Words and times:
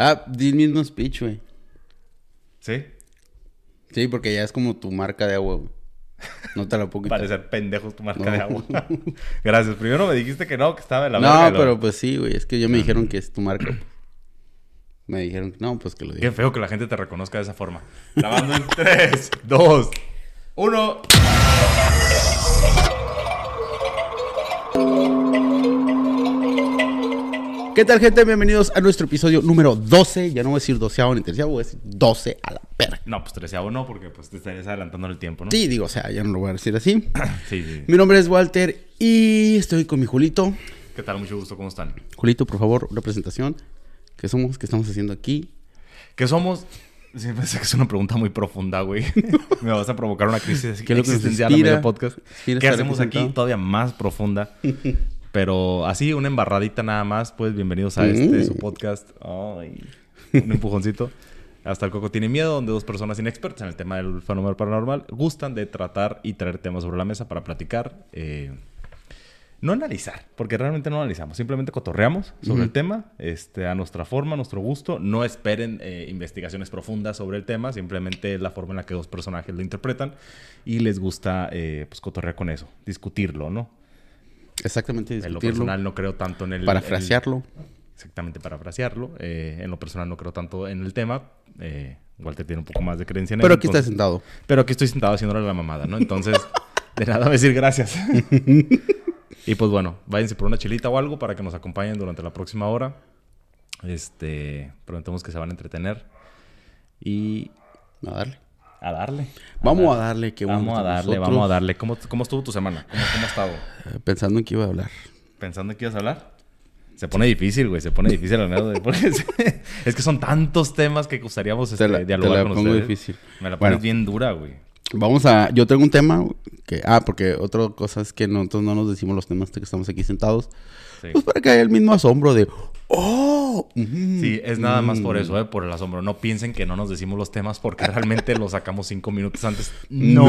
Ah, 0.00 0.22
di 0.28 0.50
el 0.50 0.54
mismo 0.54 0.84
speech, 0.84 1.22
güey. 1.22 1.40
¿Sí? 2.60 2.84
Sí, 3.90 4.06
porque 4.06 4.32
ya 4.32 4.44
es 4.44 4.52
como 4.52 4.76
tu 4.76 4.92
marca 4.92 5.26
de 5.26 5.34
agua, 5.34 5.56
güey. 5.56 5.70
No 6.54 6.68
te 6.68 6.78
la 6.78 6.88
puedo 6.88 7.04
quitar. 7.04 7.18
Parecer 7.18 7.50
pendejos 7.50 7.96
tu 7.96 8.02
marca 8.04 8.24
No. 8.24 8.30
de 8.30 8.38
agua. 8.38 8.64
Gracias. 9.44 9.74
Primero 9.76 10.06
me 10.06 10.14
dijiste 10.14 10.46
que 10.46 10.56
no, 10.56 10.74
que 10.76 10.82
estaba 10.82 11.06
en 11.06 11.12
la 11.12 11.20
No, 11.20 11.56
pero 11.58 11.78
pues 11.80 11.96
sí, 11.96 12.16
güey. 12.16 12.36
Es 12.36 12.46
que 12.46 12.58
ya 12.60 12.68
me 12.68 12.76
dijeron 12.78 13.08
que 13.08 13.18
es 13.18 13.32
tu 13.32 13.40
marca. 13.40 13.76
Me 15.06 15.20
dijeron 15.22 15.50
que 15.52 15.58
no, 15.60 15.78
pues 15.78 15.94
que 15.94 16.04
lo 16.04 16.12
Qué 16.12 16.20
diga. 16.20 16.32
feo 16.32 16.52
que 16.52 16.60
la 16.60 16.68
gente 16.68 16.86
te 16.86 16.94
reconozca 16.96 17.38
de 17.38 17.42
esa 17.42 17.54
forma. 17.54 17.82
Grabando 18.14 18.54
en 18.54 18.66
3, 18.68 19.30
2, 19.44 19.90
1. 20.56 21.02
¿Qué 27.78 27.84
tal, 27.84 28.00
gente? 28.00 28.24
Bienvenidos 28.24 28.72
a 28.74 28.80
nuestro 28.80 29.06
episodio 29.06 29.40
número 29.40 29.76
12. 29.76 30.32
Ya 30.32 30.42
no 30.42 30.48
voy 30.48 30.56
a 30.56 30.58
decir 30.58 30.80
doceavo 30.80 31.14
ni 31.14 31.20
terciavo, 31.20 31.52
voy 31.52 31.62
a 31.62 31.64
decir 31.64 31.78
12 31.84 32.38
a 32.42 32.54
la 32.54 32.60
perra. 32.76 33.00
No, 33.04 33.22
pues 33.22 33.32
treceavo 33.32 33.70
no, 33.70 33.86
porque 33.86 34.10
pues 34.10 34.28
te 34.30 34.38
estarías 34.38 34.66
adelantando 34.66 35.06
en 35.06 35.12
el 35.12 35.18
tiempo, 35.20 35.44
¿no? 35.44 35.52
Sí, 35.52 35.68
digo, 35.68 35.84
o 35.84 35.88
sea, 35.88 36.10
ya 36.10 36.24
no 36.24 36.32
lo 36.32 36.40
voy 36.40 36.50
a 36.50 36.54
decir 36.54 36.74
así. 36.74 37.08
Sí, 37.48 37.62
sí. 37.62 37.84
Mi 37.86 37.96
nombre 37.96 38.18
es 38.18 38.26
Walter 38.26 38.84
y 38.98 39.54
estoy 39.58 39.84
con 39.84 40.00
mi 40.00 40.06
Julito. 40.06 40.52
¿Qué 40.96 41.04
tal? 41.04 41.20
Mucho 41.20 41.36
gusto, 41.36 41.56
¿cómo 41.56 41.68
están? 41.68 41.94
Julito, 42.16 42.46
por 42.46 42.58
favor, 42.58 42.88
una 42.90 43.00
presentación. 43.00 43.54
¿Qué 44.16 44.26
somos? 44.26 44.58
¿Qué 44.58 44.66
estamos 44.66 44.90
haciendo 44.90 45.12
aquí? 45.12 45.52
¿Qué 46.16 46.26
somos? 46.26 46.66
Sí, 47.14 47.28
pensé 47.28 47.58
que 47.58 47.62
es 47.62 47.74
una 47.74 47.86
pregunta 47.86 48.16
muy 48.16 48.30
profunda, 48.30 48.80
güey. 48.80 49.04
Me 49.62 49.70
vas 49.70 49.88
a 49.88 49.94
provocar 49.94 50.26
una 50.26 50.40
crisis 50.40 50.82
¿Qué 50.82 50.94
existencial 50.94 51.52
inspira? 51.52 51.70
medio 51.76 51.82
podcast. 51.82 52.18
¿Qué 52.44 52.68
hacemos 52.68 52.98
aquí 52.98 53.30
todavía 53.32 53.56
más 53.56 53.92
profunda? 53.92 54.56
Pero 55.38 55.86
así, 55.86 56.12
una 56.14 56.26
embarradita 56.26 56.82
nada 56.82 57.04
más, 57.04 57.30
pues 57.30 57.54
bienvenidos 57.54 57.96
a 57.96 58.08
este, 58.08 58.38
Mm. 58.38 58.44
su 58.44 58.56
podcast. 58.56 59.08
Ay, 59.20 59.80
un 60.32 60.50
empujoncito. 60.50 61.12
Hasta 61.62 61.86
el 61.86 61.92
Coco 61.92 62.10
tiene 62.10 62.28
miedo, 62.28 62.54
donde 62.54 62.72
dos 62.72 62.82
personas 62.82 63.20
inexpertas 63.20 63.62
en 63.62 63.68
el 63.68 63.76
tema 63.76 63.98
del 63.98 64.20
fenómeno 64.20 64.56
paranormal 64.56 65.04
gustan 65.10 65.54
de 65.54 65.66
tratar 65.66 66.18
y 66.24 66.32
traer 66.32 66.58
temas 66.58 66.82
sobre 66.82 66.98
la 66.98 67.04
mesa 67.04 67.28
para 67.28 67.44
platicar. 67.44 68.04
eh, 68.10 68.50
no 69.60 69.72
analizar, 69.72 70.22
porque 70.34 70.56
realmente 70.58 70.90
no 70.90 70.96
analizamos, 70.96 71.36
simplemente 71.36 71.70
cotorreamos 71.72 72.34
sobre 72.42 72.64
el 72.64 72.70
tema, 72.70 73.06
este, 73.18 73.66
a 73.66 73.74
nuestra 73.76 74.04
forma, 74.04 74.34
a 74.34 74.36
nuestro 74.36 74.60
gusto. 74.60 74.98
No 74.98 75.24
esperen 75.24 75.78
eh, 75.82 76.06
investigaciones 76.08 76.68
profundas 76.70 77.16
sobre 77.16 77.36
el 77.38 77.44
tema, 77.44 77.72
simplemente 77.72 78.38
la 78.38 78.50
forma 78.50 78.72
en 78.72 78.76
la 78.78 78.86
que 78.86 78.94
dos 78.94 79.06
personajes 79.06 79.54
lo 79.54 79.60
interpretan 79.62 80.14
y 80.64 80.80
les 80.80 80.98
gusta 80.98 81.48
eh, 81.52 81.86
pues, 81.88 82.00
cotorrear 82.00 82.34
con 82.34 82.50
eso, 82.50 82.68
discutirlo, 82.86 83.50
¿no? 83.50 83.68
Exactamente, 84.64 85.18
En 85.18 85.32
lo 85.32 85.38
personal 85.40 85.82
no 85.82 85.94
creo 85.94 86.14
tanto 86.14 86.44
en 86.44 86.52
el... 86.54 86.64
Parafrasearlo. 86.64 87.42
el- 87.56 87.64
exactamente, 87.94 88.40
parafrasearlo. 88.40 89.10
Eh, 89.18 89.58
en 89.60 89.70
lo 89.70 89.78
personal 89.78 90.08
no 90.08 90.16
creo 90.16 90.32
tanto 90.32 90.66
en 90.68 90.82
el 90.84 90.92
tema. 90.94 91.22
Eh, 91.60 91.96
Walter 92.18 92.44
tiene 92.46 92.60
un 92.60 92.64
poco 92.64 92.80
más 92.82 92.98
de 92.98 93.06
creencia 93.06 93.34
en 93.34 93.40
Pero 93.40 93.54
él, 93.54 93.58
aquí 93.58 93.66
está 93.68 93.78
entonces- 93.78 93.88
sentado. 93.90 94.22
pero 94.46 94.62
aquí 94.62 94.72
estoy 94.72 94.88
sentado 94.88 95.14
haciéndole 95.14 95.46
la 95.46 95.54
mamada, 95.54 95.86
¿no? 95.86 95.98
Entonces, 95.98 96.36
de 96.96 97.06
nada 97.06 97.26
me 97.26 97.32
decir 97.32 97.54
gracias. 97.54 97.96
y 99.46 99.54
pues 99.54 99.70
bueno, 99.70 99.96
váyanse 100.06 100.34
por 100.34 100.46
una 100.48 100.58
chilita 100.58 100.88
o 100.88 100.98
algo 100.98 101.18
para 101.18 101.34
que 101.36 101.42
nos 101.42 101.54
acompañen 101.54 101.96
durante 101.98 102.22
la 102.22 102.32
próxima 102.32 102.66
hora. 102.66 102.96
Este, 103.84 104.72
prometemos 104.84 105.22
que 105.22 105.30
se 105.30 105.38
van 105.38 105.50
a 105.50 105.52
entretener. 105.52 106.04
Y 107.00 107.50
A 108.06 108.10
darle. 108.10 108.38
A 108.80 108.92
darle. 108.92 109.26
Vamos 109.62 109.94
a 109.94 109.98
darle, 109.98 110.34
qué 110.34 110.44
bueno. 110.44 110.60
Vamos 110.60 110.78
a 110.78 110.82
que 110.82 110.88
darle, 110.88 111.10
nosotros- 111.16 111.28
vamos 111.28 111.44
a 111.44 111.48
darle. 111.48 111.74
¿Cómo, 111.76 111.96
cómo 112.08 112.22
estuvo 112.22 112.42
tu 112.42 112.52
semana? 112.52 112.86
¿Cómo, 112.90 113.02
cómo 113.12 113.24
ha 113.24 113.28
estado? 113.28 113.50
Eh, 113.94 113.98
Pensando 114.04 114.38
en 114.38 114.44
que 114.44 114.54
iba 114.54 114.64
a 114.64 114.68
hablar. 114.68 114.90
¿Pensando 115.38 115.76
que 115.76 115.84
ibas 115.84 115.94
a 115.94 115.98
hablar? 115.98 116.38
Se 116.96 117.06
pone 117.06 117.26
difícil, 117.26 117.68
güey. 117.68 117.80
Se 117.80 117.92
pone 117.92 118.10
difícil 118.10 118.38
porque 118.82 119.06
es, 119.84 119.94
que 119.94 120.02
son 120.02 120.18
tantos 120.18 120.74
temas 120.74 121.06
que 121.06 121.18
gustaríamos 121.18 121.70
este, 121.70 121.84
Te 121.84 121.88
la, 121.88 121.98
te 121.98 122.04
dialogar 122.06 122.38
la 122.38 122.42
con 122.44 122.54
pongo 122.54 122.70
ustedes. 122.70 122.88
difícil. 122.88 123.16
Me 123.40 123.50
la 123.50 123.56
pones 123.58 123.70
Bueno. 123.74 123.82
bien 123.82 124.04
dura, 124.04 124.32
güey. 124.32 124.54
Vamos 124.92 125.24
a. 125.26 125.50
Yo 125.50 125.66
tengo 125.66 125.82
un 125.84 125.90
tema 125.90 126.24
que. 126.66 126.80
Ah, 126.84 127.02
porque 127.04 127.34
otra 127.34 127.68
cosa 127.68 128.00
es 128.00 128.12
que 128.12 128.26
nosotros 128.26 128.62
no 128.64 128.74
nos 128.74 128.88
decimos 128.90 129.14
los 129.14 129.26
temas 129.26 129.52
de 129.52 129.60
que 129.60 129.64
estamos 129.64 129.88
aquí 129.88 130.02
sentados. 130.02 130.48
Sí. 131.00 131.08
Pues 131.12 131.24
para 131.24 131.40
que 131.40 131.50
haya 131.50 131.60
el 131.62 131.68
mismo 131.70 131.92
asombro 131.92 132.34
de. 132.34 132.48
¡Oh! 132.88 133.68
Sí, 133.74 134.40
es 134.44 134.58
nada 134.58 134.80
más 134.82 135.00
por 135.00 135.16
mm". 135.16 135.20
eso, 135.20 135.38
¿eh? 135.38 135.44
por 135.44 135.64
el 135.64 135.70
asombro. 135.72 136.00
No 136.02 136.18
piensen 136.18 136.52
que 136.52 136.64
no 136.66 136.74
nos 136.76 136.88
decimos 136.88 137.18
los 137.18 137.30
temas 137.30 137.58
porque 137.60 137.86
realmente 137.86 138.36
los 138.38 138.52
sacamos 138.52 138.86
cinco 138.86 139.10
minutos 139.10 139.44
antes. 139.44 139.72
No. 139.90 140.24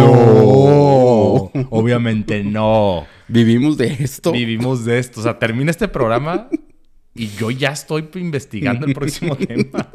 obviamente 1.69 2.43
no. 2.43 3.05
Vivimos 3.27 3.77
de 3.77 3.87
esto. 3.99 4.31
Vivimos 4.31 4.85
de 4.85 4.99
esto. 4.99 5.19
O 5.19 5.23
sea, 5.23 5.39
termina 5.39 5.71
este 5.71 5.87
programa 5.87 6.49
y 7.15 7.27
yo 7.29 7.49
ya 7.51 7.69
estoy 7.69 8.07
investigando 8.15 8.85
el 8.85 8.93
próximo 8.93 9.35
tema. 9.37 9.89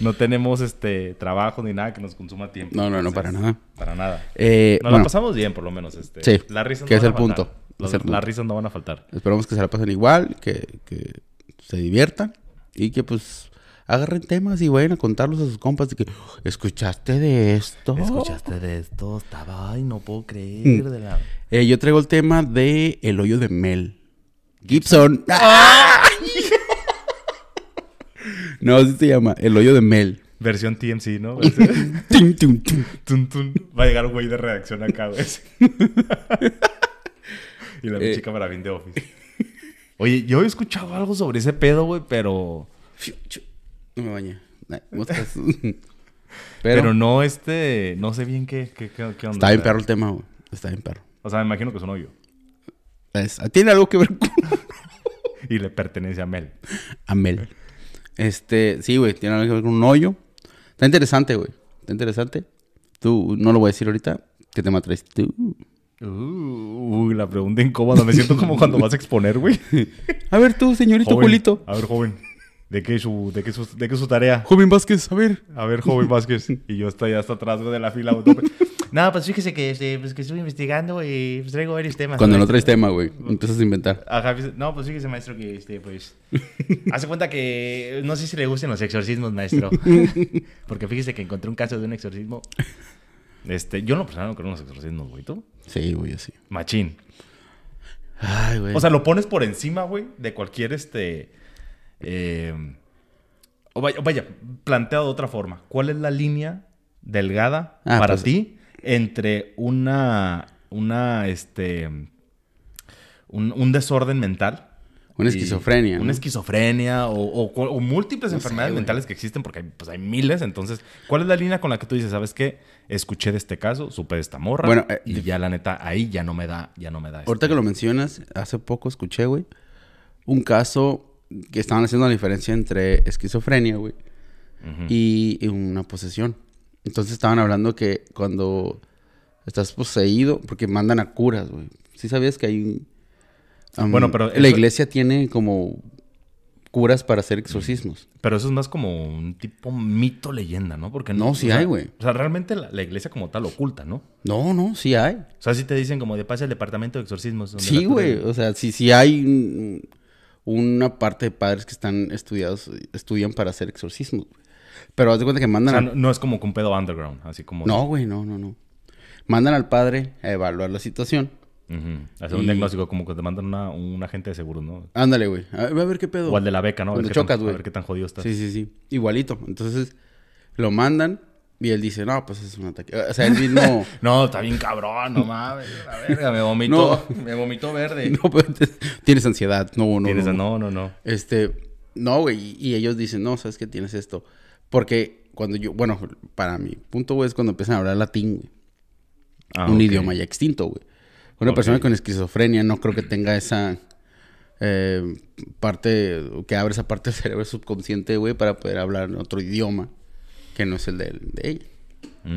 No 0.00 0.12
tenemos 0.12 0.60
este 0.60 1.14
trabajo 1.14 1.62
ni 1.64 1.72
nada 1.72 1.92
que 1.92 2.00
nos 2.00 2.14
consuma 2.14 2.52
tiempo. 2.52 2.76
No, 2.76 2.88
no, 2.88 3.02
no, 3.02 3.10
para 3.12 3.32
nada. 3.32 3.56
Para 3.74 3.96
nada. 3.96 4.24
Eh, 4.36 4.78
Nos 4.82 4.90
bueno, 4.92 4.98
la 4.98 5.04
pasamos 5.04 5.34
bien, 5.34 5.52
por 5.52 5.64
lo 5.64 5.72
menos. 5.72 5.96
Este. 5.96 6.22
Sí, 6.22 6.44
Las 6.48 6.64
risas 6.66 6.86
que 6.86 6.94
no 6.94 6.98
es 6.98 7.02
van 7.02 7.10
el 7.10 7.14
a 7.14 7.18
faltar. 7.18 7.46
punto, 7.46 7.60
Los- 7.78 7.90
es 7.90 7.94
el 7.94 8.00
punto. 8.02 8.12
Las 8.12 8.24
risas 8.24 8.44
no 8.46 8.54
van 8.54 8.66
a 8.66 8.70
faltar. 8.70 9.06
esperamos 9.10 9.46
que 9.48 9.56
se 9.56 9.60
la 9.60 9.68
pasen 9.68 9.90
igual, 9.90 10.36
que, 10.40 10.78
que 10.84 11.14
se 11.60 11.76
diviertan 11.76 12.34
y 12.74 12.90
que 12.90 13.04
pues 13.04 13.50
agarren 13.86 14.20
temas 14.22 14.60
y 14.60 14.68
vayan 14.68 14.92
a 14.92 14.96
contarlos 14.96 15.40
a 15.40 15.44
sus 15.44 15.58
compas 15.58 15.88
de 15.88 15.96
que 15.96 16.06
¿escuchaste 16.44 17.18
de 17.18 17.56
esto? 17.56 17.96
¿Escuchaste 17.98 18.60
de 18.60 18.78
esto? 18.80 19.18
Estaba, 19.18 19.72
ay, 19.72 19.82
no 19.82 19.98
puedo 20.00 20.26
creer 20.26 20.84
de 20.90 21.00
la... 21.00 21.18
Eh, 21.50 21.66
yo 21.66 21.78
traigo 21.78 21.98
el 21.98 22.06
tema 22.06 22.42
de 22.42 22.98
El 23.02 23.18
hoyo 23.20 23.38
de 23.38 23.48
Mel. 23.48 23.94
Gibson. 24.66 25.24
¡Ah! 25.30 26.02
no, 28.60 28.76
así 28.76 28.94
se 28.98 29.06
llama. 29.08 29.34
El 29.38 29.56
hoyo 29.56 29.72
de 29.74 29.80
Mel. 29.80 30.22
Versión 30.40 30.76
TMC, 30.76 31.18
¿no? 31.20 31.38
Tum, 31.38 32.34
tum, 32.36 32.62
tum. 32.62 32.84
Tun, 33.04 33.28
tun. 33.28 33.54
Va 33.78 33.84
a 33.84 33.86
llegar 33.86 34.06
un 34.06 34.12
güey 34.12 34.26
de 34.28 34.36
redacción 34.36 34.82
acá, 34.84 35.08
güey. 35.08 35.20
y 37.82 37.88
la 37.88 37.98
Eh. 37.98 38.14
chica 38.14 38.32
para 38.32 38.48
fin 38.48 38.62
de 38.62 38.70
office. 38.70 39.02
Oye, 39.98 40.24
yo 40.24 40.42
he 40.42 40.46
escuchado 40.46 40.94
algo 40.94 41.14
sobre 41.14 41.40
ese 41.40 41.52
pedo, 41.52 41.84
güey, 41.84 42.02
pero... 42.08 42.66
No 43.96 44.02
me 44.04 44.10
bañé. 44.10 44.38
Pero, 46.62 46.82
Pero, 46.82 46.94
no, 46.94 47.22
este... 47.22 47.94
No 47.98 48.12
sé 48.12 48.24
bien 48.24 48.46
qué, 48.46 48.70
qué, 48.76 48.90
qué, 48.90 49.02
onda. 49.04 49.30
está 49.30 49.48
bien 49.48 49.62
perro 49.62 49.78
el 49.78 49.86
tema, 49.86 50.10
güey. 50.10 50.24
Está 50.52 50.68
bien 50.68 50.82
perro. 50.82 51.02
O 51.22 51.30
sea, 51.30 51.38
me 51.40 51.46
imagino 51.46 51.70
que 51.70 51.78
es 51.78 51.82
un 51.84 51.90
hoyo. 51.90 52.10
Es- 53.14 53.38
tiene 53.52 53.70
algo 53.70 53.88
que 53.88 53.96
ver 53.96 54.08
con 54.08 54.28
Y 55.48 55.58
le 55.58 55.70
pertenece 55.70 56.20
a 56.20 56.26
Mel. 56.26 56.52
a 57.06 57.14
Mel. 57.14 57.48
Este, 58.16 58.78
sí, 58.82 58.98
güey, 58.98 59.14
tiene 59.14 59.36
algo 59.36 59.46
que 59.46 59.54
ver 59.54 59.62
con 59.62 59.72
un 59.72 59.84
hoyo. 59.84 60.14
Está 60.70 60.84
interesante, 60.86 61.34
güey. 61.34 61.48
Está 61.80 61.92
interesante. 61.92 62.44
Tú, 63.00 63.36
no 63.38 63.52
lo 63.52 63.60
voy 63.60 63.68
a 63.68 63.72
decir 63.72 63.86
ahorita. 63.88 64.20
¿Qué 64.52 64.62
tema 64.62 64.80
traes 64.80 65.04
tú? 65.04 65.34
Uh, 66.00 67.06
uy, 67.06 67.14
la 67.14 67.28
pregunta 67.28 67.62
incómoda. 67.62 68.04
Me 68.04 68.12
siento 68.12 68.36
como 68.36 68.56
cuando 68.56 68.78
vas 68.78 68.92
a 68.92 68.96
exponer, 68.96 69.38
güey. 69.38 69.58
A 70.30 70.38
ver 70.38 70.54
tú, 70.54 70.74
señorito 70.74 71.10
Joven. 71.10 71.26
Julito. 71.26 71.62
A 71.66 71.74
ver, 71.74 71.84
joven. 71.84 72.14
¿De 72.70 72.82
qué 72.82 72.96
es 72.96 73.02
su, 73.02 73.32
de 73.34 73.42
qué 73.42 73.50
es 73.50 73.56
su, 73.56 73.66
de 73.76 73.88
qué 73.88 73.94
es 73.94 74.00
su 74.00 74.06
tarea? 74.06 74.42
Joven 74.44 74.68
Vázquez, 74.68 75.10
a 75.10 75.14
ver. 75.14 75.42
A 75.56 75.64
ver, 75.64 75.80
joven 75.80 76.06
Vázquez. 76.06 76.50
Y 76.68 76.76
yo 76.76 76.88
estoy 76.88 77.14
hasta 77.14 77.32
atrás 77.32 77.64
de 77.64 77.78
la 77.78 77.90
fila. 77.90 78.16
No, 78.90 79.12
pues 79.12 79.26
fíjese 79.26 79.52
que, 79.52 79.70
este, 79.70 79.98
pues, 79.98 80.14
que 80.14 80.22
estuve 80.22 80.38
investigando 80.38 81.02
y 81.04 81.40
pues, 81.42 81.52
traigo 81.52 81.74
varios 81.74 81.94
temas. 81.94 82.16
Cuando 82.16 82.38
no 82.38 82.46
traes 82.46 82.64
tema, 82.64 82.88
güey. 82.88 83.10
Empiezas 83.28 83.60
a 83.60 83.62
inventar. 83.62 84.02
Ajá, 84.08 84.34
no, 84.56 84.72
pues 84.72 84.86
fíjese, 84.86 85.08
maestro, 85.08 85.36
que 85.36 85.56
este, 85.56 85.78
pues. 85.78 86.14
hace 86.92 87.06
cuenta 87.06 87.28
que. 87.28 88.00
No 88.04 88.16
sé 88.16 88.26
si 88.26 88.34
le 88.38 88.46
gusten 88.46 88.70
los 88.70 88.80
exorcismos, 88.80 89.30
maestro. 89.34 89.68
Porque 90.66 90.88
fíjese 90.88 91.12
que 91.12 91.20
encontré 91.20 91.50
un 91.50 91.54
caso 91.54 91.78
de 91.78 91.84
un 91.84 91.92
exorcismo. 91.92 92.40
Este, 93.46 93.82
yo 93.82 93.94
en 93.94 94.00
lo 94.00 94.06
personal 94.06 94.28
no 94.28 94.34
creo 94.34 94.46
en 94.46 94.52
los 94.52 94.60
exorcismos, 94.60 95.08
güey. 95.08 95.22
¿Tú? 95.22 95.44
Sí, 95.66 95.92
güey, 95.94 96.12
así. 96.12 96.32
Machín. 96.48 96.96
Ay, 98.20 98.58
güey. 98.58 98.74
O 98.74 98.80
sea, 98.80 98.90
lo 98.90 99.02
pones 99.02 99.26
por 99.26 99.42
encima, 99.44 99.82
güey, 99.84 100.06
de 100.18 100.34
cualquier 100.34 100.72
este. 100.72 101.32
eh, 102.00 102.74
o 103.74 103.80
vaya, 103.80 104.00
vaya, 104.02 104.26
planteado 104.64 105.04
de 105.04 105.10
otra 105.12 105.28
forma. 105.28 105.62
¿Cuál 105.68 105.90
es 105.90 105.96
la 105.96 106.10
línea 106.10 106.66
delgada 107.02 107.80
Ah, 107.84 107.98
para 108.00 108.14
pues- 108.14 108.24
ti 108.24 108.58
entre 108.82 109.52
una. 109.56 110.46
una. 110.70 111.28
este. 111.28 111.86
un, 113.28 113.52
un 113.52 113.72
desorden 113.72 114.18
mental? 114.18 114.67
Una 115.18 115.28
esquizofrenia. 115.30 116.00
Una 116.00 116.12
esquizofrenia 116.12 117.06
o, 117.08 117.14
o- 117.20 117.52
o 117.52 117.80
múltiples 117.80 118.30
No 118.32 118.38
enfermedades 118.38 118.72
mentales 118.74 119.04
que 119.04 119.12
existen, 119.12 119.42
porque 119.42 119.58
hay, 119.60 119.70
pues, 119.76 119.90
hay 119.90 119.98
miles. 119.98 120.42
Entonces, 120.42 120.80
¿cuál 121.08 121.22
es 121.22 121.28
la 121.28 121.36
línea 121.36 121.60
con 121.60 121.70
la 121.70 121.78
que 121.78 121.86
tú 121.86 121.96
dices, 121.96 122.10
sabes 122.12 122.32
qué? 122.34 122.58
Escuché 122.88 123.32
de 123.32 123.38
este 123.38 123.58
caso, 123.58 123.90
supe 123.90 124.14
de 124.14 124.20
esta 124.20 124.38
morra. 124.38 124.66
Bueno, 124.66 124.86
eh, 124.88 125.02
y 125.04 125.20
ya 125.22 125.38
la 125.38 125.48
neta, 125.48 125.78
ahí 125.86 126.08
ya 126.08 126.22
no 126.22 126.34
me 126.34 126.46
da, 126.46 126.72
ya 126.76 126.90
no 126.90 127.00
me 127.00 127.10
da. 127.10 127.18
Ahorita 127.18 127.46
este- 127.46 127.48
que 127.48 127.54
lo 127.56 127.62
mencionas, 127.62 128.22
hace 128.34 128.58
poco 128.60 128.88
escuché, 128.88 129.26
güey, 129.26 129.44
un 130.24 130.42
caso 130.42 131.04
que 131.50 131.60
estaban 131.60 131.84
haciendo 131.84 132.06
la 132.06 132.12
diferencia 132.12 132.54
entre 132.54 133.06
esquizofrenia, 133.08 133.76
güey, 133.76 133.94
y, 134.88 135.38
y 135.40 135.48
una 135.48 135.82
posesión. 135.82 136.36
Entonces 136.84 137.12
estaban 137.12 137.38
hablando 137.38 137.74
que 137.76 138.04
cuando 138.14 138.80
estás 139.46 139.72
poseído, 139.72 140.40
porque 140.40 140.66
mandan 140.66 141.00
a 141.00 141.12
curas, 141.12 141.50
güey. 141.50 141.68
¿Sí 141.94 142.08
sabías 142.08 142.38
que 142.38 142.46
hay 142.46 142.62
un... 142.62 142.86
um, 143.84 143.90
Bueno, 143.90 144.10
pero 144.10 144.30
La 144.34 144.48
iglesia 144.48 144.88
tiene 144.88 145.28
como 145.28 145.76
curas 146.70 147.02
para 147.02 147.20
hacer 147.20 147.38
exorcismos. 147.38 148.08
Pero 148.20 148.36
eso 148.36 148.46
es 148.48 148.52
más 148.52 148.68
como 148.68 149.06
un 149.06 149.34
tipo 149.38 149.72
mito 149.72 150.32
leyenda, 150.32 150.76
¿no? 150.76 150.92
Porque 150.92 151.14
No, 151.14 151.30
o 151.30 151.34
sí 151.34 151.46
sea, 151.46 151.58
hay, 151.58 151.64
güey. 151.64 151.90
O 151.98 152.02
sea, 152.02 152.12
realmente 152.12 152.54
la, 152.56 152.68
la 152.70 152.82
iglesia 152.82 153.10
como 153.10 153.30
tal 153.30 153.46
oculta, 153.46 153.84
¿no? 153.84 154.02
No, 154.24 154.52
no, 154.52 154.74
sí 154.74 154.94
hay. 154.94 155.14
O 155.14 155.26
sea, 155.42 155.54
si 155.54 155.64
te 155.64 155.74
dicen 155.74 155.98
como 155.98 156.16
de 156.16 156.24
pase 156.24 156.44
al 156.44 156.50
departamento 156.50 156.98
de 156.98 157.04
exorcismos. 157.04 157.52
donde 157.52 157.64
Sí, 157.64 157.84
güey. 157.86 158.16
O 158.16 158.34
sea, 158.34 158.52
sí, 158.54 158.70
sí 158.72 158.92
hay 158.92 159.24
un- 159.24 159.88
una 160.44 160.98
parte 160.98 161.26
de 161.26 161.30
padres 161.30 161.64
que 161.66 161.72
están 161.72 162.10
estudiados, 162.10 162.70
estudian 162.92 163.32
para 163.32 163.50
hacer 163.50 163.68
exorcismos. 163.68 164.26
Pero 164.94 165.12
haz 165.12 165.18
de 165.18 165.24
cuenta 165.24 165.40
que 165.40 165.46
O 165.46 165.48
mandan 165.48 165.72
sea, 165.72 165.78
al- 165.78 165.84
no, 165.86 165.94
no 165.94 166.10
es 166.10 166.18
como 166.18 166.38
con 166.40 166.52
pedo 166.52 166.76
underground, 166.76 167.20
así 167.24 167.44
como... 167.44 167.66
No, 167.66 167.86
güey, 167.86 168.04
no, 168.06 168.24
no, 168.24 168.38
no. 168.38 168.54
Mandan 169.26 169.54
al 169.54 169.68
padre 169.68 170.12
a 170.22 170.30
evaluar 170.32 170.70
la 170.70 170.78
situación. 170.78 171.30
Ujú. 171.68 172.24
Hacer 172.24 172.38
un 172.38 172.44
diagnóstico 172.46 172.88
como 172.88 173.04
que 173.04 173.14
te 173.14 173.20
mandan 173.22 173.44
una, 173.46 173.68
un 173.70 174.02
agente 174.02 174.30
de 174.30 174.34
seguros, 174.34 174.62
¿no? 174.64 174.88
Ándale, 174.94 175.26
güey. 175.26 175.44
A 175.52 175.64
ver, 175.66 175.78
a 175.78 175.84
ver 175.84 175.98
qué 175.98 176.08
pedo. 176.08 176.32
O 176.32 176.36
al 176.36 176.44
de 176.44 176.50
la 176.50 176.60
beca, 176.62 176.84
¿no? 176.84 176.92
A 176.92 176.94
ver 176.94 177.02
Cuando 177.04 177.08
qué 177.10 177.14
tan- 177.14 177.22
chocas, 177.24 177.38
A 177.38 177.42
güey. 177.42 177.52
ver 177.54 177.62
qué 177.62 177.70
tan 177.70 177.82
jodido 177.82 178.06
estás. 178.06 178.24
Sí, 178.24 178.34
sí, 178.34 178.50
sí. 178.50 178.72
Igualito. 178.90 179.38
Entonces, 179.46 179.94
lo 180.56 180.70
mandan 180.70 181.20
y 181.60 181.70
él 181.70 181.80
dice, 181.82 182.06
no, 182.06 182.24
pues 182.24 182.42
es 182.42 182.56
un 182.56 182.66
ataque. 182.66 182.96
O 182.96 183.12
sea, 183.12 183.26
él 183.26 183.34
mismo... 183.38 183.84
No, 184.00 184.24
está 184.26 184.40
bien 184.40 184.56
cabrón, 184.56 185.12
no 185.12 185.24
mames. 185.24 185.66
La 185.86 185.98
verga, 186.08 186.32
me 186.32 186.40
vomitó. 186.40 187.06
Me 187.24 187.34
vomitó 187.34 187.72
verde. 187.72 188.10
no, 188.22 188.30
pues, 188.30 188.46
tienes 189.04 189.26
ansiedad. 189.26 189.70
No, 189.76 190.00
no, 190.00 190.08
Tienes- 190.08 190.24
no. 190.24 190.32
no, 190.32 190.58
no, 190.58 190.70
no. 190.70 190.90
Este, 191.04 191.50
no, 191.94 192.20
güey, 192.22 192.56
y, 192.58 192.74
ellos 192.76 192.96
dicen, 192.96 193.22
no, 193.22 193.36
sabes 193.36 193.58
que 193.58 193.66
tienes 193.66 193.92
esto. 193.92 194.24
Porque 194.70 195.28
cuando 195.34 195.56
yo, 195.58 195.72
bueno, 195.74 195.98
para 196.34 196.56
mi 196.58 196.76
punto, 196.90 197.14
güey, 197.14 197.26
es 197.28 197.34
cuando 197.34 197.50
empiezan 197.50 197.74
a 197.74 197.78
hablar 197.80 197.96
latín, 197.96 198.36
güey. 198.36 198.50
Ah, 199.56 199.70
un 199.70 199.80
idioma 199.80 200.14
ya 200.14 200.22
extinto, 200.24 200.66
güey. 200.66 200.80
Una 201.40 201.54
persona 201.54 201.78
con 201.80 201.92
esquizofrenia 201.92 202.62
no 202.62 202.78
creo 202.80 202.94
que 202.94 203.02
tenga 203.02 203.36
esa 203.36 203.78
eh, 204.60 205.16
parte, 205.60 206.20
que 206.46 206.56
abre 206.56 206.72
esa 206.72 206.88
parte 206.88 207.10
del 207.10 207.20
cerebro 207.20 207.44
subconsciente, 207.44 208.16
güey, 208.16 208.34
para 208.34 208.58
poder 208.58 208.78
hablar 208.78 209.10
otro 209.16 209.40
idioma 209.40 209.88
que 210.54 210.66
no 210.66 210.76
es 210.76 210.88
el 210.88 210.98
de, 210.98 211.16
de 211.20 211.50
ella. 211.50 211.66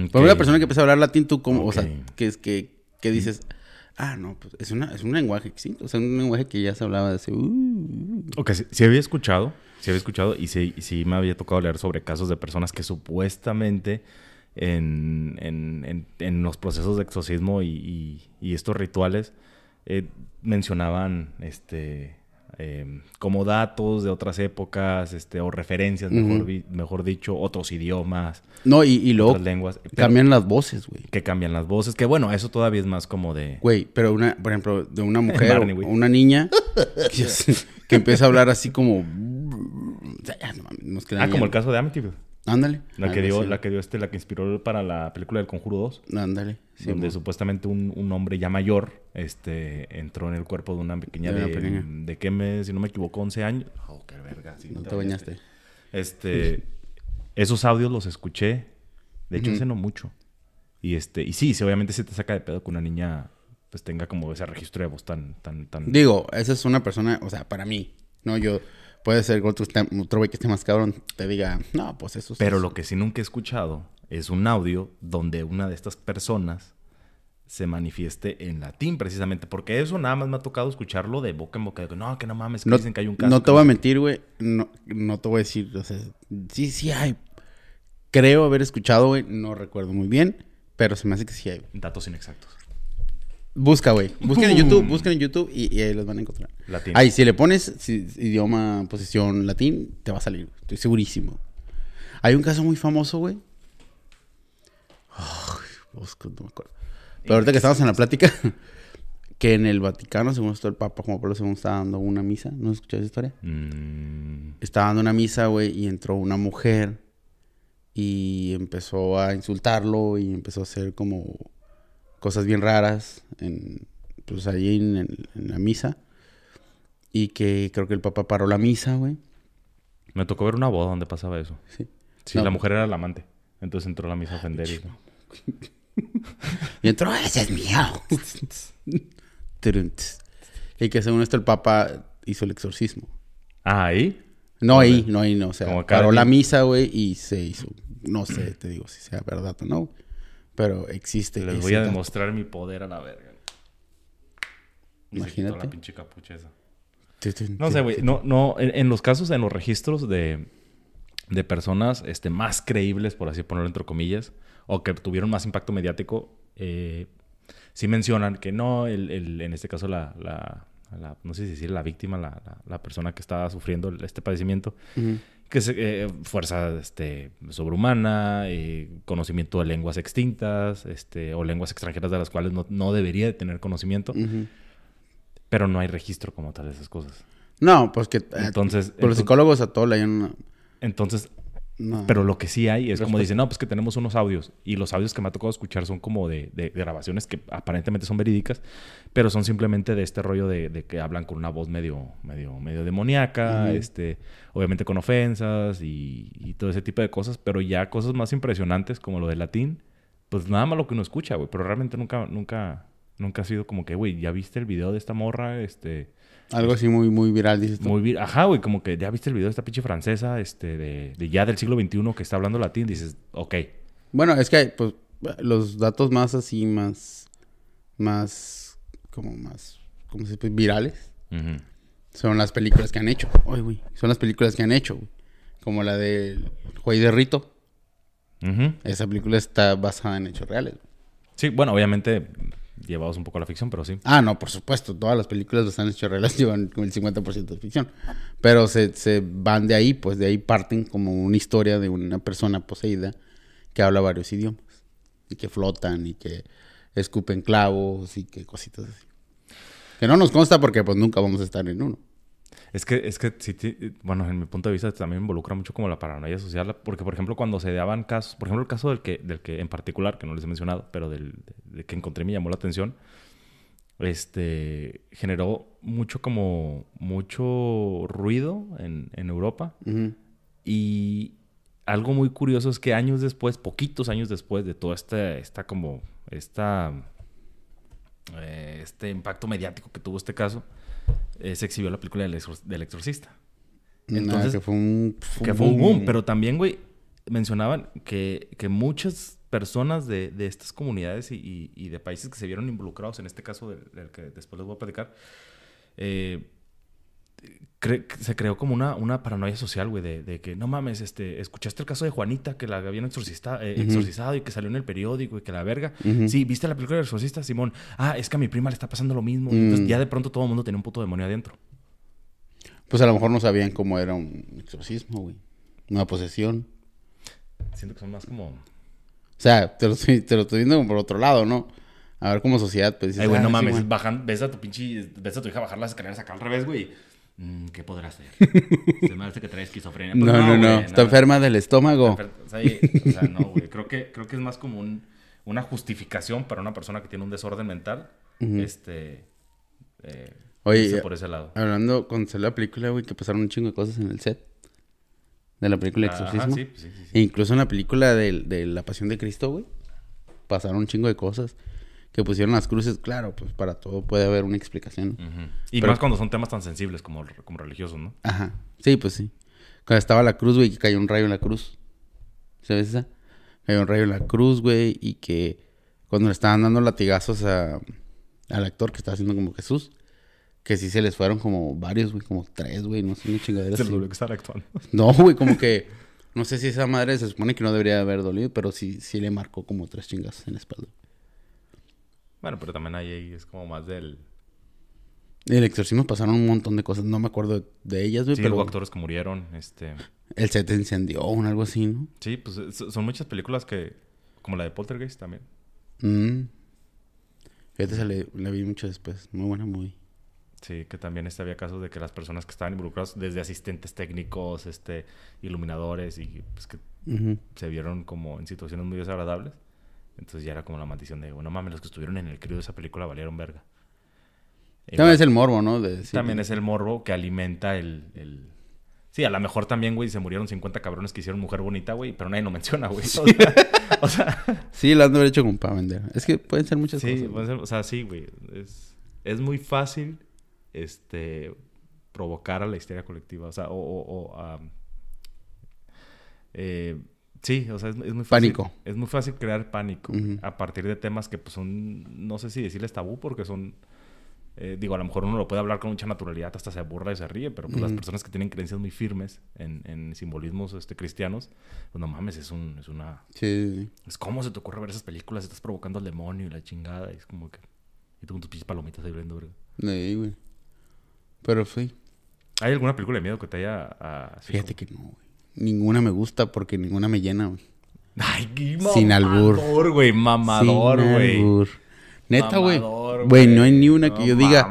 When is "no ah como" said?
40.83-41.45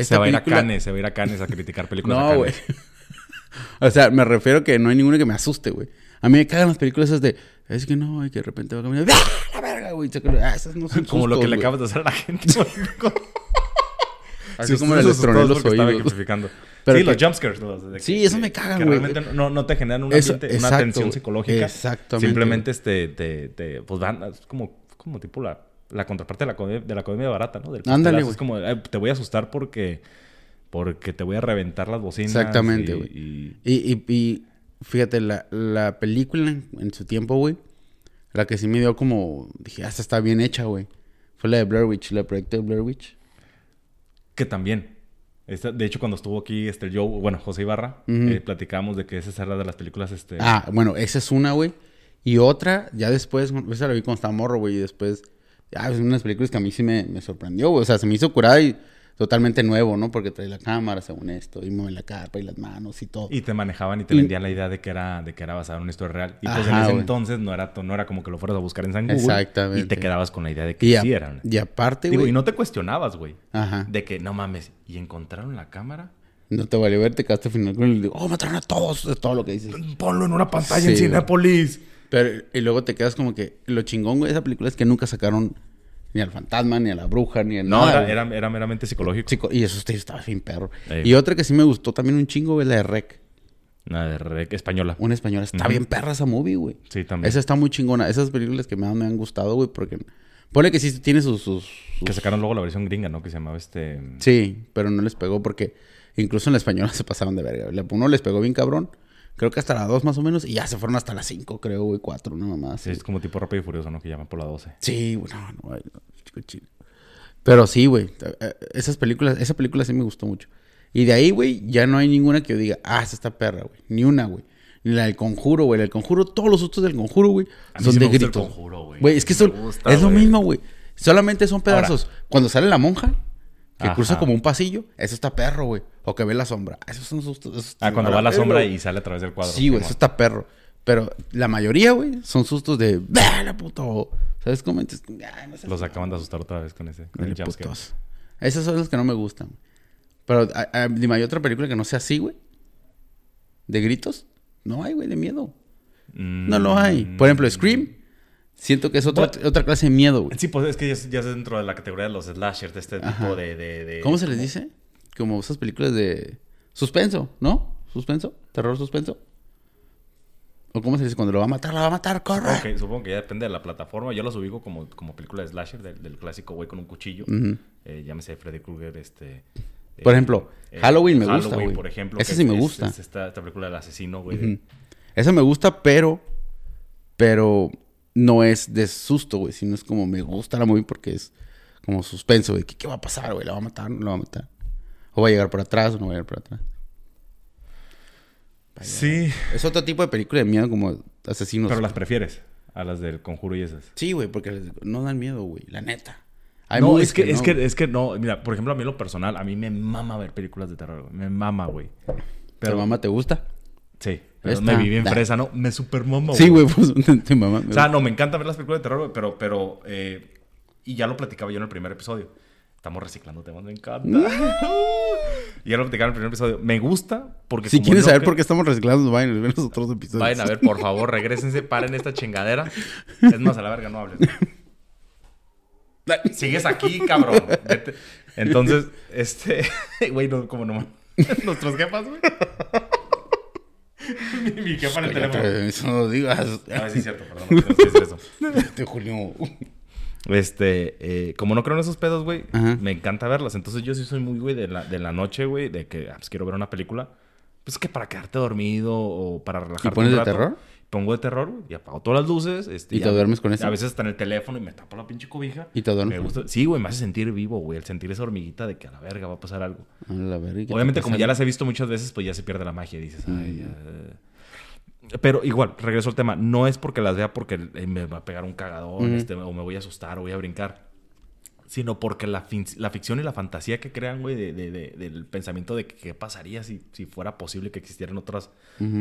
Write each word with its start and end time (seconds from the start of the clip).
Se 0.00 0.16
va 0.18 0.24
a 0.24 0.28
ir 0.28 0.36
a 0.36 0.40
película- 0.40 0.56
Cannes, 0.56 0.82
se 0.82 0.90
va 0.90 0.96
a 0.96 1.00
ir 1.00 1.06
a 1.06 1.14
Cannes 1.14 1.40
a 1.40 1.46
criticar 1.46 1.88
películas. 1.88 2.18
a 2.18 2.20
No, 2.32 2.36
güey. 2.38 2.52
O 3.80 3.90
sea, 3.90 4.10
me 4.10 4.22
refiero 4.24 4.62
que 4.64 4.78
no 4.78 4.90
hay 4.90 4.96
ninguna 4.96 5.16
que 5.16 5.24
me 5.24 5.32
asuste, 5.34 5.70
güey. 5.70 5.88
A 6.20 6.28
mí 6.28 6.36
me 6.38 6.46
cagan 6.46 6.68
las 6.68 6.78
películas 6.78 7.08
esas 7.08 7.20
de. 7.22 7.36
Es 7.68 7.86
que 7.86 7.96
no, 7.96 8.24
y 8.26 8.30
que 8.30 8.40
de 8.40 8.42
repente 8.42 8.76
va 8.76 8.82
caminando. 8.82 9.12
¡Ah, 9.14 9.50
la 9.54 9.60
verga, 9.60 9.92
güey! 9.92 10.10
Ah, 10.42 10.54
esas 10.54 10.76
no 10.76 10.88
son 10.88 11.04
Como 11.04 11.26
lo 11.26 11.36
que 11.36 11.46
sustos, 11.46 11.50
le 11.50 11.56
güey. 11.56 11.60
acabas 11.60 11.80
de 11.80 11.86
hacer 11.86 12.00
a 12.02 12.04
la 12.04 12.12
gente. 12.12 12.46
Así 14.58 14.72
Sí, 14.74 14.78
como 14.78 14.94
le 14.94 15.00
asustados 15.00 15.20
troné 15.34 15.48
los 15.48 15.64
oídos. 15.64 16.14
Pero 16.84 16.98
sí, 16.98 17.04
que- 17.04 17.10
los 17.12 17.22
jumpscares. 17.22 17.60
Sí, 18.04 18.24
eso 18.24 18.38
me 18.38 18.52
cagan, 18.52 18.78
que 18.78 18.84
güey. 18.84 18.98
realmente 19.00 19.32
no, 19.34 19.50
no 19.50 19.66
te 19.66 19.74
generan 19.76 20.04
un 20.04 20.12
Eso- 20.12 20.38
una 20.58 20.78
tensión 20.78 21.12
psicológica. 21.12 21.64
Exactamente, 21.66 22.26
Simplemente 22.26 22.70
este, 22.70 23.08
te, 23.08 23.48
te, 23.48 23.82
pues 23.82 23.98
van, 24.00 24.22
es 24.24 24.40
como, 24.46 24.76
como 24.96 25.18
tipo 25.18 25.42
la, 25.42 25.60
la 25.90 26.06
contraparte 26.06 26.44
de 26.44 26.46
la, 26.52 26.56
comedia, 26.56 26.80
de 26.80 26.94
la 26.94 27.02
comedia 27.02 27.28
barata, 27.28 27.60
¿no? 27.64 27.72
Del 27.72 27.82
Ándale, 27.86 28.22
güey. 28.22 28.30
Es 28.30 28.36
como, 28.36 28.56
"Ay, 28.56 28.80
te 28.88 28.98
voy 28.98 29.10
a 29.10 29.14
asustar 29.14 29.50
porque, 29.50 30.00
porque 30.70 31.12
te 31.12 31.24
voy 31.24 31.36
a 31.36 31.40
reventar 31.40 31.88
las 31.88 32.00
bocinas. 32.00 32.34
Exactamente, 32.36 32.94
güey. 32.94 33.08
y- 33.12 33.56
Y, 33.64 33.92
y, 33.92 34.04
y 34.14 34.44
fíjate, 34.82 35.20
la, 35.20 35.46
la 35.50 35.98
película 35.98 36.50
en, 36.78 36.92
su 36.94 37.04
tiempo, 37.04 37.34
güey, 37.36 37.56
la 38.32 38.46
que 38.46 38.58
sí 38.58 38.68
me 38.68 38.78
dio 38.78 38.94
como, 38.94 39.48
dije, 39.58 39.82
hasta 39.82 40.02
está 40.02 40.20
bien 40.20 40.40
hecha, 40.40 40.64
güey. 40.64 40.86
Fue 41.36 41.50
la 41.50 41.56
de 41.56 41.64
Blair 41.64 41.84
Witch, 41.86 42.12
la 42.12 42.22
proyecto 42.24 42.56
de 42.58 42.62
Blair 42.62 42.80
Witch. 42.82 43.16
Que 44.36 44.44
también. 44.46 44.94
Esta- 45.48 45.70
de 45.72 45.84
hecho, 45.84 45.98
cuando 45.98 46.14
estuvo 46.16 46.38
aquí 46.38 46.68
este, 46.68 46.90
Joe, 46.92 47.06
bueno, 47.20 47.38
José 47.38 47.62
Ibarra, 47.62 48.02
Ujú. 48.08 48.28
eh, 48.28 48.40
platicamos 48.40 48.96
de 48.96 49.06
que 49.06 49.18
esa 49.18 49.42
era 49.42 49.56
de 49.56 49.64
las 49.64 49.76
películas, 49.76 50.10
este... 50.12 50.38
Ah, 50.40 50.68
bueno, 50.72 50.96
esa 50.96 51.18
es 51.18 51.30
una, 51.30 51.52
güey. 51.52 51.72
Y 52.24 52.38
otra, 52.38 52.90
ya 52.92 53.10
después, 53.10 53.52
esa 53.70 53.86
la 53.88 53.94
vi 53.94 54.02
cuando 54.02 54.14
estaba 54.16 54.32
morro, 54.32 54.58
güey. 54.58 54.74
Y 54.74 54.78
después, 54.78 55.22
ah, 55.76 55.88
es 55.90 55.98
unas 56.00 56.22
películas 56.22 56.50
que 56.50 56.56
a 56.56 56.60
mí 56.60 56.72
sí 56.72 56.82
me, 56.82 57.04
me 57.04 57.20
sorprendió, 57.20 57.70
güey. 57.70 57.82
O 57.82 57.84
sea, 57.84 57.98
se 57.98 58.06
me 58.06 58.14
hizo 58.14 58.32
curada 58.32 58.60
y 58.60 58.76
totalmente 59.16 59.62
nuevo, 59.62 59.96
¿no? 59.96 60.10
Porque 60.10 60.30
trae 60.30 60.46
la 60.48 60.58
cámara, 60.58 61.00
según 61.00 61.30
esto, 61.30 61.64
y 61.64 61.70
mueve 61.70 61.92
la 61.92 62.02
carpa 62.02 62.38
y 62.38 62.42
las 62.42 62.58
manos 62.58 63.00
y 63.02 63.06
todo. 63.06 63.28
Y 63.30 63.40
te 63.40 63.54
manejaban 63.54 64.00
y 64.00 64.04
te 64.04 64.14
Y- 64.14 64.18
vendían 64.18 64.42
la 64.42 64.50
idea 64.50 64.68
de 64.68 64.80
que 64.80 64.90
era, 64.90 65.22
de 65.22 65.34
que 65.34 65.42
era 65.42 65.54
basado 65.54 65.78
en 65.78 65.84
una 65.84 65.90
historia 65.90 66.12
real. 66.12 66.38
Y 66.42 66.46
pues 66.46 66.66
en 66.66 66.72
Ajá, 66.74 66.82
ese 66.82 66.92
güey. 66.92 67.00
entonces 67.00 67.38
no 67.38 67.54
era, 67.54 67.72
no 67.82 67.94
era 67.94 68.06
como 68.06 68.22
que 68.22 68.30
lo 68.30 68.38
fueras 68.38 68.56
a 68.56 68.60
buscar 68.60 68.84
en 68.84 68.92
San 68.92 69.06
Google. 69.06 69.20
Exactamente. 69.22 69.80
Y 69.80 69.84
te 69.86 69.96
quedabas 69.96 70.30
con 70.30 70.44
la 70.44 70.50
idea 70.50 70.64
de 70.66 70.76
que 70.76 70.86
Y, 70.86 70.94
a- 70.96 71.02
sí 71.02 71.12
eran. 71.12 71.40
y 71.44 71.56
aparte, 71.56 72.10
Digo, 72.10 72.20
güey. 72.22 72.30
y 72.30 72.32
no 72.32 72.44
te 72.44 72.52
cuestionabas, 72.52 73.16
güey. 73.16 73.36
Ajá. 73.52 73.86
De 73.88 74.04
que, 74.04 74.18
no 74.18 74.34
mames, 74.34 74.72
¿y 74.86 74.98
encontraron 74.98 75.56
la 75.56 75.70
cámara? 75.70 76.10
No 76.48 76.66
te 76.66 76.76
valió 76.76 77.00
ver, 77.00 77.14
te 77.14 77.24
quedaste 77.24 77.48
al 77.48 77.52
final 77.52 77.74
con 77.74 77.84
el... 77.84 78.10
Oh, 78.12 78.28
mataron 78.28 78.54
a 78.54 78.60
todos, 78.60 79.08
todo 79.20 79.34
lo 79.34 79.44
que 79.44 79.52
dices. 79.52 79.74
Ponlo 79.98 80.26
en 80.26 80.32
una 80.32 80.48
pantalla 80.48 80.80
Sí, 80.80 80.88
en 80.88 80.92
güey. 80.94 81.02
Cinépolis. 81.08 81.80
Pero, 82.08 82.44
y 82.52 82.60
luego 82.60 82.84
te 82.84 82.94
quedas 82.94 83.16
como 83.16 83.34
que... 83.34 83.58
Lo 83.66 83.82
chingón, 83.82 84.18
güey, 84.18 84.28
de 84.30 84.34
esa 84.38 84.44
película 84.44 84.68
es 84.68 84.76
que 84.76 84.84
nunca 84.84 85.08
sacaron 85.08 85.56
ni 86.16 86.22
al 86.22 86.32
fantasma, 86.32 86.80
ni 86.80 86.90
a 86.90 86.94
la 86.96 87.06
bruja, 87.06 87.44
ni 87.44 87.58
a 87.58 87.62
No, 87.62 87.86
nada. 87.86 87.90
era, 87.92 88.00
güey. 88.00 88.12
era, 88.12 88.36
era 88.38 88.50
meramente 88.50 88.86
psicológico. 88.86 89.48
Y 89.52 89.62
eso 89.62 89.80
estaba 89.86 90.20
bien 90.22 90.40
perro. 90.40 90.70
Ey. 90.90 91.08
Y 91.08 91.14
otra 91.14 91.34
que 91.36 91.44
sí 91.44 91.52
me 91.54 91.62
gustó 91.62 91.92
también 91.92 92.16
un 92.16 92.26
chingo, 92.26 92.54
güey, 92.54 92.66
la 92.66 92.76
de 92.76 92.82
Rec. 92.82 93.20
Una 93.88 94.08
de 94.08 94.18
rec 94.18 94.52
española. 94.52 94.96
Una 94.98 95.14
española. 95.14 95.44
Está 95.44 95.68
bien 95.68 95.84
perra 95.84 96.10
esa 96.10 96.26
movie, 96.26 96.56
güey. 96.56 96.76
Sí, 96.88 97.04
también. 97.04 97.28
Esa 97.28 97.38
está 97.38 97.54
muy 97.54 97.70
chingona. 97.70 98.08
Esas 98.08 98.30
películas 98.30 98.66
que 98.66 98.74
más 98.74 98.92
me 98.96 99.04
han 99.04 99.16
gustado, 99.16 99.54
güey, 99.54 99.68
porque... 99.72 99.98
Pone 100.50 100.72
que 100.72 100.80
sí 100.80 100.98
tiene 100.98 101.22
sus... 101.22 101.42
sus- 101.42 101.68
sus- 101.98 102.04
Que 102.04 102.12
sacaron 102.12 102.40
luego 102.40 102.54
la 102.54 102.62
versión 102.62 102.84
gringa, 102.84 103.08
¿no? 103.08 103.22
Que 103.22 103.30
se 103.30 103.36
llamaba 103.36 103.56
este... 103.56 104.00
Sí, 104.18 104.64
pero 104.72 104.90
no 104.90 105.02
les 105.02 105.14
pegó 105.14 105.40
porque... 105.40 105.74
Incluso 106.16 106.50
en 106.50 106.54
la 106.54 106.58
española 106.58 106.88
se 106.92 107.04
pasaron 107.04 107.36
de 107.36 107.44
verga. 107.44 107.70
La 107.70 107.84
uno 107.88 108.08
les 108.08 108.22
pegó 108.22 108.40
bien 108.40 108.54
cabrón. 108.54 108.90
Creo 109.36 109.50
que 109.50 109.60
hasta 109.60 109.74
la 109.74 109.86
dos 109.86 110.02
más 110.02 110.16
o 110.18 110.22
menos. 110.22 110.44
Y 110.44 110.54
ya 110.54 110.66
se 110.66 110.78
fueron 110.78 110.96
hasta 110.96 111.14
las 111.14 111.26
cinco, 111.26 111.60
creo, 111.60 111.84
güey. 111.84 112.00
Cuatro, 112.00 112.34
una 112.34 112.46
mamá. 112.46 112.78
Sí, 112.78 112.90
es 112.90 113.02
como 113.02 113.20
tipo 113.20 113.38
rápido 113.38 113.62
y 113.62 113.64
furioso, 113.64 113.90
¿no? 113.90 114.00
Que 114.00 114.08
llaman 114.08 114.26
por 114.26 114.38
la 114.38 114.46
12. 114.46 114.72
Sí, 114.80 115.14
güey, 115.14 115.32
no, 115.32 115.70
no, 115.70 115.78
chico 116.24 116.40
chido. 116.40 116.66
Pero 117.42 117.66
sí, 117.66 117.86
güey, 117.86 118.06
eh, 118.06 118.36
eh, 118.40 118.54
esas 118.72 118.96
películas, 118.96 119.38
esa 119.38 119.54
película 119.54 119.84
sí 119.84 119.92
me 119.92 120.02
gustó 120.02 120.26
mucho. 120.26 120.48
Y 120.92 121.04
de 121.04 121.12
ahí, 121.12 121.30
güey, 121.30 121.62
ya 121.66 121.86
no 121.86 121.98
hay 121.98 122.08
ninguna 122.08 122.42
que 122.42 122.54
yo 122.54 122.58
diga, 122.58 122.78
ah, 122.82 123.02
esa 123.02 123.14
está 123.14 123.38
perra, 123.38 123.62
güey. 123.62 123.80
Ni 123.88 124.04
una, 124.04 124.24
güey. 124.24 124.44
Ni 124.82 124.94
la 124.94 125.04
del 125.04 125.14
conjuro, 125.16 125.64
güey. 125.64 125.78
La 125.78 125.82
del 125.82 125.90
conjuro, 125.90 126.24
todos 126.24 126.48
los 126.48 126.60
sustos 126.60 126.82
del 126.82 126.96
conjuro, 126.96 127.28
güey, 127.28 127.46
son 127.78 127.92
sí 127.92 127.98
de 127.98 128.08
gritos. 128.08 128.48
Güey. 129.00 129.16
Es 129.16 129.24
que 129.24 129.34
eso 129.34 129.50
gusta, 129.50 129.92
es 129.92 130.00
lo 130.00 130.08
güey. 130.08 130.20
mismo, 130.20 130.40
güey. 130.40 130.60
Solamente 130.94 131.46
son 131.46 131.60
pedazos. 131.60 132.08
Cuando 132.30 132.48
sale 132.48 132.68
la 132.68 132.78
monja, 132.78 133.14
que 133.78 133.86
Ajá. 133.86 133.94
cruza 133.94 134.18
como 134.18 134.32
un 134.32 134.40
pasillo, 134.40 134.84
eso 134.96 135.14
está 135.14 135.34
perro, 135.34 135.66
güey. 135.66 135.82
O 136.04 136.14
que 136.14 136.24
ve 136.24 136.34
la 136.34 136.44
sombra. 136.46 136.78
Esos 136.86 137.06
son 137.06 137.20
sustos. 137.22 137.52
esos- 137.56 137.76
Ah, 137.80 137.92
cuando 137.92 138.10
va 138.10 138.22
la 138.22 138.32
sombra 138.32 138.64
y 138.64 138.78
sale 138.78 138.98
a 139.00 139.02
través 139.02 139.22
del 139.22 139.32
cuadro. 139.32 139.52
Sí, 139.52 139.68
güey, 139.68 139.82
eso 139.82 139.90
está 139.90 140.16
perro. 140.16 140.46
Pero 140.84 141.10
la 141.32 141.48
mayoría, 141.48 141.92
güey, 141.92 142.20
son 142.22 142.44
sustos 142.44 142.78
de, 142.78 143.00
¡Vale, 143.08 143.52
puto! 143.54 144.10
¿Sabes 144.42 144.62
cómo? 144.62 144.80
Entonces, 144.80 145.04
ay, 145.34 145.48
no 145.48 145.56
seas 145.56 145.68
Los 145.68 145.82
acaban 145.82 146.08
de 146.10 146.16
asustar 146.16 146.40
otra 146.40 146.60
vez 146.60 146.72
con 146.72 146.86
ese. 146.88 147.08
Con 147.08 147.24
el 147.26 147.34
putos. 147.34 147.94
Esas 148.40 148.64
son 148.64 148.76
las 148.76 148.88
que 148.88 148.96
no 148.96 149.02
me 149.04 149.14
gustan. 149.14 149.48
Pero, 150.26 150.48
a- 150.54 150.68
a- 150.72 150.88
dime, 150.88 151.16
¿hay 151.16 151.22
otra 151.22 151.40
película 151.40 151.66
que 151.68 151.74
no 151.76 151.84
sea 151.84 151.96
así, 151.98 152.18
güey? 152.18 152.36
¿De 153.66 153.80
gritos? 153.80 154.26
No 154.64 154.84
hay, 154.84 154.94
güey, 154.94 155.08
de 155.08 155.16
miedo. 155.16 155.52
No 156.12 156.58
lo 156.58 156.78
hay. 156.78 157.04
Por 157.04 157.26
ejemplo, 157.28 157.50
Scream. 157.50 157.88
Siento 158.56 158.90
que 158.90 158.98
es 158.98 159.06
otra, 159.06 159.26
Bueno. 159.28 159.48
otra 159.48 159.64
clase 159.64 159.86
de 159.86 159.90
miedo, 159.90 160.22
güey. 160.22 160.38
Sí, 160.38 160.48
pues 160.48 160.66
es 160.66 160.76
que 160.76 160.86
ya 160.88 160.92
es, 160.94 161.10
ya 161.10 161.20
es 161.20 161.24
dentro 161.26 161.58
de 161.58 161.62
la 161.64 161.74
categoría 161.74 162.06
de 162.06 162.12
los 162.12 162.24
slashers, 162.26 162.72
de 162.74 162.80
este 162.80 162.96
Ajá. 162.96 163.16
tipo 163.22 163.36
de, 163.36 163.54
de, 163.54 163.84
de- 163.84 164.00
¿Cómo 164.00 164.16
se 164.18 164.26
les 164.26 164.40
dice? 164.40 164.68
Como 165.16 165.38
esas 165.40 165.58
películas 165.58 165.92
de 165.94 166.38
suspenso, 166.72 167.28
¿no? 167.40 167.74
¿Suspenso? 167.92 168.34
¿Terror 168.52 168.76
suspenso? 168.76 169.18
¿O 170.72 170.82
cómo 170.82 170.98
se 170.98 171.04
dice? 171.04 171.16
Cuando 171.16 171.32
lo 171.32 171.38
va 171.38 171.46
a 171.46 171.48
matar, 171.48 171.72
la 171.72 171.80
va 171.80 171.86
a 171.86 171.90
matar, 171.90 172.22
corre. 172.22 172.40
Supongo 172.48 172.62
que, 172.62 172.78
supongo 172.78 173.02
que 173.04 173.10
ya 173.10 173.16
depende 173.16 173.46
de 173.46 173.50
la 173.50 173.62
plataforma. 173.62 174.12
Yo 174.12 174.22
los 174.22 174.36
ubico 174.36 174.60
como, 174.62 174.88
como 174.90 175.16
película 175.16 175.42
de 175.42 175.48
slasher, 175.48 175.80
del, 175.82 176.02
del 176.02 176.18
clásico 176.18 176.54
güey 176.54 176.68
con 176.68 176.78
un 176.78 176.84
cuchillo. 176.84 177.24
Eh, 177.86 178.04
llámese 178.06 178.36
Freddy 178.36 178.60
Krueger, 178.60 178.94
este... 178.98 179.42
eh, 179.96 180.02
Por 180.02 180.12
ejemplo, 180.12 180.50
Halloween 180.80 181.18
me 181.20 181.24
gusta, 181.26 181.42
Halloween, 181.48 181.64
güey. 181.68 181.76
por 181.76 181.86
ejemplo. 181.86 182.20
Esa 182.20 182.34
sí 182.34 182.44
me 182.44 182.54
es- 182.54 182.60
gusta. 182.60 182.88
es 182.88 182.98
esta, 182.98 183.28
esta 183.28 183.40
película 183.40 183.66
del 183.68 183.76
asesino, 183.76 184.22
güey. 184.22 184.60
Esa 185.14 185.32
me 185.32 185.40
gusta, 185.40 185.82
pero. 185.82 186.20
Pero 187.16 187.70
no 188.16 188.42
es 188.42 188.72
de 188.72 188.86
susto, 188.88 189.38
güey. 189.38 189.52
Sino 189.52 189.74
es 189.74 189.84
como 189.84 190.06
me 190.06 190.22
gusta 190.22 190.58
la 190.58 190.64
movie 190.66 190.82
porque 190.82 191.14
es 191.14 191.32
como 191.84 192.02
suspenso, 192.02 192.52
güey. 192.54 192.64
¿Qué, 192.64 192.74
qué 192.76 192.88
va 192.88 192.94
a 192.94 193.00
pasar, 193.00 193.34
güey? 193.34 193.46
¿La 193.46 193.52
va 193.52 193.58
a 193.58 193.60
matar? 193.60 193.90
¿No 193.90 194.00
la 194.00 194.10
va 194.10 194.14
a 194.14 194.18
matar? 194.18 194.48
¿O 195.12 195.22
va 195.22 195.28
a 195.28 195.30
llegar 195.30 195.50
por 195.50 195.60
atrás 195.60 195.94
o 195.94 195.98
no 195.98 196.06
va 196.06 196.12
a 196.12 196.14
llegar 196.14 196.26
por 196.26 196.38
atrás? 196.38 196.60
Sí, 198.80 199.30
Es 199.54 199.64
otro 199.64 199.82
tipo 199.84 200.02
de 200.02 200.08
película 200.08 200.40
de 200.40 200.44
miedo 200.44 200.68
como 200.68 201.02
asesinos. 201.26 201.68
pero 201.70 201.80
las 201.80 201.94
prefieres 201.94 202.42
a 202.74 202.84
las 202.84 203.00
del 203.00 203.22
conjuro 203.22 203.56
y 203.56 203.62
esas. 203.62 203.84
Sí, 203.94 204.12
güey, 204.12 204.28
porque 204.28 204.70
no 204.82 205.02
dan 205.02 205.18
miedo, 205.18 205.42
güey. 205.44 205.64
La 205.68 205.80
neta. 205.80 206.20
Hay 206.68 206.80
no, 206.82 206.98
es 206.98 207.12
que, 207.14 207.30
es 207.30 207.38
no, 207.38 207.42
que, 207.44 207.54
güey. 207.54 207.64
es 207.64 207.74
que 207.74 207.86
no, 207.86 208.18
mira, 208.18 208.42
por 208.42 208.52
ejemplo, 208.52 208.72
a 208.74 208.76
mí 208.76 208.84
lo 208.84 208.98
personal, 208.98 209.36
a 209.36 209.44
mí 209.44 209.56
me 209.56 209.70
mama 209.70 210.18
ver 210.18 210.32
películas 210.34 210.68
de 210.68 210.76
terror, 210.76 211.02
güey. 211.02 211.14
Me 211.14 211.30
mama, 211.30 211.66
güey. 211.66 211.88
¿Pero 212.06 212.18
Pero, 212.58 212.76
mamá 212.76 213.00
te 213.00 213.08
gusta? 213.08 213.46
sí, 214.00 214.20
pero 214.46 214.60
me 214.62 214.76
viví 214.76 214.96
en 214.96 215.04
da. 215.04 215.10
fresa, 215.10 215.36
¿no? 215.36 215.50
Me 215.52 215.70
super 215.72 216.04
mama, 216.04 216.34
Sí, 216.34 216.48
güey, 216.48 216.66
pues 216.66 216.92
mamá. 217.36 217.62
O 217.68 217.72
sea, 217.72 217.88
no, 217.88 218.00
me 218.00 218.10
encanta 218.10 218.38
ver 218.38 218.46
las 218.46 218.56
películas 218.56 218.80
de 218.80 218.82
terror, 218.84 218.98
güey, 218.98 219.10
pero, 219.12 219.38
pero, 219.38 219.80
eh, 219.86 220.34
y 220.84 220.94
ya 220.94 221.06
lo 221.06 221.16
platicaba 221.16 221.50
yo 221.50 221.58
en 221.58 221.64
el 221.64 221.68
primer 221.68 221.92
episodio. 221.92 222.30
Estamos 222.76 223.02
reciclando 223.02 223.42
temas, 223.42 223.64
me 223.64 223.72
encanta. 223.72 224.08
y 225.64 225.70
ya 225.70 225.76
lo 225.76 225.84
platicaba 225.84 226.08
en 226.08 226.10
el 226.10 226.14
primer 226.14 226.28
episodio. 226.28 226.58
Me 226.62 226.78
gusta 226.78 227.36
porque 227.48 227.68
si 227.68 227.80
no 227.80 228.00
saber 228.00 228.22
por 228.22 228.36
qué 228.36 228.42
estamos 228.42 228.64
reciclando, 228.64 229.10
vayan 229.10 229.36
a 229.36 229.40
ver 229.40 229.56
los 229.56 229.66
otros 229.66 229.90
episodios. 229.90 230.20
Vayan 230.20 230.40
a 230.40 230.44
ver, 230.44 230.60
por 230.60 230.80
favor, 230.80 231.10
regresense, 231.10 231.62
paren 231.62 231.94
esta 231.94 232.14
chingadera. 232.14 232.70
Es 233.20 233.40
más, 233.40 233.58
a 233.58 233.62
la 233.62 233.70
verga, 233.70 233.88
no 233.88 233.98
hables. 233.98 234.18
Sigues 236.32 236.64
aquí, 236.64 237.00
cabrón. 237.00 237.42
Vete. 237.68 237.94
Entonces, 238.36 238.86
este, 239.12 239.66
güey, 240.12 240.28
no, 240.28 240.46
como 240.46 240.64
no 240.64 240.86
Nuestros 241.44 241.76
jefas, 241.76 242.04
güey. 242.06 242.20
Mi, 244.42 244.62
mi 244.62 244.78
jefa 244.78 245.00
en 245.00 245.04
el 245.06 245.12
teléfono. 245.12 245.44
Eso 245.44 245.86
no 245.86 245.92
lo 245.98 246.08
digas. 246.08 246.60
Ah, 246.72 246.88
sí, 246.88 246.98
es 246.98 247.04
cierto, 247.04 247.24
perdón. 247.24 247.46
No 247.50 247.62
tienes 247.62 247.76
que 247.76 247.84
decir 247.84 248.02
eso. 248.02 248.18
Este 248.58 248.84
Julio. 248.84 249.32
Este, 250.28 250.96
eh, 251.00 251.34
como 251.34 251.54
no 251.54 251.62
creo 251.62 251.76
en 251.76 251.80
esos 251.80 251.96
pedos, 251.96 252.24
güey, 252.24 252.44
me 252.52 252.90
encanta 252.90 253.28
verlas. 253.28 253.54
Entonces 253.54 253.82
yo 253.82 253.94
sí 253.94 254.04
soy 254.04 254.20
muy, 254.20 254.38
güey, 254.38 254.54
de 254.54 254.68
la, 254.68 254.84
de 254.84 254.98
la 254.98 255.12
noche, 255.12 255.44
güey, 255.44 255.68
de 255.68 255.86
que 255.86 256.08
ah, 256.10 256.14
pues, 256.16 256.30
quiero 256.30 256.46
ver 256.46 256.54
una 256.54 256.70
película. 256.70 257.10
Pues 257.64 257.78
que 257.78 257.88
para 257.88 258.08
quedarte 258.08 258.38
dormido 258.38 258.94
o 258.94 259.42
para 259.42 259.60
relajarte. 259.60 259.90
pones 259.90 260.12
un 260.12 260.18
de 260.18 260.24
terror? 260.24 260.56
Pongo 260.90 261.12
de 261.12 261.18
terror, 261.18 261.50
güey, 261.50 261.62
y 261.68 261.74
apago 261.74 262.00
todas 262.00 262.20
las 262.20 262.28
luces. 262.28 262.68
Este, 262.68 262.96
¿Y 262.96 263.00
te 263.00 263.08
duermes 263.10 263.40
con 263.40 263.52
eso? 263.52 263.66
A 263.66 263.70
veces 263.70 263.88
está 263.88 264.02
en 264.02 264.08
el 264.08 264.16
teléfono 264.16 264.56
y 264.56 264.60
me 264.60 264.72
tapo 264.72 264.96
la 264.96 265.06
pinche 265.06 265.28
cobija. 265.28 265.66
¿Y 265.74 265.82
te 265.82 265.90
duermes 265.90 266.16
Me 266.18 266.22
gusta. 266.24 266.42
Sí, 266.46 266.64
güey, 266.64 266.80
me 266.80 266.88
hace 266.88 267.00
sentir 267.00 267.32
vivo, 267.32 267.58
güey. 267.58 267.76
El 267.78 267.84
sentir 267.84 268.10
esa 268.12 268.22
hormiguita 268.22 268.66
de 268.68 268.78
que 268.78 268.86
a 268.86 268.92
la 268.92 269.00
verga 269.00 269.26
va 269.26 269.34
a 269.34 269.40
pasar 269.40 269.62
algo. 269.62 269.84
A 270.08 270.12
la 270.12 270.38
verga, 270.38 270.60
¿y 270.60 270.64
qué 270.64 270.68
te 270.68 270.74
Obviamente, 270.74 271.02
como 271.02 271.16
ya 271.16 271.26
las 271.26 271.40
he 271.40 271.44
visto 271.44 271.64
muchas 271.64 271.88
veces, 271.88 272.12
pues 272.12 272.24
ya 272.24 272.34
se 272.34 272.42
pierde 272.44 272.64
la 272.64 272.72
magia. 272.72 273.00
Dices, 273.00 273.26
Mm. 273.26 273.38
ay, 273.38 273.56
ya. 273.58 275.18
Pero 275.20 275.44
igual, 275.44 275.74
regreso 275.78 276.08
al 276.08 276.14
tema. 276.14 276.34
No 276.36 276.66
es 276.66 276.78
porque 276.78 277.00
las 277.00 277.16
vea 277.16 277.32
porque 277.32 277.68
eh, 277.74 277.86
me 277.86 278.06
va 278.06 278.18
a 278.18 278.24
pegar 278.24 278.44
un 278.44 278.54
cagadón 278.54 279.14
este, 279.14 279.34
o 279.34 279.52
me 279.52 279.62
voy 279.62 279.76
a 279.76 279.78
asustar 279.78 280.18
o 280.18 280.22
voy 280.22 280.32
a 280.32 280.36
brincar. 280.36 280.85
Sino 281.68 281.98
porque 281.98 282.26
la, 282.26 282.42
ficción 282.42 283.18
y 283.18 283.22
la 283.22 283.32
fantasía 283.32 283.80
que 283.80 283.90
crean, 283.90 284.22
güey, 284.22 284.36
de, 284.36 284.52
de- 284.52 284.70
de- 284.70 284.94
del 284.96 285.26
pensamiento 285.26 285.74
de 285.74 285.86
que 285.86 285.96
qué 285.96 286.14
pasaría 286.14 286.62
si, 286.62 286.80
si 286.92 287.06
fuera 287.06 287.38
posible 287.38 287.70
que 287.70 287.78
existieran 287.80 288.16
otras, 288.18 288.50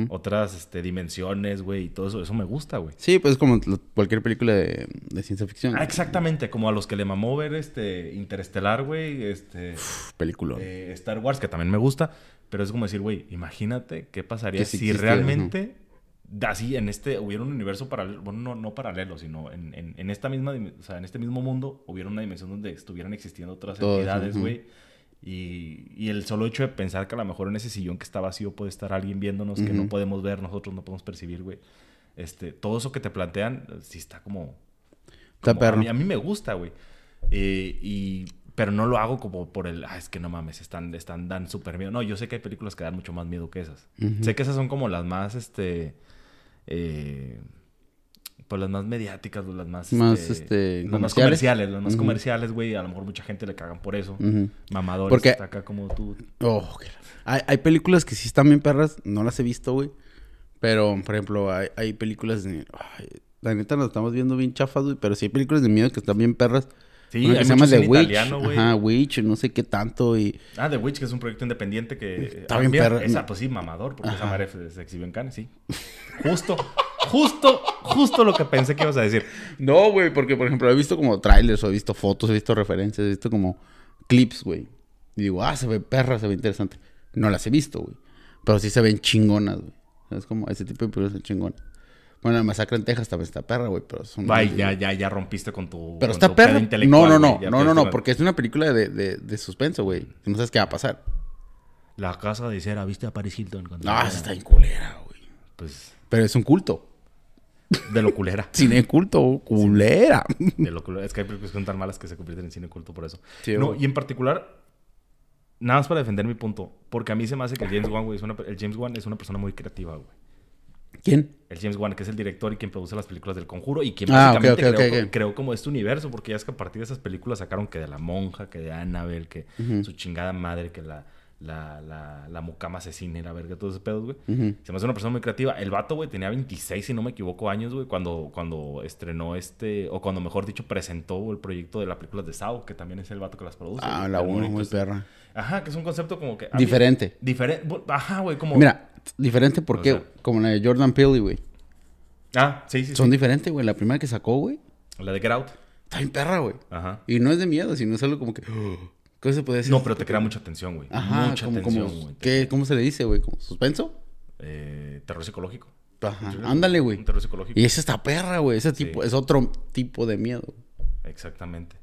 otras 0.09 0.55
este, 0.55 0.81
dimensiones, 0.81 1.61
güey, 1.61 1.83
y 1.85 1.89
todo 1.89 2.07
eso. 2.07 2.21
Eso 2.21 2.33
me 2.33 2.43
gusta, 2.43 2.77
güey. 2.79 2.95
Sí, 2.97 3.19
pues 3.19 3.33
es 3.33 3.37
como 3.37 3.59
cualquier 3.93 4.21
película 4.21 4.53
de, 4.53 4.87
ciencia 5.23 5.45
ficción. 5.47 5.75
Ah, 5.77 5.83
exactamente, 5.83 6.49
como 6.49 6.67
a 6.69 6.71
los 6.71 6.87
que 6.87 6.95
le 6.95 7.05
mamó 7.05 7.35
ver 7.37 7.53
este 7.53 8.13
Interestelar, 8.13 8.83
güey, 8.83 9.23
este 9.25 9.75
película. 10.17 10.55
eh, 10.59 10.91
Star 10.93 11.19
Wars, 11.19 11.39
que 11.39 11.47
también 11.47 11.69
me 11.69 11.77
gusta, 11.77 12.11
pero 12.49 12.63
es 12.63 12.71
como 12.71 12.85
decir, 12.85 13.01
güey, 13.01 13.25
imagínate 13.29 14.07
qué 14.11 14.23
pasaría 14.23 14.61
Que 14.61 14.65
si 14.65 14.91
realmente 14.93 15.75
así 16.41 16.75
en 16.75 16.89
este 16.89 17.19
hubiera 17.19 17.43
un 17.43 17.51
universo 17.53 17.87
paralelo, 17.89 18.21
bueno, 18.21 18.39
no, 18.39 18.55
no 18.55 18.73
paralelo, 18.75 19.17
sino 19.17 19.51
en, 19.51 19.73
en- 19.73 19.93
en 19.97 20.09
esta 20.09 20.27
misma, 20.29 20.53
o 20.79 20.83
sea, 20.83 20.97
en 20.97 21.05
este 21.05 21.19
mismo 21.19 21.41
mundo 21.41 21.83
hubiera 21.87 22.09
una 22.09 22.21
dimensión 22.21 22.49
donde 22.49 22.71
estuvieran 22.71 23.13
existiendo 23.13 23.53
otras 23.53 23.79
entidades, 23.97 24.35
güey. 24.41 24.63
Y, 25.21 25.91
y 25.95 26.09
el 26.09 26.25
solo 26.25 26.45
hecho 26.45 26.63
de 26.63 26.69
pensar 26.69 27.07
que 27.07 27.15
a 27.15 27.17
lo 27.17 27.25
mejor 27.25 27.47
en 27.47 27.55
ese 27.55 27.69
sillón 27.69 27.97
que 27.97 28.03
está 28.03 28.21
vacío 28.21 28.51
puede 28.55 28.69
estar 28.69 28.93
alguien 28.93 29.19
viéndonos 29.19 29.59
que 29.59 29.73
no 29.73 29.87
podemos 29.89 30.21
ver, 30.21 30.41
nosotros 30.41 30.75
no 30.75 30.83
podemos 30.85 31.01
percibir, 31.03 31.41
güey. 31.41 31.57
Este, 32.15 32.51
todo 32.53 32.77
eso 32.77 32.91
que 32.91 32.99
te 32.99 33.09
plantean, 33.09 33.65
sí 33.81 33.97
está 33.97 34.21
como... 34.21 34.55
Está 35.35 35.51
como- 35.53 35.59
perro. 35.59 35.77
A 35.77 35.79
mí, 35.79 35.87
a 35.87 35.93
mí 35.93 36.03
me 36.03 36.15
gusta, 36.15 36.53
güey. 36.53 36.71
Eh, 37.31 37.79
y, 37.81 38.25
pero 38.53 38.71
no 38.71 38.85
lo 38.85 38.97
hago 38.99 39.17
como 39.19 39.51
por 39.51 39.65
el, 39.67 39.83
ah, 39.85 39.97
es 39.97 40.09
que 40.09 40.19
no 40.19 40.29
mames, 40.29 40.61
están, 40.61 40.93
están, 40.93 41.27
dan 41.27 41.49
súper 41.49 41.77
miedo. 41.79 41.89
No, 41.91 42.01
yo 42.03 42.17
sé 42.17 42.27
que 42.27 42.35
hay 42.35 42.41
películas 42.41 42.75
que 42.75 42.83
dan 42.83 42.93
mucho 42.95 43.11
más 43.11 43.25
miedo 43.25 43.49
que 43.49 43.61
esas. 43.61 43.89
Sé 44.21 44.35
que 44.35 44.43
esas 44.43 44.55
son 44.55 44.67
como 44.67 44.89
las 44.89 45.05
más, 45.05 45.33
este, 45.33 45.95
eh, 46.67 47.39
Pues 48.47 48.59
las 48.59 48.69
más 48.69 48.85
mediáticas, 48.85 49.43
güey, 49.43 49.57
las 49.57 49.67
más... 49.67 49.91
Más, 49.93 50.29
este, 50.29 50.83
las 50.87 50.99
más 51.01 51.13
comerciales. 51.13 51.69
Las 51.69 51.81
más 51.81 51.95
comerciales, 51.95 52.51
güey. 52.51 52.75
A 52.75 52.83
lo 52.83 52.89
mejor 52.89 53.03
mucha 53.05 53.23
gente 53.23 53.45
le 53.47 53.55
cagan 53.55 53.81
por 53.81 53.95
eso. 53.95 54.13
Ujú. 54.19 54.49
Mamadores. 54.71 55.09
Porque- 55.09 55.29
está 55.29 55.45
acá 55.45 55.63
como 55.65 55.87
tú. 55.87 56.15
Oh, 56.41 56.77
qué 56.79 56.87
hay, 57.27 57.41
hay 57.47 57.57
películas 57.57 58.05
que 58.05 58.13
sí 58.13 58.27
están 58.27 58.47
bien 58.47 58.59
perras, 58.59 58.97
no 59.03 59.23
las 59.23 59.39
he 59.39 59.43
visto, 59.43 59.73
güey. 59.73 59.89
Pero, 60.59 60.95
por 61.03 61.15
ejemplo, 61.15 61.51
hay, 61.51 61.69
hay 61.75 61.93
películas 61.93 62.43
de... 62.43 62.65
ay, 62.71 63.07
la 63.41 63.55
neta 63.55 63.75
nos 63.75 63.87
estamos 63.87 64.13
viendo 64.13 64.37
bien 64.37 64.53
chafas, 64.53 64.83
güey. 64.83 64.95
Pero 64.95 65.15
sí 65.15 65.25
hay 65.25 65.29
películas 65.29 65.63
de 65.63 65.69
miedo 65.69 65.89
que 65.91 65.99
están 65.99 66.17
bien 66.17 66.35
perras. 66.35 66.67
Sí, 67.09 67.27
que 67.27 67.35
se 67.37 67.43
llama 67.45 67.67
The 67.67 67.79
Witch. 67.79 68.01
italiano. 68.09 68.49
Ajá, 68.49 68.75
Witch, 68.75 69.19
no 69.19 69.35
sé 69.35 69.51
qué 69.51 69.63
tanto. 69.63 70.17
Y 70.17 70.39
Ah, 70.57 70.69
The 70.69 70.77
Witch, 70.77 70.99
que 70.99 71.05
es 71.05 71.11
un 71.11 71.19
proyecto 71.19 71.45
independiente 71.45 71.97
que... 71.97 72.25
Está 72.41 72.55
ah, 72.55 72.59
bien 72.59 72.71
perra. 72.71 73.03
Esa, 73.03 73.25
pues 73.25 73.39
sí, 73.39 73.47
mamador, 73.47 73.95
porque 73.95 74.09
esa 74.09 74.23
Ajá. 74.23 74.31
madre 74.31 74.47
se, 74.47 74.69
se 74.69 74.81
exhibió 74.81 75.05
en 75.05 75.11
Cannes, 75.11 75.33
sí. 75.35 75.47
Justo, 76.23 76.57
justo, 77.07 77.61
justo 77.83 78.23
lo 78.23 78.33
que 78.33 78.45
pensé 78.45 78.75
que 78.75 78.83
ibas 78.83 78.97
a 78.97 79.01
decir. 79.01 79.25
No, 79.59 79.91
güey, 79.91 80.13
porque 80.13 80.35
por 80.35 80.47
ejemplo 80.47 80.69
he 80.69 80.75
visto 80.75 80.95
como 80.97 81.19
trailers, 81.21 81.63
o 81.63 81.67
he 81.69 81.71
visto 81.71 81.93
fotos, 81.93 82.29
he 82.29 82.33
visto 82.33 82.53
referencias, 82.55 83.05
he 83.05 83.09
visto 83.09 83.29
como 83.29 83.57
clips, 84.07 84.43
güey. 84.43 84.67
Y 85.15 85.23
digo, 85.23 85.43
ah, 85.43 85.55
se 85.55 85.67
ve 85.67 85.79
perra, 85.79 86.19
se 86.19 86.27
ve 86.27 86.33
interesante. 86.33 86.77
No 87.13 87.29
las 87.29 87.45
he 87.47 87.49
visto, 87.49 87.79
güey. 87.79 87.95
Pero 88.43 88.59
sí 88.59 88.69
se 88.69 88.81
ven 88.81 88.99
chingonas, 88.99 89.57
güey. 89.59 89.73
Es 90.11 90.25
como 90.25 90.47
ese 90.49 90.65
tipo 90.65 90.85
de 90.85 90.91
películas 90.91 91.13
son 91.13 91.21
chingonas. 91.21 91.61
Bueno, 92.25 92.39
la 92.39 92.43
masacre 92.43 92.75
en 92.75 92.83
Texas 92.83 93.07
también 93.07 93.25
está 93.25 93.43
perra, 93.43 93.67
güey, 93.67 93.83
pero 93.87 94.03
son... 94.03 94.25
Ay, 94.31 94.55
ya, 94.57 94.73
ya, 94.73 94.91
ya 94.93 95.09
rompiste 95.09 95.51
con 95.51 95.69
tu. 95.69 95.97
Pero 95.99 96.11
con 96.11 96.15
está 96.15 96.29
tu 96.29 96.35
perra. 96.35 96.59
No, 96.87 97.07
no, 97.07 97.19
no, 97.19 97.39
no, 97.39 97.63
no, 97.63 97.73
no, 97.75 97.91
porque 97.91 98.09
es 98.09 98.19
una 98.19 98.35
película 98.35 98.73
de, 98.73 98.89
de, 98.89 99.17
de 99.17 99.37
suspenso, 99.37 99.83
güey. 99.83 100.07
No 100.25 100.33
sabes 100.33 100.49
qué 100.49 100.57
va 100.57 100.65
a 100.65 100.69
pasar. 100.69 101.03
La 101.97 102.17
casa 102.17 102.49
de 102.49 102.59
cera, 102.59 102.83
¿viste 102.83 103.05
a 103.05 103.13
Paris 103.13 103.37
Hilton? 103.37 103.67
cuando 103.67 103.87
No, 103.87 104.07
esa 104.07 104.17
está 104.17 104.33
en 104.33 104.41
culera, 104.41 105.01
güey. 105.05 105.21
Pues, 105.55 105.93
Pero 106.09 106.25
es 106.25 106.35
un 106.35 106.41
culto. 106.41 106.89
de 107.93 108.01
lo 108.01 108.15
culera. 108.15 108.49
Cine 108.53 108.83
culto, 108.87 109.43
culera. 109.45 110.25
De 110.39 110.71
lo 110.71 110.83
culera. 110.83 111.05
Es 111.05 111.13
que 111.13 111.21
hay 111.21 111.27
películas 111.27 111.51
que 111.51 111.57
son 111.57 111.65
tan 111.65 111.77
malas 111.77 111.99
que 111.99 112.07
se 112.07 112.17
convierten 112.17 112.45
en 112.45 112.51
cine 112.51 112.67
culto 112.67 112.91
por 112.91 113.05
eso. 113.05 113.19
Sí, 113.43 113.55
no, 113.55 113.75
y 113.75 113.85
en 113.85 113.93
particular, 113.93 114.63
nada 115.59 115.81
más 115.81 115.87
para 115.87 115.99
defender 115.99 116.25
mi 116.25 116.33
punto. 116.33 116.71
Porque 116.89 117.11
a 117.11 117.15
mí 117.15 117.27
se 117.27 117.35
me 117.35 117.43
hace 117.43 117.55
que 117.55 117.65
el 117.65 117.69
James 117.69 117.87
Wan, 117.87 118.05
güey, 118.05 118.17
es 118.17 118.23
una, 118.23 118.35
el 118.47 118.57
James 118.57 118.77
Wan 118.77 118.97
es 118.97 119.05
una 119.05 119.15
persona 119.15 119.37
muy 119.37 119.53
creativa, 119.53 119.95
güey. 119.95 120.24
¿Quién? 121.03 121.31
El 121.49 121.59
James 121.59 121.77
Wan, 121.77 121.93
que 121.93 122.03
es 122.03 122.09
el 122.09 122.15
director 122.15 122.51
y 122.51 122.57
quien 122.57 122.71
produce 122.71 122.95
las 122.95 123.05
películas 123.05 123.35
del 123.35 123.45
Conjuro 123.47 123.83
y 123.83 123.93
quien 123.93 124.11
Ah, 124.11 124.33
básicamente 124.33 124.61
creó, 124.61 124.99
ok, 125.01 125.05
ok. 125.05 125.11
creó 125.11 125.35
como 125.35 125.53
este 125.53 125.69
universo, 125.69 126.09
porque 126.09 126.31
ya 126.31 126.37
es 126.37 126.45
que 126.45 126.51
a 126.51 126.57
partir 126.57 126.79
de 126.79 126.85
esas 126.85 126.99
películas 126.99 127.39
sacaron 127.39 127.67
que 127.67 127.79
de 127.79 127.87
la 127.87 127.97
monja, 127.99 128.49
que 128.49 128.59
de 128.59 128.71
Annabelle, 128.71 129.27
que 129.27 129.45
su 129.83 129.91
chingada 129.93 130.33
madre, 130.33 130.71
que 130.71 130.81
la, 130.81 131.05
la, 131.39 131.81
la, 131.81 132.27
la 132.29 132.41
mucama 132.41 132.79
asesina 132.79 133.19
y 133.19 133.21
la 133.21 133.31
verga, 133.31 133.55
todos 133.57 133.73
esos 133.75 133.83
pedos, 133.83 134.03
güey. 134.05 134.17
Ujú. 134.27 134.55
Se 134.63 134.71
me 134.71 134.77
hace 134.77 134.85
una 134.85 134.93
persona 134.93 135.11
muy 135.11 135.21
creativa. 135.21 135.51
El 135.53 135.69
vato, 135.69 135.95
güey, 135.95 136.09
tenía 136.09 136.29
26, 136.29 136.83
si 136.83 136.93
no 136.93 137.03
me 137.03 137.11
equivoco, 137.11 137.49
años, 137.49 137.73
güey, 137.73 137.85
cuando, 137.85 138.31
cuando 138.33 138.81
estrenó 138.83 139.35
este, 139.35 139.87
o 139.91 140.01
cuando 140.01 140.21
mejor 140.21 140.45
dicho, 140.47 140.63
presentó 140.65 141.31
el 141.31 141.37
proyecto 141.37 141.79
de 141.79 141.85
las 141.85 141.97
películas 141.97 142.25
de 142.25 142.33
Sao, 142.33 142.65
que 142.65 142.73
también 142.73 142.99
es 142.99 143.11
el 143.11 143.19
vato 143.19 143.37
que 143.37 143.45
las 143.45 143.55
produce. 143.55 143.81
Ah, 143.85 144.07
la 144.07 144.21
uno, 144.21 144.49
muy 144.49 144.65
perra. 144.65 145.05
Ajá, 145.35 145.63
que 145.63 145.69
es 145.69 145.75
un 145.75 145.83
concepto 145.83 146.17
como 146.19 146.37
que... 146.37 146.49
Diferente. 146.57 147.17
Diferente. 147.21 147.67
Ajá, 147.89 148.21
güey, 148.21 148.37
como... 148.37 148.55
Mira, 148.55 148.89
diferente 149.17 149.61
porque, 149.61 149.93
O 149.93 149.99
sea- 149.99 150.05
como 150.21 150.39
la 150.39 150.49
de 150.49 150.61
Jordan 150.65 150.93
Peele, 150.93 151.19
güey. 151.19 151.39
Ah, 152.35 152.65
sí, 152.67 152.85
sí, 152.85 152.95
Son 152.95 153.05
sí. 153.07 153.11
diferentes, 153.13 153.51
güey. 153.51 153.65
La 153.65 153.73
primera 153.73 153.97
que 153.99 154.07
sacó, 154.07 154.37
güey, 154.37 154.59
La 154.99 155.11
de 155.13 155.19
Get 155.19 155.31
Out. 155.31 155.47
está 155.83 155.97
bien 155.99 156.09
perra, 156.09 156.39
güey. 156.39 156.55
Ajá. 156.69 157.01
Y 157.07 157.19
no 157.19 157.31
es 157.31 157.37
de 157.39 157.45
miedo, 157.47 157.75
sino 157.75 157.95
es 157.95 158.03
algo 158.03 158.19
como 158.19 158.33
que... 158.33 158.41
¿Cómo 159.21 159.33
se 159.33 159.41
puede 159.43 159.57
decir? 159.57 159.71
No, 159.71 159.81
pero 159.81 159.95
te 159.95 160.05
crea 160.05 160.19
mucha 160.19 160.39
tensión, 160.43 160.75
güey. 160.75 160.87
Ajá, 160.91 161.27
mucha 161.29 161.45
como, 161.45 161.61
tensión, 161.61 161.87
como- 161.89 162.01
güey. 162.03 162.15
¿qué, 162.19 162.47
¿Cómo 162.49 162.65
se 162.65 162.75
le 162.75 162.81
dice, 162.81 163.05
güey? 163.05 163.21
¿Como 163.21 163.39
suspenso? 163.39 163.93
Eh, 164.39 165.01
terror 165.05 165.23
psicológico. 165.23 165.67
Ajá, 166.01 166.35
ándale, 166.43 166.79
güey. 166.81 166.97
Un 166.99 167.05
terror 167.05 167.21
psicológico. 167.21 167.59
Y 167.59 167.65
esa 167.65 167.79
está 167.79 168.03
perra, 168.03 168.37
güey. 168.39 168.57
Ese 168.59 168.71
tipo, 168.73 169.01
Sí. 169.01 169.07
es 169.07 169.13
otro 169.13 169.51
tipo 169.71 170.05
de 170.05 170.17
miedo. 170.17 170.53
Exactamente. 171.03 171.77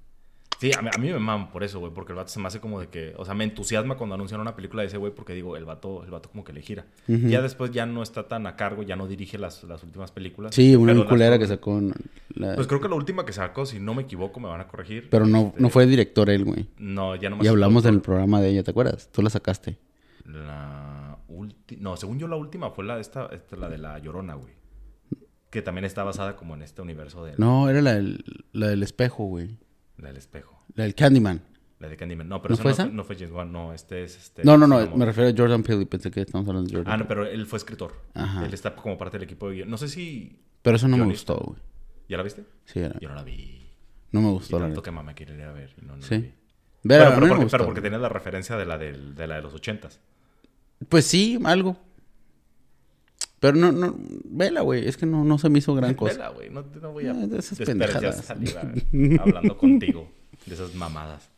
Sí, 0.63 0.71
a 0.79 0.81
mí, 0.81 0.89
a 0.95 0.99
mí 0.99 1.09
me 1.11 1.19
maman 1.19 1.51
por 1.51 1.65
eso, 1.65 1.81
güey, 1.81 1.93
porque 1.93 2.13
el 2.13 2.17
vato 2.17 2.29
se 2.31 2.39
me 2.39 2.47
hace 2.47 2.61
como 2.61 2.81
de 2.81 2.87
que, 2.87 3.15
o 3.19 3.25
sea, 3.25 3.35
me 3.35 3.43
entusiasma 3.45 3.97
cuando 3.97 4.15
anuncian 4.15 4.41
una 4.41 4.55
película 4.55 4.83
de 4.83 4.89
ese 4.89 4.97
güey 4.97 5.13
porque 5.13 5.35
digo, 5.35 5.57
el 5.57 5.65
vato, 5.65 6.05
el 6.05 6.11
vato 6.13 6.31
como 6.31 6.45
que 6.45 6.53
le 6.53 6.63
gira. 6.63 6.87
Ya 7.09 7.43
después 7.43 7.73
ya 7.73 7.85
no 7.85 8.03
está 8.03 8.29
tan 8.29 8.47
a 8.47 8.55
cargo, 8.55 8.83
ya 8.85 8.95
no 8.95 9.09
dirige 9.09 9.39
las, 9.39 9.65
las 9.65 9.83
últimas 9.83 10.13
películas. 10.13 10.55
Sí, 10.55 10.77
una 10.77 10.93
pero 10.93 10.95
bien 10.95 10.99
las 11.07 11.09
culera 11.11 11.39
que 11.39 11.47
sacó. 11.49 11.79
en 11.79 11.93
la- 12.35 12.55
Pues 12.55 12.67
creo 12.69 12.81
que 12.81 12.89
la 12.89 12.95
última 12.95 13.25
que 13.27 13.33
sacó, 13.33 13.67
si 13.67 13.81
no 13.81 13.93
me 13.95 14.03
equivoco, 14.05 14.39
me 14.39 14.49
van 14.49 14.61
a 14.61 14.69
corregir. 14.69 15.09
pero 15.11 15.27
no, 15.27 15.49
Este, 15.49 15.61
no 15.61 15.69
fue 15.69 15.85
director 15.87 16.31
él, 16.31 16.45
güey. 16.45 16.69
No, 16.79 17.17
ya 17.17 17.29
no 17.29 17.43
Y 17.43 17.49
hablamos 17.49 17.83
del 17.83 18.01
programa 18.01 18.41
de 18.41 18.51
ella, 18.51 18.63
¿te 18.63 18.71
acuerdas? 18.71 19.11
Tú 19.11 19.21
la 19.21 19.31
sacaste. 19.31 19.79
La 20.25 21.19
última... 21.29 21.83
No, 21.83 21.97
según 21.97 22.19
yo 22.19 22.29
la 22.29 22.37
última 22.37 22.71
fue 22.71 22.85
la 22.85 22.95
de 22.97 23.01
esta, 23.01 23.27
esta, 23.33 23.57
la 23.57 23.69
de 23.69 23.79
La 23.79 23.99
Llorona, 23.99 24.35
güey. 24.35 24.53
Que 25.51 25.61
también 25.61 25.85
está 25.85 26.05
basada 26.05 26.37
como 26.37 26.55
en 26.55 26.63
este 26.63 26.81
universo 26.83 27.25
del, 27.25 27.35
No, 27.39 27.69
era 27.69 27.83
la 27.83 27.95
del, 27.95 28.25
la 28.53 28.69
del 28.69 28.83
espejo, 28.83 29.25
güey. 29.25 29.59
La 30.03 30.09
del 30.09 30.19
espejo. 30.19 30.65
La 30.75 30.85
del 30.85 30.95
Candyman. 30.95 31.41
La 31.79 31.89
de 31.89 31.97
Candyman. 31.97 32.29
No, 32.29 32.41
pero 32.43 32.51
¿No 32.53 32.55
eso 32.55 32.63
fue 32.63 32.71
no, 32.71 32.75
esa? 32.75 32.87
no 32.87 33.05
fue 33.05 33.17
James 33.17 33.33
Wan, 33.33 33.51
no, 33.53 33.73
este 33.73 34.05
es... 34.05 34.17
Este, 34.17 34.45
No, 34.45 34.57
no, 34.59 34.67
no. 34.67 34.97
Me 34.97 35.05
refiero 35.05 35.31
a 35.31 35.35
Jordan 35.37 35.63
Peele 35.63 35.83
y 35.83 35.87
pensé 35.87 36.11
que 36.11 36.21
estamos 36.21 36.47
hablando 36.49 36.69
de 36.71 36.77
Jordan 36.77 36.93
Ah, 36.93 36.97
no, 36.97 37.09
pero 37.09 37.27
él 37.27 37.47
fue 37.47 37.57
escritor. 37.59 37.93
Ajá. 38.15 38.45
Él 38.47 38.55
está 38.55 38.75
como 38.77 38.97
parte 38.99 39.19
del 39.19 39.25
equipo 39.25 39.51
de. 39.51 39.65
No 39.67 39.77
sé 39.79 39.89
si... 39.89 40.39
Pero 40.63 40.77
eso 40.77 40.87
no 40.87 40.97
me 40.97 41.05
gustó, 41.07 41.37
güey. 41.39 41.59
¿Ya 42.09 42.17
la 42.19 42.23
viste? 42.23 42.45
Sí, 42.67 42.79
era- 42.81 42.99
Yo 43.01 43.09
no 43.09 43.15
la 43.17 43.23
vi. 43.25 43.67
no 44.13 44.21
me 44.21 44.29
Y 44.29 44.33
gustó, 44.33 44.59
la 44.59 44.67
tanto 44.67 44.77
neta. 44.81 44.85
que 44.85 44.91
mamá 44.93 45.15
quiere 45.15 45.35
ir 45.35 45.43
a 45.43 45.53
ver. 45.53 45.75
y 45.81 45.85
no, 45.87 45.97
no 45.97 46.03
Sí. 46.03 46.15
la 46.15 46.21
vi. 46.21 46.27
Pero, 46.85 47.05
Pero, 47.05 47.11
mí 47.11 47.21
me 47.23 47.29
porque, 47.29 47.43
gustó. 47.45 47.57
pero 47.59 47.65
porque 47.67 47.81
tenía 47.81 47.99
la 47.99 48.09
referencia 48.09 48.57
de 48.57 48.67
la, 48.67 48.77
del- 48.79 49.15
de 49.15 49.27
la 49.27 49.37
de 49.37 49.43
los 49.43 49.55
ochentas. 49.55 50.01
Pues 50.89 51.05
sí, 51.07 51.39
algo. 51.45 51.77
Pero 53.43 53.57
no, 53.57 53.73
no, 53.73 53.97
vela, 54.25 54.61
güey. 54.61 54.87
Es 54.87 54.97
que 54.97 55.05
no, 55.05 55.25
no 55.25 55.37
se 55.37 55.51
me 55.51 55.59
hizo 55.59 55.75
gran 55.75 55.95
cosa. 55.97 56.13
Vela, 56.15 56.29
güey. 56.29 56.49
No, 56.49 56.65
no 56.81 56.93
voy 56.93 57.09
a 57.09 57.11
Ah, 57.11 57.15
de 57.27 57.39
esas 57.41 57.59
pendejadas. 57.59 58.25
saliva 58.25 58.63
hablando 59.21 59.59
contigo 59.59 60.09
de 60.47 60.55
esas 60.55 60.75
mamadas. 60.77 61.29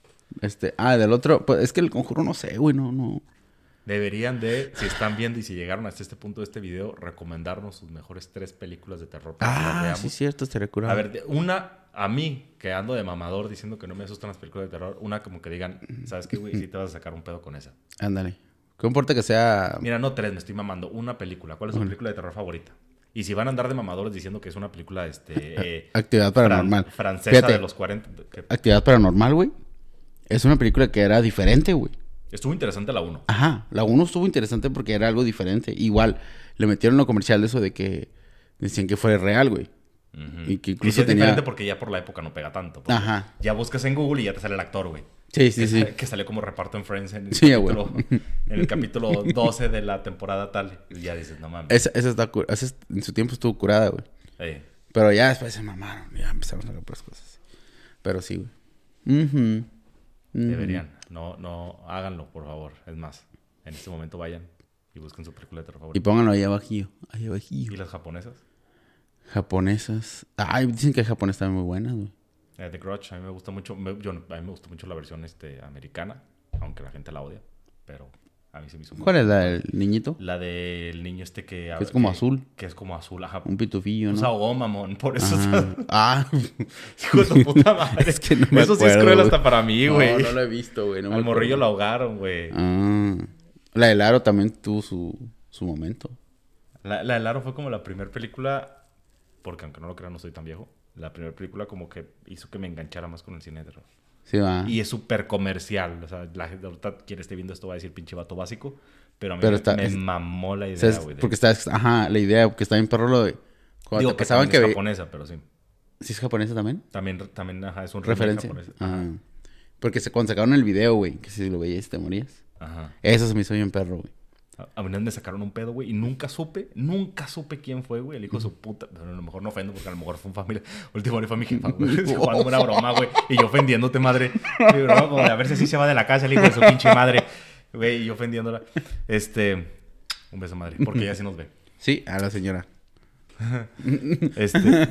Este, 0.43 0.75
ah, 0.77 0.99
del 0.99 1.12
otro, 1.14 1.47
pues 1.47 1.61
es 1.62 1.73
que 1.73 1.81
el 1.81 1.88
conjuro 1.88 2.23
no 2.23 2.35
sé, 2.35 2.59
güey, 2.59 2.77
no, 2.77 2.93
no. 2.93 3.23
Deberían 3.87 4.38
de, 4.38 4.71
si 4.77 4.85
están 4.87 5.17
viendo 5.17 5.38
y 5.38 5.43
si 5.43 5.55
llegaron 5.55 5.87
hasta 5.87 6.03
este 6.03 6.14
punto 6.17 6.40
de 6.43 6.45
este 6.45 6.61
video, 6.61 6.95
recomendarnos 6.95 7.77
sus 7.77 7.90
mejores 7.90 8.29
tres 8.33 8.53
películas 8.53 9.01
de 9.01 9.07
terror 9.07 9.37
para 9.37 9.55
que 9.55 9.61
las 9.61 9.75
Ah, 9.77 9.83
veamos. 9.83 10.01
sí, 10.01 10.09
cierto, 10.11 10.45
estaría 10.45 10.69
curado. 10.69 10.93
A 10.93 10.97
ver, 10.97 11.23
una, 11.27 11.81
a 11.95 12.09
mí, 12.09 12.51
que 12.59 12.73
ando 12.73 12.95
de 12.95 13.03
mamador 13.03 13.49
diciendo 13.49 13.79
que 13.79 13.87
no 13.87 13.95
me 13.95 14.05
asustan 14.05 14.29
las 14.29 14.38
películas 14.38 14.69
de 14.69 14.71
terror, 14.71 14.99
una 15.01 15.23
como 15.23 15.40
que 15.43 15.51
digan, 15.51 15.81
¿sabes 16.07 16.27
qué, 16.27 16.37
güey? 16.38 16.55
Sí 16.55 16.67
te 16.69 16.77
vas 16.79 16.90
a 16.90 16.93
sacar 16.95 17.12
un 17.14 17.23
pedo 17.23 17.40
con 17.43 17.57
esa. 17.57 17.73
Ándale. 17.99 18.37
¿Qué 18.79 18.87
importa 18.87 19.15
que 19.15 19.23
sea? 19.23 19.79
Mira, 19.81 19.99
no 19.99 20.13
tres, 20.15 20.33
me 20.33 20.39
estoy 20.39 20.55
mamando. 20.55 20.89
Una 20.91 21.17
película. 21.17 21.57
¿Cuál 21.57 21.71
es 21.71 21.77
tu 21.77 21.83
película 21.83 22.11
de 22.11 22.15
terror 22.15 22.33
favorita? 22.33 22.73
Y 23.13 23.23
si 23.25 23.33
van 23.33 23.47
a 23.47 23.51
andar 23.51 23.69
de 23.69 23.75
mamadores 23.75 24.13
diciendo 24.13 24.41
que 24.41 24.49
es 24.49 24.57
una 24.57 24.73
película, 24.73 25.07
este... 25.07 25.35
eh, 25.77 25.91
Actividad 25.95 26.33
fran- 26.33 26.35
paranormal. 26.35 26.85
francesa 26.87 27.31
Fíjate, 27.37 27.53
de 27.53 27.59
los 27.61 27.73
40. 27.75 28.11
que- 28.31 28.41
Actividad 28.49 28.83
paranormal, 28.83 29.35
güey. 29.35 29.53
Es 30.29 30.45
una 30.45 30.57
película 30.57 30.91
que 30.91 31.01
era 31.01 31.21
diferente, 31.23 31.73
güey. 31.73 31.93
Estuvo 32.33 32.53
interesante 32.53 32.93
la 32.93 33.01
1. 33.03 33.25
Ajá. 33.29 33.67
La 33.71 33.85
1 33.85 34.03
estuvo 34.03 34.27
interesante 34.27 34.69
porque 34.71 34.95
era 34.95 35.07
algo 35.07 35.23
diferente. 35.23 35.73
Igual, 35.77 36.19
le 36.57 36.67
metieron 36.67 36.97
lo 36.97 37.07
comercial 37.07 37.45
eso 37.45 37.61
de 37.61 37.73
que 37.73 38.09
decían 38.59 38.89
que 38.89 38.97
fue 38.97 39.17
real, 39.19 39.51
güey. 39.51 39.71
Y 40.46 40.59
que 40.59 40.72
incluso 40.72 41.00
es 41.00 41.07
tenía- 41.07 41.24
diferente 41.24 41.42
porque 41.42 41.64
ya 41.66 41.79
por 41.79 41.90
la 41.90 41.98
época 41.98 42.22
no 42.22 42.33
pega 42.33 42.53
tanto. 42.53 42.83
Ajá. 42.87 43.35
Ya 43.40 43.53
buscas 43.53 43.85
en 43.85 43.94
Google 43.94 44.22
y 44.22 44.27
ya 44.27 44.33
te 44.35 44.40
sale 44.40 44.55
el 44.55 44.61
actor, 44.61 44.88
güey. 44.88 45.03
Sí, 45.33 45.50
sí, 45.50 45.62
que, 45.62 45.66
sí. 45.66 45.85
que 45.96 46.07
salió 46.07 46.24
como 46.24 46.40
reparto 46.40 46.79
en 46.79 46.85
Friends 46.85 47.12
en 47.14 47.27
el, 47.27 47.35
Sí, 47.35 47.50
capítulo, 47.50 47.92
en 48.11 48.22
el 48.61 48.66
capítulo 48.68 49.24
12 49.24 49.68
de 49.68 49.83
la 49.83 50.03
temporada 50.05 50.53
tal. 50.53 50.79
Y 50.90 51.00
ya 51.00 51.16
dices, 51.16 51.40
no 51.40 51.48
mames. 51.48 51.72
Esa, 51.72 51.90
esa 51.94 52.11
está 52.11 52.31
esa 52.48 52.66
es- 52.66 52.77
en 52.88 53.03
su 53.03 53.12
tiempo 53.12 53.33
estuvo 53.33 53.59
curada, 53.59 53.88
güey. 53.88 54.05
Eh, 54.38 54.62
Pero 54.92 55.11
ya 55.12 55.31
después 55.31 55.53
se 55.53 55.62
mamaron. 55.62 56.14
Ya 56.14 56.31
empezaron 56.31 56.61
a 56.64 56.68
sacar 56.68 56.81
otras 56.83 57.03
cosas. 57.03 57.40
Pero 58.03 58.22
sí, 58.22 58.37
güey. 58.37 59.22
Ujú. 59.24 59.38
Ujú. 59.38 59.64
Deberían. 60.33 60.90
No, 61.11 61.37
no, 61.37 61.81
háganlo, 61.88 62.27
por 62.31 62.44
favor. 62.44 62.72
Es 62.87 62.96
más, 62.96 63.27
en 63.64 63.74
este 63.74 63.90
momento 63.90 64.18
vayan 64.18 64.42
y 64.94 65.00
busquen 65.00 65.24
su 65.24 65.33
película 65.33 65.62
de 65.62 65.66
terror 65.66 65.90
Y 65.96 66.00
pónganlo 66.00 66.31
ahí 66.33 66.44
abajillo. 66.44 66.88
Ahí 67.11 67.24
¿Y 67.24 67.27
abajillo. 67.27 67.77
las 67.77 67.88
japonesas? 67.88 68.35
Japonesas. 69.33 70.27
Ay, 70.37 70.67
dicen 70.67 70.93
que 70.93 71.01
el 71.01 71.07
japonés 71.07 71.35
está 71.37 71.49
muy 71.49 71.63
buena, 71.63 71.93
güey. 71.93 72.11
Eh, 72.59 72.69
The 72.71 72.79
Grudge, 72.79 73.13
a 73.13 73.19
mí 73.19 73.25
me 73.25 73.31
gusta 73.31 73.51
mucho. 73.51 73.75
me- 73.75 73.99
yo, 74.01 74.11
a 74.11 74.15
mí 74.15 74.21
me 74.29 74.51
gusta 74.51 74.69
mucho 74.69 74.87
la 74.87 74.95
versión 74.95 75.25
este, 75.25 75.61
americana, 75.63 76.23
aunque 76.61 76.83
la 76.83 76.91
gente 76.91 77.11
la 77.11 77.21
odia. 77.23 77.41
Pero 77.85 78.09
a 78.53 78.61
mí 78.61 78.69
se 78.69 78.77
me 78.79 78.85
hizo 78.85 78.95
muy 78.95 79.03
¿Cuál 79.03 79.17
es 79.17 79.27
la 79.27 79.39
del 79.41 79.65
niñito? 79.73 80.15
La 80.21 80.39
del 80.39 81.03
niño 81.03 81.25
este 81.25 81.45
que... 81.45 81.75
Que 81.77 81.85
es 81.85 81.91
como 81.91 82.09
azul. 82.09 82.43
Que 82.57 82.67
es 82.67 82.75
como 82.77 82.95
azul, 82.95 83.25
ajá. 83.25 83.43
Un 83.45 83.57
pitufillo, 83.57 84.11
Pues 84.11 84.23
¿no? 84.23 84.29
ahogó, 84.29 84.55
mamón. 84.55 84.95
Por 84.97 85.17
eso... 85.17 85.37
Ah, 85.89 86.25
ah. 86.25 86.31
Hijo 87.03 87.19
de 87.19 87.25
tu 87.25 87.53
puta 87.53 87.75
madre. 87.79 88.09
Es 88.09 88.21
que 88.21 88.37
no 88.37 88.47
me 88.53 88.63
Eso 88.63 88.77
sí 88.77 88.85
es 88.85 88.97
cruel 88.97 89.15
güey. 89.17 89.21
hasta 89.27 89.43
para 89.43 89.63
mí, 89.63 89.89
güey. 89.89 90.13
No, 90.13 90.19
no 90.21 90.33
lo 90.33 90.41
he 90.43 90.47
visto, 90.49 90.87
güey. 90.87 91.03
No 91.03 91.13
Al 91.13 91.25
morrillo 91.25 91.57
lo 91.57 91.65
ahogaron, 91.65 92.19
güey. 92.19 92.51
Ah. 92.53 93.17
La 93.75 93.87
del 93.89 94.01
aro 94.01 94.23
también 94.23 94.51
tuvo 94.51 94.81
su, 94.83 95.19
su 95.51 95.65
momento. 95.67 96.09
La, 96.85 97.03
la 97.03 97.15
del 97.15 97.27
Aro 97.27 97.41
fue 97.41 97.55
como 97.55 97.71
la 97.71 97.83
primera 97.83 98.11
película, 98.11 98.84
porque 99.45 99.65
aunque 99.67 99.81
no 99.81 99.87
lo 99.87 99.95
crean, 99.95 100.13
no 100.13 100.19
soy 100.19 100.33
tan 100.33 100.45
viejo. 100.45 100.69
La 100.97 101.13
primera 101.13 101.35
película 101.37 101.67
como 101.67 101.89
que 101.89 102.07
hizo 102.27 102.49
que 102.51 102.59
me 102.59 102.67
enganchara 102.67 103.07
más 103.07 103.23
con 103.23 103.35
el 103.35 103.43
cine 103.43 103.61
de 103.61 103.67
terror. 103.67 103.85
Sí, 104.25 104.39
va. 104.39 104.65
Y 104.67 104.81
es 104.81 104.89
súper 104.89 105.27
comercial. 105.27 106.03
O 106.03 106.09
sea, 106.09 106.27
la 106.35 106.49
gente 106.49 106.67
ahorita 106.67 106.97
quien 107.07 107.21
esté 107.21 107.37
viendo 107.37 107.53
esto 107.53 107.69
va 107.69 107.75
a 107.75 107.77
decir 107.77 107.93
pinche 107.93 108.17
vato 108.17 108.35
básico. 108.35 108.77
Pero 109.19 109.35
a 109.35 109.37
mí 109.37 109.41
Pero 109.43 109.51
me, 109.53 109.57
está- 109.57 109.77
me 109.77 109.85
es- 109.85 109.95
mamó 109.95 110.57
la 110.57 110.67
idea, 110.69 110.99
güey. 111.01 111.17
porque 111.19 111.35
está, 111.35 111.51
ajá, 111.51 112.09
la 112.09 112.19
idea, 112.19 112.49
porque 112.49 112.65
está 112.65 112.77
bien 112.77 112.89
perro 112.89 113.07
lo 113.09 113.23
de 113.25 113.37
Digo 113.99 114.17
que 114.17 114.25
también 114.25 114.51
que 114.51 114.57
es 114.57 114.67
japonesa, 114.69 115.11
pero 115.11 115.27
sí. 115.27 115.35
¿Sí 116.01 116.13
es 116.15 116.21
japonesa 116.21 116.55
también? 116.55 116.83
También, 116.91 117.19
también 117.35 117.63
ajá, 117.65 117.85
es 117.85 117.95
un 117.95 118.03
Referencia. 118.03 118.49
japonés. 118.49 118.71
Ah. 118.81 119.05
Porque 119.79 120.01
se, 120.01 120.11
cuando 120.11 120.31
sacaron 120.31 120.55
el 120.55 120.65
video, 120.65 120.95
güey, 120.95 121.17
que 121.19 121.29
si 121.31 121.51
lo 121.51 121.59
veías 121.59 121.89
te 121.91 121.99
morías. 121.99 122.43
Ajá. 122.59 122.93
Eso 123.03 123.29
se 123.29 123.35
me 123.35 123.43
hizo 123.43 123.53
bien 123.55 123.71
perro, 123.71 123.97
güey. 123.99 124.11
A, 124.77 124.83
mí 124.83 124.99
me 124.99 125.11
sacaron 125.11 125.43
un 125.43 125.51
pedo, 125.51 125.73
güey, 125.73 125.90
y 125.90 125.93
nunca 125.93 126.29
supe, 126.29 126.69
nunca 126.75 127.27
supe 127.27 127.61
quién 127.61 127.83
fue, 127.83 128.01
güey, 128.01 128.19
el 128.19 128.25
hijo 128.25 128.37
de 128.37 128.43
su 128.43 128.55
puta. 128.55 128.87
Pero 128.93 129.05
a 129.05 129.12
lo 129.12 129.23
mejor 129.23 129.43
no 129.43 129.49
ofendo 129.49 129.73
porque 129.73 129.88
a 129.88 129.93
lo 129.93 129.97
mejor 129.97 130.17
fue 130.17 130.29
un 130.29 130.35
familia. 130.35 130.62
Último 130.93 131.21
fue 131.27 131.37
mi 131.37 131.47
jefa, 131.47 131.71
güey. 131.71 132.05
Jugando 132.14 132.47
una 132.47 132.59
broma, 132.61 132.93
güey. 132.93 133.09
Y 133.29 133.37
yo 133.37 133.47
ofendiéndote, 133.47 133.99
madre. 133.99 134.31
Mi 134.73 134.83
broma, 134.83 135.09
como 135.09 135.23
de 135.23 135.31
a 135.31 135.35
ver 135.35 135.49
si 135.49 135.55
así 135.55 135.67
se 135.67 135.77
va 135.77 135.88
de 135.88 135.95
la 135.95 136.07
casa 136.07 136.27
el 136.27 136.35
hijo 136.35 136.43
de 136.43 136.53
su 136.53 136.61
pinche 136.61 136.93
madre. 136.95 137.25
Güey, 137.73 138.03
y 138.03 138.05
yo 138.07 138.14
ofendiéndola. 138.14 138.62
Este. 139.09 139.67
Un 140.31 140.40
beso, 140.40 140.55
madre. 140.55 140.77
Porque 140.85 141.01
ella 141.01 141.14
sí 141.14 141.25
nos 141.25 141.37
ve. 141.37 141.49
Sí, 141.79 142.05
a 142.07 142.19
la 142.19 142.31
señora. 142.31 142.67
Este. 144.37 144.83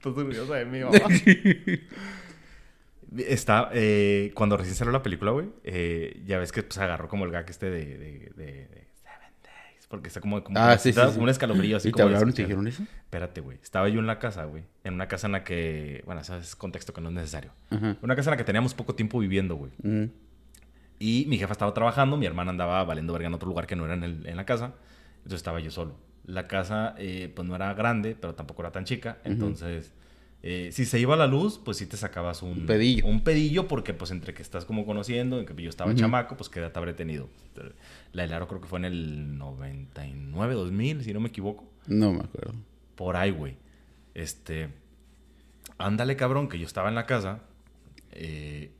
Estás 0.00 0.16
orgullosa 0.16 0.54
de 0.54 0.64
mí, 0.64 0.80
mamá. 0.80 0.98
Está, 3.16 3.70
eh, 3.72 4.30
cuando 4.34 4.56
recién 4.56 4.76
salió 4.76 4.92
la 4.92 5.02
película, 5.02 5.32
güey, 5.32 5.48
eh, 5.64 6.22
ya 6.26 6.38
ves 6.38 6.52
que 6.52 6.62
pues 6.62 6.78
agarró 6.78 7.08
como 7.08 7.24
el 7.24 7.32
gag 7.32 7.48
este 7.50 7.68
de, 7.70 7.84
de, 7.98 8.32
de, 8.36 8.44
de 8.68 8.86
Seven 9.02 9.32
Days, 9.42 9.86
porque 9.88 10.08
está 10.08 10.20
como, 10.20 10.44
como, 10.44 10.58
Ah, 10.58 10.78
sí, 10.78 10.90
está 10.90 11.08
sí, 11.08 11.14
sí. 11.14 11.20
un 11.20 11.28
escalofrío 11.28 11.76
así 11.76 11.88
¿Y 11.88 11.92
te 11.92 12.02
hablaron 12.02 12.28
y 12.28 12.32
te 12.32 12.42
dijeron 12.42 12.68
eso? 12.68 12.82
Espérate, 12.82 13.40
güey. 13.40 13.58
Estaba 13.62 13.88
yo 13.88 13.98
en 13.98 14.06
la 14.06 14.18
casa, 14.20 14.44
güey. 14.44 14.62
En 14.84 14.94
una 14.94 15.08
casa 15.08 15.26
en 15.26 15.32
la 15.32 15.42
que, 15.42 16.02
bueno, 16.06 16.20
ese 16.20 16.38
es 16.38 16.54
contexto 16.54 16.92
que 16.92 17.00
no 17.00 17.08
es 17.08 17.14
necesario. 17.16 17.50
Ajá. 17.70 17.96
Una 18.00 18.14
casa 18.14 18.30
en 18.30 18.32
la 18.32 18.36
que 18.36 18.44
teníamos 18.44 18.74
poco 18.74 18.94
tiempo 18.94 19.18
viviendo, 19.18 19.56
güey. 19.56 19.72
Y 20.98 21.24
mi 21.28 21.38
jefa 21.38 21.52
estaba 21.52 21.72
trabajando, 21.74 22.16
mi 22.16 22.26
hermana 22.26 22.50
andaba 22.50 22.84
valiendo 22.84 23.12
verga 23.12 23.26
en 23.28 23.34
otro 23.34 23.48
lugar 23.48 23.66
que 23.66 23.74
no 23.74 23.86
era 23.86 23.94
en, 23.94 24.04
el- 24.04 24.26
en 24.26 24.36
la 24.36 24.44
casa. 24.44 24.74
Entonces 25.18 25.38
estaba 25.38 25.58
yo 25.60 25.70
solo. 25.70 25.96
La 26.26 26.46
casa, 26.46 26.94
eh, 26.98 27.32
pues 27.34 27.48
no 27.48 27.56
era 27.56 27.72
grande, 27.74 28.14
pero 28.20 28.34
tampoco 28.34 28.62
era 28.62 28.70
tan 28.70 28.84
chica. 28.84 29.18
Entonces, 29.24 29.92
eh, 30.42 30.70
si 30.72 30.84
se 30.86 30.98
iba 30.98 31.16
la 31.16 31.26
luz, 31.26 31.58
pues 31.62 31.76
sí 31.76 31.86
te 31.86 31.96
sacabas 31.96 32.42
un, 32.42 32.50
Un 32.60 32.66
pedillo. 32.66 33.06
Un 33.06 33.22
pedillo, 33.22 33.68
porque 33.68 33.92
pues 33.94 34.10
entre 34.10 34.32
que 34.34 34.42
estás 34.42 34.64
como 34.64 34.86
conociendo, 34.86 35.38
en 35.38 35.46
que 35.46 35.54
yo 35.62 35.68
estaba 35.68 35.94
chamaco, 35.94 36.36
pues 36.36 36.48
qué 36.48 36.60
edad 36.60 36.72
habré 36.76 36.94
tenido. 36.94 37.28
La 38.12 38.22
del 38.22 38.32
aro 38.32 38.48
creo 38.48 38.60
que 38.60 38.66
fue 38.66 38.78
en 38.78 38.86
el 38.86 39.36
99, 39.38 40.54
2000, 40.54 41.04
si 41.04 41.12
no 41.12 41.20
me 41.20 41.28
equivoco. 41.28 41.70
No 41.86 42.12
me 42.12 42.20
acuerdo. 42.20 42.54
Por 42.94 43.16
ahí, 43.16 43.30
güey. 43.30 43.56
Este. 44.14 44.68
Ándale, 45.78 46.16
cabrón, 46.16 46.48
que 46.48 46.58
yo 46.58 46.66
estaba 46.66 46.88
en 46.88 46.94
la 46.94 47.06
casa. 47.06 47.40
eh, 48.12 48.70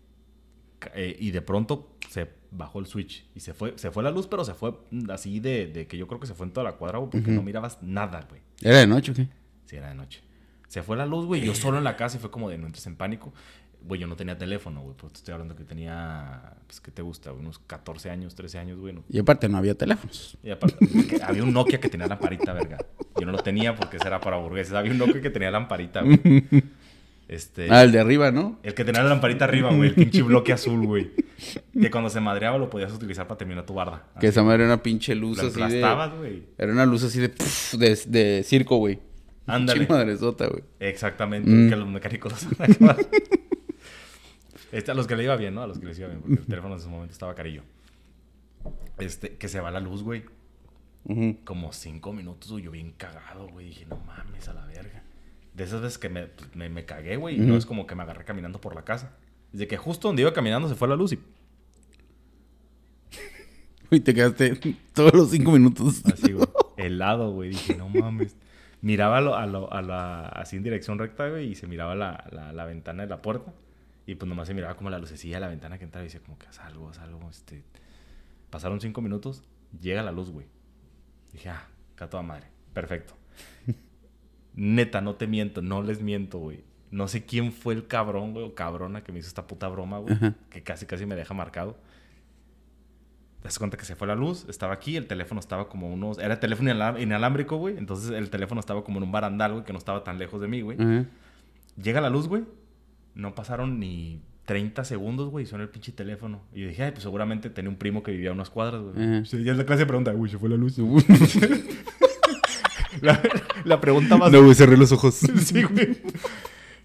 eh, 0.94 1.16
y 1.20 1.30
de 1.30 1.42
pronto 1.42 1.94
se 2.08 2.28
bajó 2.50 2.78
el 2.80 2.86
switch. 2.86 3.26
Y 3.34 3.40
se 3.40 3.52
fue, 3.54 3.74
se 3.76 3.90
fue 3.90 4.02
la 4.02 4.10
luz, 4.10 4.26
pero 4.26 4.44
se 4.44 4.54
fue 4.54 4.74
así 5.10 5.40
de, 5.40 5.66
de 5.66 5.86
que 5.86 5.96
yo 5.98 6.06
creo 6.06 6.20
que 6.20 6.26
se 6.26 6.34
fue 6.34 6.46
en 6.46 6.52
toda 6.52 6.64
la 6.64 6.76
cuadra, 6.76 6.98
güey, 6.98 7.10
porque 7.10 7.30
no 7.30 7.42
mirabas 7.42 7.82
nada, 7.82 8.26
güey. 8.28 8.40
¿Era 8.62 8.78
de 8.78 8.86
noche 8.86 9.12
o 9.12 9.14
qué? 9.14 9.28
Si 9.66 9.76
era 9.76 9.88
de 9.90 9.94
noche. 9.94 10.22
Se 10.70 10.84
fue 10.84 10.96
la 10.96 11.04
luz, 11.04 11.26
güey. 11.26 11.40
Yo 11.40 11.52
solo 11.54 11.78
en 11.78 11.84
la 11.84 11.96
casa 11.96 12.16
y 12.16 12.20
fue 12.20 12.30
como 12.30 12.48
de 12.48 12.56
no 12.56 12.66
entres 12.66 12.86
en 12.86 12.94
pánico. 12.94 13.32
Güey, 13.82 14.00
yo 14.00 14.06
no 14.06 14.14
tenía 14.14 14.38
teléfono, 14.38 14.82
güey. 14.82 14.94
Pues 14.96 15.14
te 15.14 15.16
estoy 15.18 15.32
hablando 15.32 15.56
que 15.56 15.64
tenía. 15.64 16.52
Pues, 16.66 16.80
¿qué 16.80 16.90
te 16.92 17.02
gusta? 17.02 17.32
Unos 17.32 17.58
14 17.58 18.08
años, 18.10 18.34
13 18.36 18.58
años, 18.58 18.78
güey. 18.78 18.92
no- 18.94 19.02
Y 19.08 19.18
aparte 19.18 19.48
no 19.48 19.56
había 19.58 19.74
teléfonos. 19.74 20.38
y 20.44 20.50
aparte, 20.50 20.76
había 21.24 21.42
un 21.42 21.52
Nokia 21.52 21.80
que 21.80 21.88
tenía 21.88 22.06
lamparita, 22.06 22.52
verga. 22.52 22.78
Yo 23.18 23.26
no 23.26 23.32
lo 23.32 23.38
tenía 23.42 23.74
porque 23.74 23.96
ese 23.96 24.06
era 24.06 24.20
para 24.20 24.36
burgueses. 24.36 24.72
Había 24.74 24.92
un 24.92 24.98
Nokia 24.98 25.20
que 25.20 25.30
tenía 25.30 25.50
lamparita, 25.50 26.02
güey. 26.02 26.20
Este, 27.28 27.68
Ah, 27.70 27.84
el 27.84 27.92
de 27.92 28.00
arriba, 28.00 28.32
¿no? 28.32 28.58
el 28.64 28.74
que 28.74 28.84
tenía 28.84 29.04
la 29.04 29.10
lamparita 29.10 29.44
arriba, 29.44 29.72
güey. 29.72 29.90
El 29.90 29.94
pinche 29.94 30.20
bloque 30.22 30.52
azul, 30.52 30.84
güey. 30.84 31.12
Que 31.80 31.88
cuando 31.88 32.10
se 32.10 32.18
madreaba 32.20 32.58
lo 32.58 32.68
podías 32.68 32.92
utilizar 32.92 33.28
para 33.28 33.38
terminar 33.38 33.64
tu 33.64 33.72
barda. 33.72 34.02
Que 34.18 34.26
esa 34.26 34.42
madre 34.42 34.64
era 34.64 34.74
una 34.74 34.82
pinche 34.82 35.14
luz 35.14 35.36
Lo 35.40 35.46
así 35.46 35.60
de... 35.74 35.80
güey. 36.18 36.42
Era 36.58 36.72
una 36.72 36.84
luz 36.86 37.04
así 37.04 37.20
de... 37.20 37.28
de, 37.78 38.00
de 38.08 38.42
circo, 38.42 38.78
güey. 38.78 38.98
Ándale. 39.54 39.86
Madresota, 39.88 40.48
güey. 40.48 40.62
Exactamente. 40.80 41.50
Mm. 41.50 41.70
Que 41.70 41.76
los 41.76 41.88
mecánicos 41.88 42.32
los 42.32 42.58
van 42.58 42.70
a 42.70 42.74
acabar. 42.74 42.96
Este, 44.72 44.92
a 44.92 44.94
los 44.94 45.08
que 45.08 45.16
le 45.16 45.24
iba 45.24 45.34
bien, 45.34 45.54
¿no? 45.54 45.62
A 45.62 45.66
los 45.66 45.80
que 45.80 45.86
les 45.86 45.98
iba 45.98 46.06
bien. 46.06 46.20
Porque 46.20 46.42
el 46.42 46.46
teléfono 46.46 46.74
en 46.74 46.80
ese 46.80 46.88
momento 46.88 47.12
estaba 47.12 47.34
carillo. 47.34 47.62
Este, 48.98 49.36
que 49.36 49.48
se 49.48 49.58
va 49.58 49.72
la 49.72 49.80
luz, 49.80 50.04
güey. 50.04 50.22
Como 51.44 51.72
cinco 51.72 52.12
minutos, 52.12 52.52
güey, 52.52 52.62
yo 52.62 52.70
bien 52.70 52.92
cagado, 52.92 53.48
güey. 53.48 53.66
Dije, 53.66 53.84
no 53.86 53.96
mames, 54.06 54.48
a 54.48 54.54
la 54.54 54.64
verga. 54.66 55.02
De 55.54 55.64
esas 55.64 55.80
veces 55.80 55.98
que 55.98 56.08
me, 56.08 56.26
pues, 56.26 56.54
me, 56.54 56.68
me 56.68 56.84
cagué, 56.84 57.16
güey. 57.16 57.34
Y 57.34 57.40
no 57.40 57.56
es 57.56 57.66
como 57.66 57.84
que 57.84 57.96
me 57.96 58.04
agarré 58.04 58.24
caminando 58.24 58.60
por 58.60 58.76
la 58.76 58.84
casa. 58.84 59.16
Desde 59.50 59.66
que 59.66 59.76
justo 59.76 60.06
donde 60.06 60.22
iba 60.22 60.32
caminando 60.32 60.68
se 60.68 60.76
fue 60.76 60.86
la 60.86 60.94
luz 60.94 61.14
y 61.14 61.18
Y 63.90 64.00
te 64.00 64.14
quedaste 64.14 64.54
todos 64.92 65.12
los 65.14 65.30
cinco 65.30 65.50
minutos. 65.50 66.02
así, 66.06 66.32
güey. 66.32 66.46
helado, 66.76 67.32
güey. 67.32 67.50
Dije, 67.50 67.76
no 67.76 67.88
mames. 67.88 68.36
Miraba 68.82 69.18
a, 69.18 69.20
lo- 69.20 69.36
a, 69.36 69.46
lo- 69.46 69.72
a 69.72 69.82
la, 69.82 70.26
así 70.28 70.56
en 70.56 70.62
dirección 70.62 70.98
recta, 70.98 71.28
güey, 71.28 71.50
y 71.50 71.54
se 71.54 71.66
miraba 71.66 71.94
la, 71.94 72.24
la, 72.32 72.52
la 72.52 72.64
ventana 72.64 73.02
de 73.02 73.08
la 73.08 73.20
puerta. 73.22 73.52
Y 74.06 74.14
pues 74.14 74.28
nomás 74.28 74.48
se 74.48 74.54
miraba 74.54 74.74
como 74.76 74.90
la 74.90 74.98
lucecilla 74.98 75.36
de 75.36 75.40
la 75.40 75.48
ventana 75.48 75.78
que 75.78 75.84
entraba 75.84 76.02
y 76.04 76.08
decía 76.08 76.20
como 76.20 76.38
que 76.38 76.46
haz 76.46 76.58
algo, 76.60 76.88
haz 76.88 76.98
algo. 76.98 77.28
Este... 77.30 77.62
Pasaron 78.48 78.80
cinco 78.80 79.00
minutos, 79.02 79.44
llega 79.80 80.02
la 80.02 80.10
luz, 80.12 80.30
güey. 80.30 80.46
Dije, 81.32 81.50
ah, 81.50 81.68
acá 81.94 82.08
toda 82.10 82.22
madre. 82.22 82.48
Perfecto. 82.72 83.14
Neta, 84.54 85.00
no 85.00 85.14
te 85.14 85.26
miento, 85.26 85.62
no 85.62 85.82
les 85.82 86.00
miento, 86.02 86.38
güey. 86.38 86.64
No 86.90 87.06
sé 87.06 87.24
quién 87.24 87.52
fue 87.52 87.74
el 87.74 87.86
cabrón, 87.86 88.32
güey, 88.32 88.44
o 88.44 88.54
cabrona 88.54 89.04
que 89.04 89.12
me 89.12 89.20
hizo 89.20 89.28
esta 89.28 89.46
puta 89.46 89.68
broma, 89.68 89.98
güey. 89.98 90.14
Ajá. 90.14 90.34
Que 90.50 90.62
casi, 90.62 90.86
casi 90.86 91.06
me 91.06 91.14
deja 91.14 91.34
marcado. 91.34 91.76
Te 93.40 93.44
das 93.48 93.58
cuenta 93.58 93.76
que 93.78 93.84
se 93.86 93.96
fue 93.96 94.06
la 94.06 94.14
luz, 94.14 94.44
estaba 94.48 94.74
aquí, 94.74 94.96
el 94.96 95.06
teléfono 95.06 95.40
estaba 95.40 95.68
como 95.68 95.90
unos... 95.92 96.18
Era 96.18 96.38
teléfono 96.40 96.70
inalámbrico, 96.98 97.56
güey. 97.56 97.78
Entonces 97.78 98.10
el 98.10 98.28
teléfono 98.28 98.60
estaba 98.60 98.84
como 98.84 98.98
en 98.98 99.04
un 99.04 99.12
barandal, 99.12 99.52
güey, 99.52 99.64
que 99.64 99.72
no 99.72 99.78
estaba 99.78 100.04
tan 100.04 100.18
lejos 100.18 100.40
de 100.42 100.48
mí, 100.48 100.60
güey. 100.60 100.76
Llega 101.82 102.00
la 102.02 102.10
luz, 102.10 102.28
güey. 102.28 102.44
No 103.14 103.34
pasaron 103.34 103.80
ni 103.80 104.20
30 104.44 104.84
segundos, 104.84 105.30
güey, 105.30 105.44
y 105.44 105.48
suena 105.48 105.64
el 105.64 105.70
pinche 105.70 105.92
teléfono. 105.92 106.42
Y 106.52 106.60
yo 106.62 106.68
dije, 106.68 106.82
ay, 106.84 106.90
pues 106.90 107.02
seguramente 107.02 107.48
tenía 107.48 107.70
un 107.70 107.76
primo 107.76 108.02
que 108.02 108.10
vivía 108.12 108.28
a 108.30 108.34
unas 108.34 108.50
cuadras, 108.50 108.82
güey. 108.82 109.24
Sí, 109.24 109.42
ya 109.42 109.52
es 109.52 109.58
la 109.58 109.64
clase 109.64 109.80
de 109.80 109.86
pregunta, 109.86 110.12
güey, 110.12 110.30
se 110.30 110.36
fue 110.38 110.50
la 110.50 110.56
luz. 110.56 110.76
la, 113.00 113.20
la 113.64 113.80
pregunta 113.80 114.16
más... 114.16 114.32
No, 114.32 114.42
güey, 114.42 114.54
cerré 114.54 114.76
los 114.76 114.92
ojos. 114.92 115.14
sí, 115.14 115.62
güey. 115.62 115.98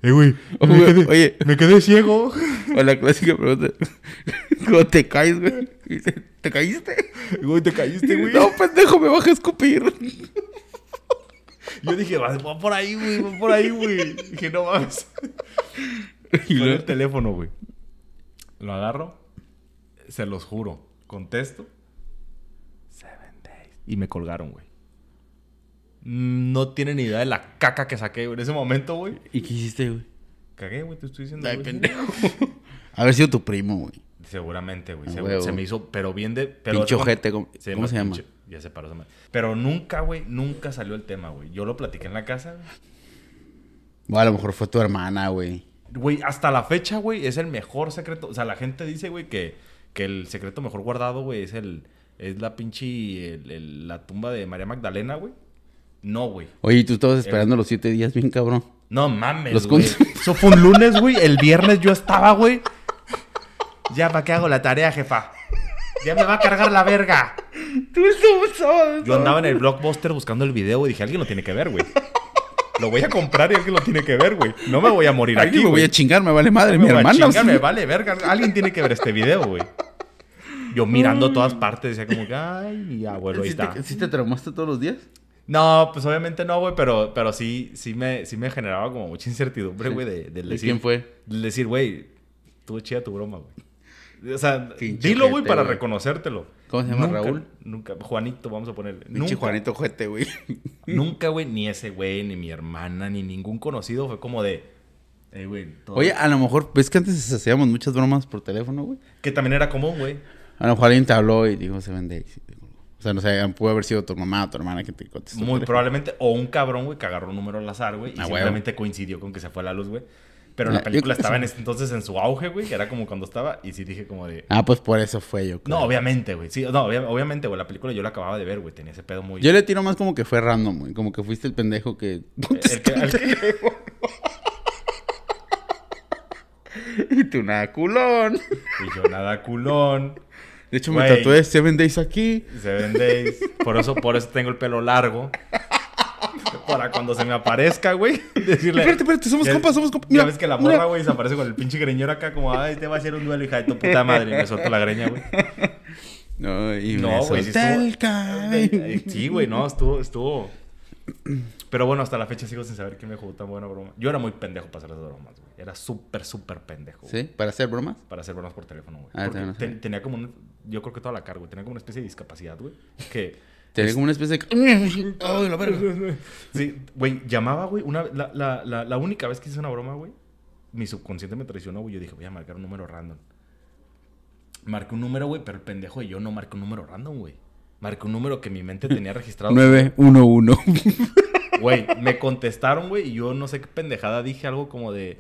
Eh, 0.02 0.12
güey, 0.12 0.36
Oh, 0.60 0.68
me, 0.68 0.78
güey, 0.78 0.94
quedé, 0.94 1.06
oye. 1.08 1.38
me 1.46 1.58
quedé 1.58 1.82
ciego. 1.82 2.32
O 2.76 2.84
la 2.84 3.00
clásica 3.00 3.36
pregunta. 3.36 3.74
¿Cómo 4.66 4.86
te 4.86 5.08
caes, 5.08 5.40
güey? 5.40 5.68
Y 5.90 5.96
dice, 5.96 6.12
¿Te 6.42 6.50
caíste? 6.52 7.12
Güey, 7.44 7.62
te 7.62 7.72
caíste, 7.72 8.16
güey. 8.16 8.34
No, 8.34 8.50
pendejo, 8.58 9.00
me 9.00 9.08
vas 9.10 9.26
a 9.28 9.32
escupir. 9.32 9.84
Yo 11.84 11.96
dije, 11.96 12.18
va, 12.18 12.38
va 12.38 12.58
por 12.58 12.74
ahí, 12.74 12.96
güey, 12.96 13.22
va 13.22 13.38
por 13.40 13.52
ahí, 13.52 13.70
güey. 13.70 14.14
Dije, 14.32 14.50
no 14.50 14.66
mames. 14.66 15.08
Y 16.50 16.56
luego- 16.56 16.74
el 16.74 16.86
teléfono, 16.86 17.32
güey. 17.32 17.50
Lo 18.60 18.74
agarro, 18.74 19.18
se 20.10 20.26
los 20.26 20.44
juro. 20.44 20.86
Contesto. 21.08 21.68
Seven 22.90 23.42
days. 23.44 23.70
Y 23.86 23.96
me 23.96 24.10
colgaron, 24.10 24.52
güey. 24.52 24.66
No 26.04 26.70
tienen 26.74 26.98
ni 26.98 27.04
idea 27.04 27.20
de 27.20 27.26
la 27.26 27.58
caca 27.58 27.88
que 27.88 27.98
saqué, 27.98 28.26
güey. 28.28 28.34
En 28.36 28.42
ese 28.42 28.52
momento, 28.52 28.96
güey. 28.96 29.20
¿Y 29.32 29.42
qué 29.42 29.54
hiciste, 29.54 29.90
güey? 29.90 30.06
Cagué, 30.56 30.84
güey, 30.84 30.98
te 31.00 31.06
estoy 31.06 31.26
diciendo. 31.26 31.48
Ay, 31.48 31.58
pendejo. 31.64 32.04
Haber 32.94 33.14
sido 33.14 33.30
tu 33.30 33.44
primo, 33.44 33.78
güey. 33.78 33.94
Seguramente, 34.30 34.94
güey. 34.94 35.10
Se, 35.10 35.42
se 35.42 35.52
me 35.52 35.62
hizo, 35.62 35.86
pero 35.92 36.14
bien 36.14 36.34
de. 36.34 36.48
Pero 36.48 36.80
Pinche 36.80 36.96
ojete, 36.96 37.32
¿cómo- 37.32 37.48
cómo 37.48 37.82
me- 37.82 37.88
se 37.88 37.96
llama? 37.96 38.16
ya 38.48 38.62
se 38.62 38.70
paró. 38.70 38.94
Pero 39.32 39.56
nunca, 39.56 40.02
güey, 40.02 40.24
nunca 40.28 40.72
salió 40.72 40.94
el 40.96 41.04
tema, 41.04 41.30
güey. 41.30 41.52
Yo 41.52 41.66
lo 41.66 41.76
platiqué 41.78 42.08
en 42.08 42.14
la 42.14 42.26
casa, 42.26 42.54
güey. 42.54 42.66
Bueno, 44.08 44.22
a 44.22 44.26
lo 44.26 44.34
mejor 44.34 44.54
fue 44.54 44.68
tu 44.68 44.80
hermana, 44.80 45.30
güey. 45.30 45.64
Güey, 45.92 46.20
hasta 46.24 46.52
la 46.52 46.64
fecha, 46.64 46.98
güey, 46.98 47.26
es 47.26 47.38
el 47.38 47.48
mejor 47.48 47.92
secreto. 47.92 48.28
O 48.28 48.34
sea, 48.34 48.46
la 48.46 48.56
gente 48.56 48.86
dice, 48.86 49.10
güey, 49.10 49.30
que, 49.30 49.56
que 49.94 50.06
el 50.06 50.28
secreto 50.28 50.62
mejor 50.62 50.82
guardado, 50.82 51.24
güey, 51.24 51.44
es 51.44 51.54
el. 51.54 51.84
Es 52.18 52.40
la 52.42 52.56
pinche. 52.56 53.34
el- 53.34 53.52
el- 53.52 53.88
la 53.88 54.06
tumba 54.06 54.32
de 54.32 54.46
María 54.46 54.66
Magdalena, 54.66 55.16
güey. 55.16 55.34
No, 56.02 56.28
güey. 56.28 56.48
Oye, 56.62 56.78
¿y 56.80 56.84
tú 56.84 56.94
estabas 56.94 57.20
esperando 57.20 57.56
los 57.56 57.68
siete 57.68 57.90
días 57.90 58.14
bien 58.14 58.30
cabrón. 58.30 58.64
No 58.90 59.10
mames. 59.10 59.54
Los 59.54 59.68
güey. 59.68 59.84
Eso 59.84 60.36
fue 60.36 60.52
un 60.52 60.62
lunes, 60.62 61.00
güey. 61.02 61.16
El 61.16 61.38
viernes 61.38 61.80
yo 61.80 61.92
estaba, 61.92 62.32
güey. 62.34 62.62
Ya, 63.94 64.10
¿para 64.10 64.24
qué 64.24 64.34
hago 64.34 64.48
la 64.48 64.62
tarea, 64.62 64.92
jefa? 64.92 65.32
Ya 66.06 66.16
me 66.16 66.24
va 66.24 66.36
a 66.36 66.40
cargar 66.40 66.72
la 66.72 66.84
verga. 66.84 67.36
Tú 67.94 68.02
sábado. 68.58 69.04
Yo 69.04 69.16
andaba 69.16 69.40
en 69.40 69.46
el 69.46 69.56
blockbuster 69.56 70.12
buscando 70.14 70.44
el 70.46 70.52
video 70.52 70.86
y 70.86 70.90
dije, 70.90 71.04
alguien 71.04 71.20
lo 71.20 71.26
tiene 71.26 71.44
que 71.44 71.54
ver, 71.54 71.70
güey. 71.70 71.84
Lo 72.80 72.90
voy 72.92 73.02
a 73.04 73.10
comprar 73.10 73.52
y 73.52 73.56
alguien 73.56 73.74
lo 73.74 73.82
tiene 73.82 74.04
que 74.04 74.18
ver, 74.18 74.36
güey. 74.36 74.54
No 74.68 74.82
me 74.82 74.90
voy 74.90 75.06
a 75.06 75.14
morir 75.14 75.40
aquí, 75.40 75.48
Aquí 75.50 75.58
me 75.60 75.64
voy 75.64 75.72
güey. 75.72 75.84
a 75.86 75.90
chingar, 75.90 76.22
me 76.22 76.32
vale 76.32 76.52
madre, 76.52 76.78
Me 76.78 76.84
mi 76.86 76.90
hermana. 76.90 77.12
chingar, 77.14 77.46
me 77.46 77.58
vale 77.58 77.86
verga. 77.86 78.18
Alguien 78.28 78.54
tiene 78.54 78.74
que 78.74 78.82
ver 78.82 78.92
este 78.92 79.12
video, 79.12 79.44
güey. 79.46 79.64
Yo 80.76 80.86
mirando 80.86 81.32
todas 81.32 81.54
partes 81.54 81.96
decía 81.96 82.06
como 82.14 82.28
que, 82.28 82.36
ay, 82.36 82.76
mi 82.76 83.06
abuelo 83.06 83.42
ahí 83.44 83.50
¿Sí 83.50 83.52
está. 83.52 83.74
te, 83.74 83.84
¿Sí 83.84 83.96
te 83.96 84.10
traumaste 84.10 84.52
todos 84.52 84.68
los 84.68 84.80
días? 84.82 84.98
No, 85.48 85.90
pues 85.94 86.06
obviamente 86.06 86.44
no, 86.44 86.60
güey, 86.60 86.74
pero, 86.76 87.14
pero 87.14 87.32
sí, 87.32 87.72
sí 87.76 87.94
me, 87.94 88.26
sí 88.26 88.36
me 88.36 88.50
generaba 88.52 88.92
como 88.92 89.08
mucha 89.08 89.30
incertidumbre, 89.30 89.90
güey, 89.90 90.06
de, 90.06 90.24
de 90.26 90.30
¿De 90.32 90.44
decir. 90.44 90.68
quién 90.68 90.82
fue? 90.82 91.20
de 91.28 91.40
decir, 91.40 91.66
güey, 91.68 92.08
tuvo 92.66 92.80
chida 92.82 93.02
tu 93.04 93.12
broma, 93.14 93.38
güey. 93.38 93.52
O 94.34 94.38
sea, 94.38 94.70
dilo, 94.80 95.30
güey, 95.30 95.44
para 95.44 95.64
reconocértelo. 95.64 96.46
¿Cómo 96.68 96.84
se 96.84 96.90
llama, 96.90 97.08
Nunca- 97.08 97.22
Raúl? 97.22 97.44
Nunca. 97.64 97.96
Juanito, 98.02 98.50
vamos 98.50 98.68
a 98.70 98.74
ponerle. 98.74 99.06
Pinche 99.06 99.36
Juanito 99.36 99.74
Juete, 99.74 100.08
güey. 100.08 100.26
nunca, 100.88 101.30
güey, 101.30 101.46
ni 101.46 101.68
ese 101.68 101.90
güey, 101.92 102.24
ni 102.24 102.36
mi 102.36 102.50
hermana, 102.52 103.10
ni 103.10 103.24
ningún 103.24 103.60
conocido 103.60 104.08
fue 104.08 104.20
como 104.20 104.42
de. 104.44 104.64
"Ey, 105.32 105.46
güey, 105.46 105.68
todo-". 105.86 105.96
Oye, 105.98 106.12
a 106.14 106.28
lo 106.28 106.40
mejor, 106.40 106.72
ves 106.74 106.90
que 106.90 106.98
antes 106.98 107.32
hacíamos 107.32 107.68
muchas 107.68 107.94
bromas 107.94 108.26
por 108.26 108.42
teléfono, 108.42 108.84
güey. 108.84 109.00
Que 109.22 109.32
también 109.32 109.54
era 109.54 109.70
común, 109.70 109.98
güey. 110.00 110.18
A 110.58 110.68
lo 110.68 110.74
mejor 110.74 110.86
alguien 110.88 111.06
te 111.06 111.14
habló 111.14 111.48
y 111.48 111.56
dijo, 111.56 111.80
se 111.82 111.92
vende. 111.92 112.26
O 112.98 113.02
sea, 113.06 113.14
no 113.14 113.22
sé, 113.22 113.48
pudo 113.56 113.70
haber 113.70 113.84
sido 113.84 114.04
tu 114.04 114.16
mamá 114.16 114.46
o 114.46 114.50
tu 114.50 114.58
hermana 114.58 114.84
que 114.84 114.92
te 114.92 115.06
contestó. 115.08 115.44
Muy 115.44 115.60
probablemente. 115.60 116.16
O 116.18 116.32
un 116.32 116.48
cabrón, 116.48 116.86
güey, 116.86 116.98
que 116.98 117.06
agarró 117.06 117.30
un 117.30 117.36
número 117.36 117.60
al 117.60 117.70
azar, 117.70 117.98
güey. 117.98 118.14
Y 118.16 118.20
Ah, 118.20 118.26
simplemente 118.26 118.74
coincidió 118.74 119.20
con 119.20 119.32
que 119.34 119.40
se 119.40 119.50
fue 119.50 119.62
a 119.62 119.66
la 119.66 119.74
luz, 119.74 119.88
güey. 119.90 120.02
Pero 120.56 120.72
la 120.72 120.82
película 120.82 121.14
estaba 121.14 121.36
en 121.36 121.44
ese 121.44 121.58
entonces 121.58 121.92
en 121.92 122.02
su 122.02 122.18
auge, 122.18 122.48
güey. 122.48 122.66
Que 122.66 122.76
era 122.76 122.88
como 122.88 123.06
cuando 123.06 123.26
estaba. 123.26 123.60
Y 123.62 123.74
sí 123.74 123.84
dije 123.84 124.08
como 124.08 124.26
de. 124.26 124.46
Ah, 124.48 124.64
pues 124.64 124.80
por 124.80 125.00
eso 125.00 125.20
fue 125.20 125.48
yo. 125.50 125.62
creo. 125.62 125.78
No, 125.78 125.84
obviamente, 125.86 126.34
güey. 126.36 126.50
Sí, 126.50 126.64
no, 126.64 126.86
obvia- 126.86 127.06
obviamente, 127.08 127.48
güey. 127.50 127.58
La 127.58 127.68
película 127.68 127.92
yo 127.92 128.02
la 128.02 128.10
acababa 128.10 128.38
de 128.38 128.46
ver, 128.46 128.60
güey. 128.62 128.74
Tenía 128.74 128.94
ese 128.94 129.04
pedo 129.04 129.22
muy. 129.22 129.42
Yo 129.42 129.52
le 129.52 129.64
tiro 129.64 129.84
más 129.84 129.98
como 129.98 130.16
que 130.16 130.24
fue 130.24 130.40
random, 130.40 130.80
güey. 130.80 130.94
Como 130.94 131.12
que 131.12 131.24
fuiste 131.24 131.46
el 131.48 131.54
pendejo 131.54 131.98
que. 131.98 132.22
el 132.72 132.82
que- 132.82 132.94
el 132.94 133.12
que- 133.12 133.56
y 137.10 137.24
tú 137.26 137.44
nada 137.44 137.72
culón. 137.72 138.36
Y 138.36 138.96
yo 138.96 139.04
nada 139.10 139.42
culón. 139.44 140.20
De 140.72 140.78
hecho, 140.80 140.92
me 140.92 141.06
Güey. 141.08 141.18
tatué 141.18 141.44
Seven 141.44 141.78
Days 141.78 141.98
aquí. 141.98 142.46
Seven 142.62 142.94
Days. 142.94 143.40
Por 143.64 143.78
eso, 143.78 143.96
por 143.96 144.16
eso 144.16 144.28
tengo 144.30 144.50
el 144.50 144.58
pelo 144.58 144.82
largo. 144.82 145.32
Para 146.68 146.92
cuando 146.92 147.14
se 147.14 147.24
me 147.26 147.34
aparezca, 147.34 147.94
güey. 147.94 148.22
Decirle. 148.36 148.82
Espérate, 148.82 149.04
espérate, 149.04 149.30
somos 149.30 149.48
Ya- 149.48 149.54
compas, 149.54 149.74
somos 149.76 149.92
compas. 149.92 150.10
Ya 150.10 150.14
Mira, 150.14 150.26
ves 150.26 150.38
que 150.38 150.48
la 150.48 150.58
morra, 150.58 150.86
güey, 150.86 151.04
se 151.04 151.10
aparece 151.12 151.36
con 151.36 151.46
el 151.48 151.56
pinche 151.56 151.78
greñero 151.78 152.12
acá, 152.12 152.34
como, 152.34 152.54
ay, 152.58 152.76
te 152.76 152.88
va 152.88 152.96
a 152.96 153.00
hacer 153.00 153.14
un 153.16 153.26
duelo, 153.26 153.44
hija 153.44 153.58
de 153.58 153.64
tu 153.64 153.78
puta 153.78 154.04
madre. 154.04 154.32
Y 154.32 154.34
me 154.36 154.48
suelto 154.48 154.70
la 154.70 154.80
greña, 154.80 155.10
güey. 155.10 155.22
No, 156.38 156.78
y 156.78 156.98
No, 156.98 157.10
me 157.10 157.28
güey, 157.28 157.44
sí 157.44 157.52
estuvo-. 157.54 159.10
Sí, 159.12 159.28
güey, 159.30 159.48
no, 159.48 159.66
estuvo, 159.66 160.00
estuvo. 160.02 160.50
Pero 161.70 161.86
bueno, 161.86 162.02
hasta 162.04 162.18
la 162.18 162.26
fecha 162.26 162.48
sigo 162.48 162.64
sin 162.64 162.76
saber 162.76 162.98
quién 162.98 163.10
me 163.12 163.16
jugó 163.16 163.34
tan 163.34 163.48
buena 163.48 163.68
broma. 163.68 163.92
Yo 163.98 164.10
era 164.10 164.18
muy 164.20 164.32
pendejo 164.32 164.68
para 164.68 164.80
hacer 164.86 164.92
esas 164.92 165.04
bromas, 165.06 165.36
güey. 165.40 165.52
Era 165.58 165.76
súper, 165.76 166.26
súper 166.26 166.60
pendejo. 166.62 167.08
güey, 167.08 167.24
¿Sí? 167.24 167.30
¿Para 167.36 167.52
hacer 167.52 167.68
bromas? 167.68 167.96
Para 168.10 168.22
hacer 168.22 168.34
bromas 168.34 168.54
por 168.54 168.66
teléfono, 168.66 168.98
güey. 169.00 169.10
Ah, 169.14 169.26
Porque 169.26 169.40
no 169.42 169.54
ten- 169.54 169.80
tenía 169.82 170.02
como 170.02 170.16
un, 170.16 170.34
yo 170.68 170.82
creo 170.82 170.94
que 170.94 171.02
toda 171.02 171.14
la 171.14 171.24
carga, 171.24 171.40
güey. 171.40 171.50
Tenía 171.50 171.64
como 171.64 171.74
una 171.74 171.78
especie 171.80 172.02
de 172.02 172.08
discapacidad, 172.08 172.58
güey. 172.60 172.74
Que 173.12 173.36
Tenía 173.76 173.94
como 173.94 174.04
una 174.04 174.14
especie 174.14 174.38
de. 174.38 175.16
¡Ay, 175.20 175.50
la 175.50 175.58
verga! 175.58 176.16
Sí, 176.54 176.78
güey, 176.96 177.22
llamaba, 177.28 177.66
güey. 177.66 177.84
Una, 177.84 178.04
la, 178.06 178.32
la, 178.34 178.64
la, 178.64 178.86
la 178.86 178.98
única 178.98 179.28
vez 179.28 179.42
que 179.42 179.50
hice 179.50 179.60
una 179.60 179.70
broma, 179.70 179.94
güey, 179.96 180.14
mi 180.72 180.88
subconsciente 180.88 181.36
me 181.36 181.44
traicionó, 181.44 181.82
güey. 181.82 181.94
Yo 181.94 182.00
dije, 182.00 182.16
voy 182.16 182.24
a 182.24 182.32
marcar 182.32 182.56
un 182.56 182.62
número 182.62 182.88
random. 182.88 183.18
Marqué 184.64 184.96
un 184.96 185.02
número, 185.02 185.28
güey, 185.28 185.44
pero 185.44 185.58
el 185.58 185.64
pendejo 185.64 186.02
y 186.02 186.08
yo 186.08 186.22
no 186.22 186.32
marqué 186.32 186.56
un 186.56 186.62
número 186.62 186.86
random, 186.86 187.20
güey. 187.20 187.36
Marqué 187.82 188.06
un 188.06 188.14
número 188.14 188.40
que 188.40 188.50
mi 188.50 188.64
mente 188.64 188.88
tenía 188.88 189.12
registrado. 189.14 189.54
911. 189.54 190.96
Güey, 191.60 191.86
me 192.02 192.18
contestaron, 192.18 192.90
güey, 192.90 193.10
y 193.10 193.14
yo 193.14 193.34
no 193.34 193.48
sé 193.48 193.60
qué 193.60 193.68
pendejada 193.68 194.24
dije 194.24 194.48
algo 194.48 194.70
como 194.70 194.92
de. 194.94 195.20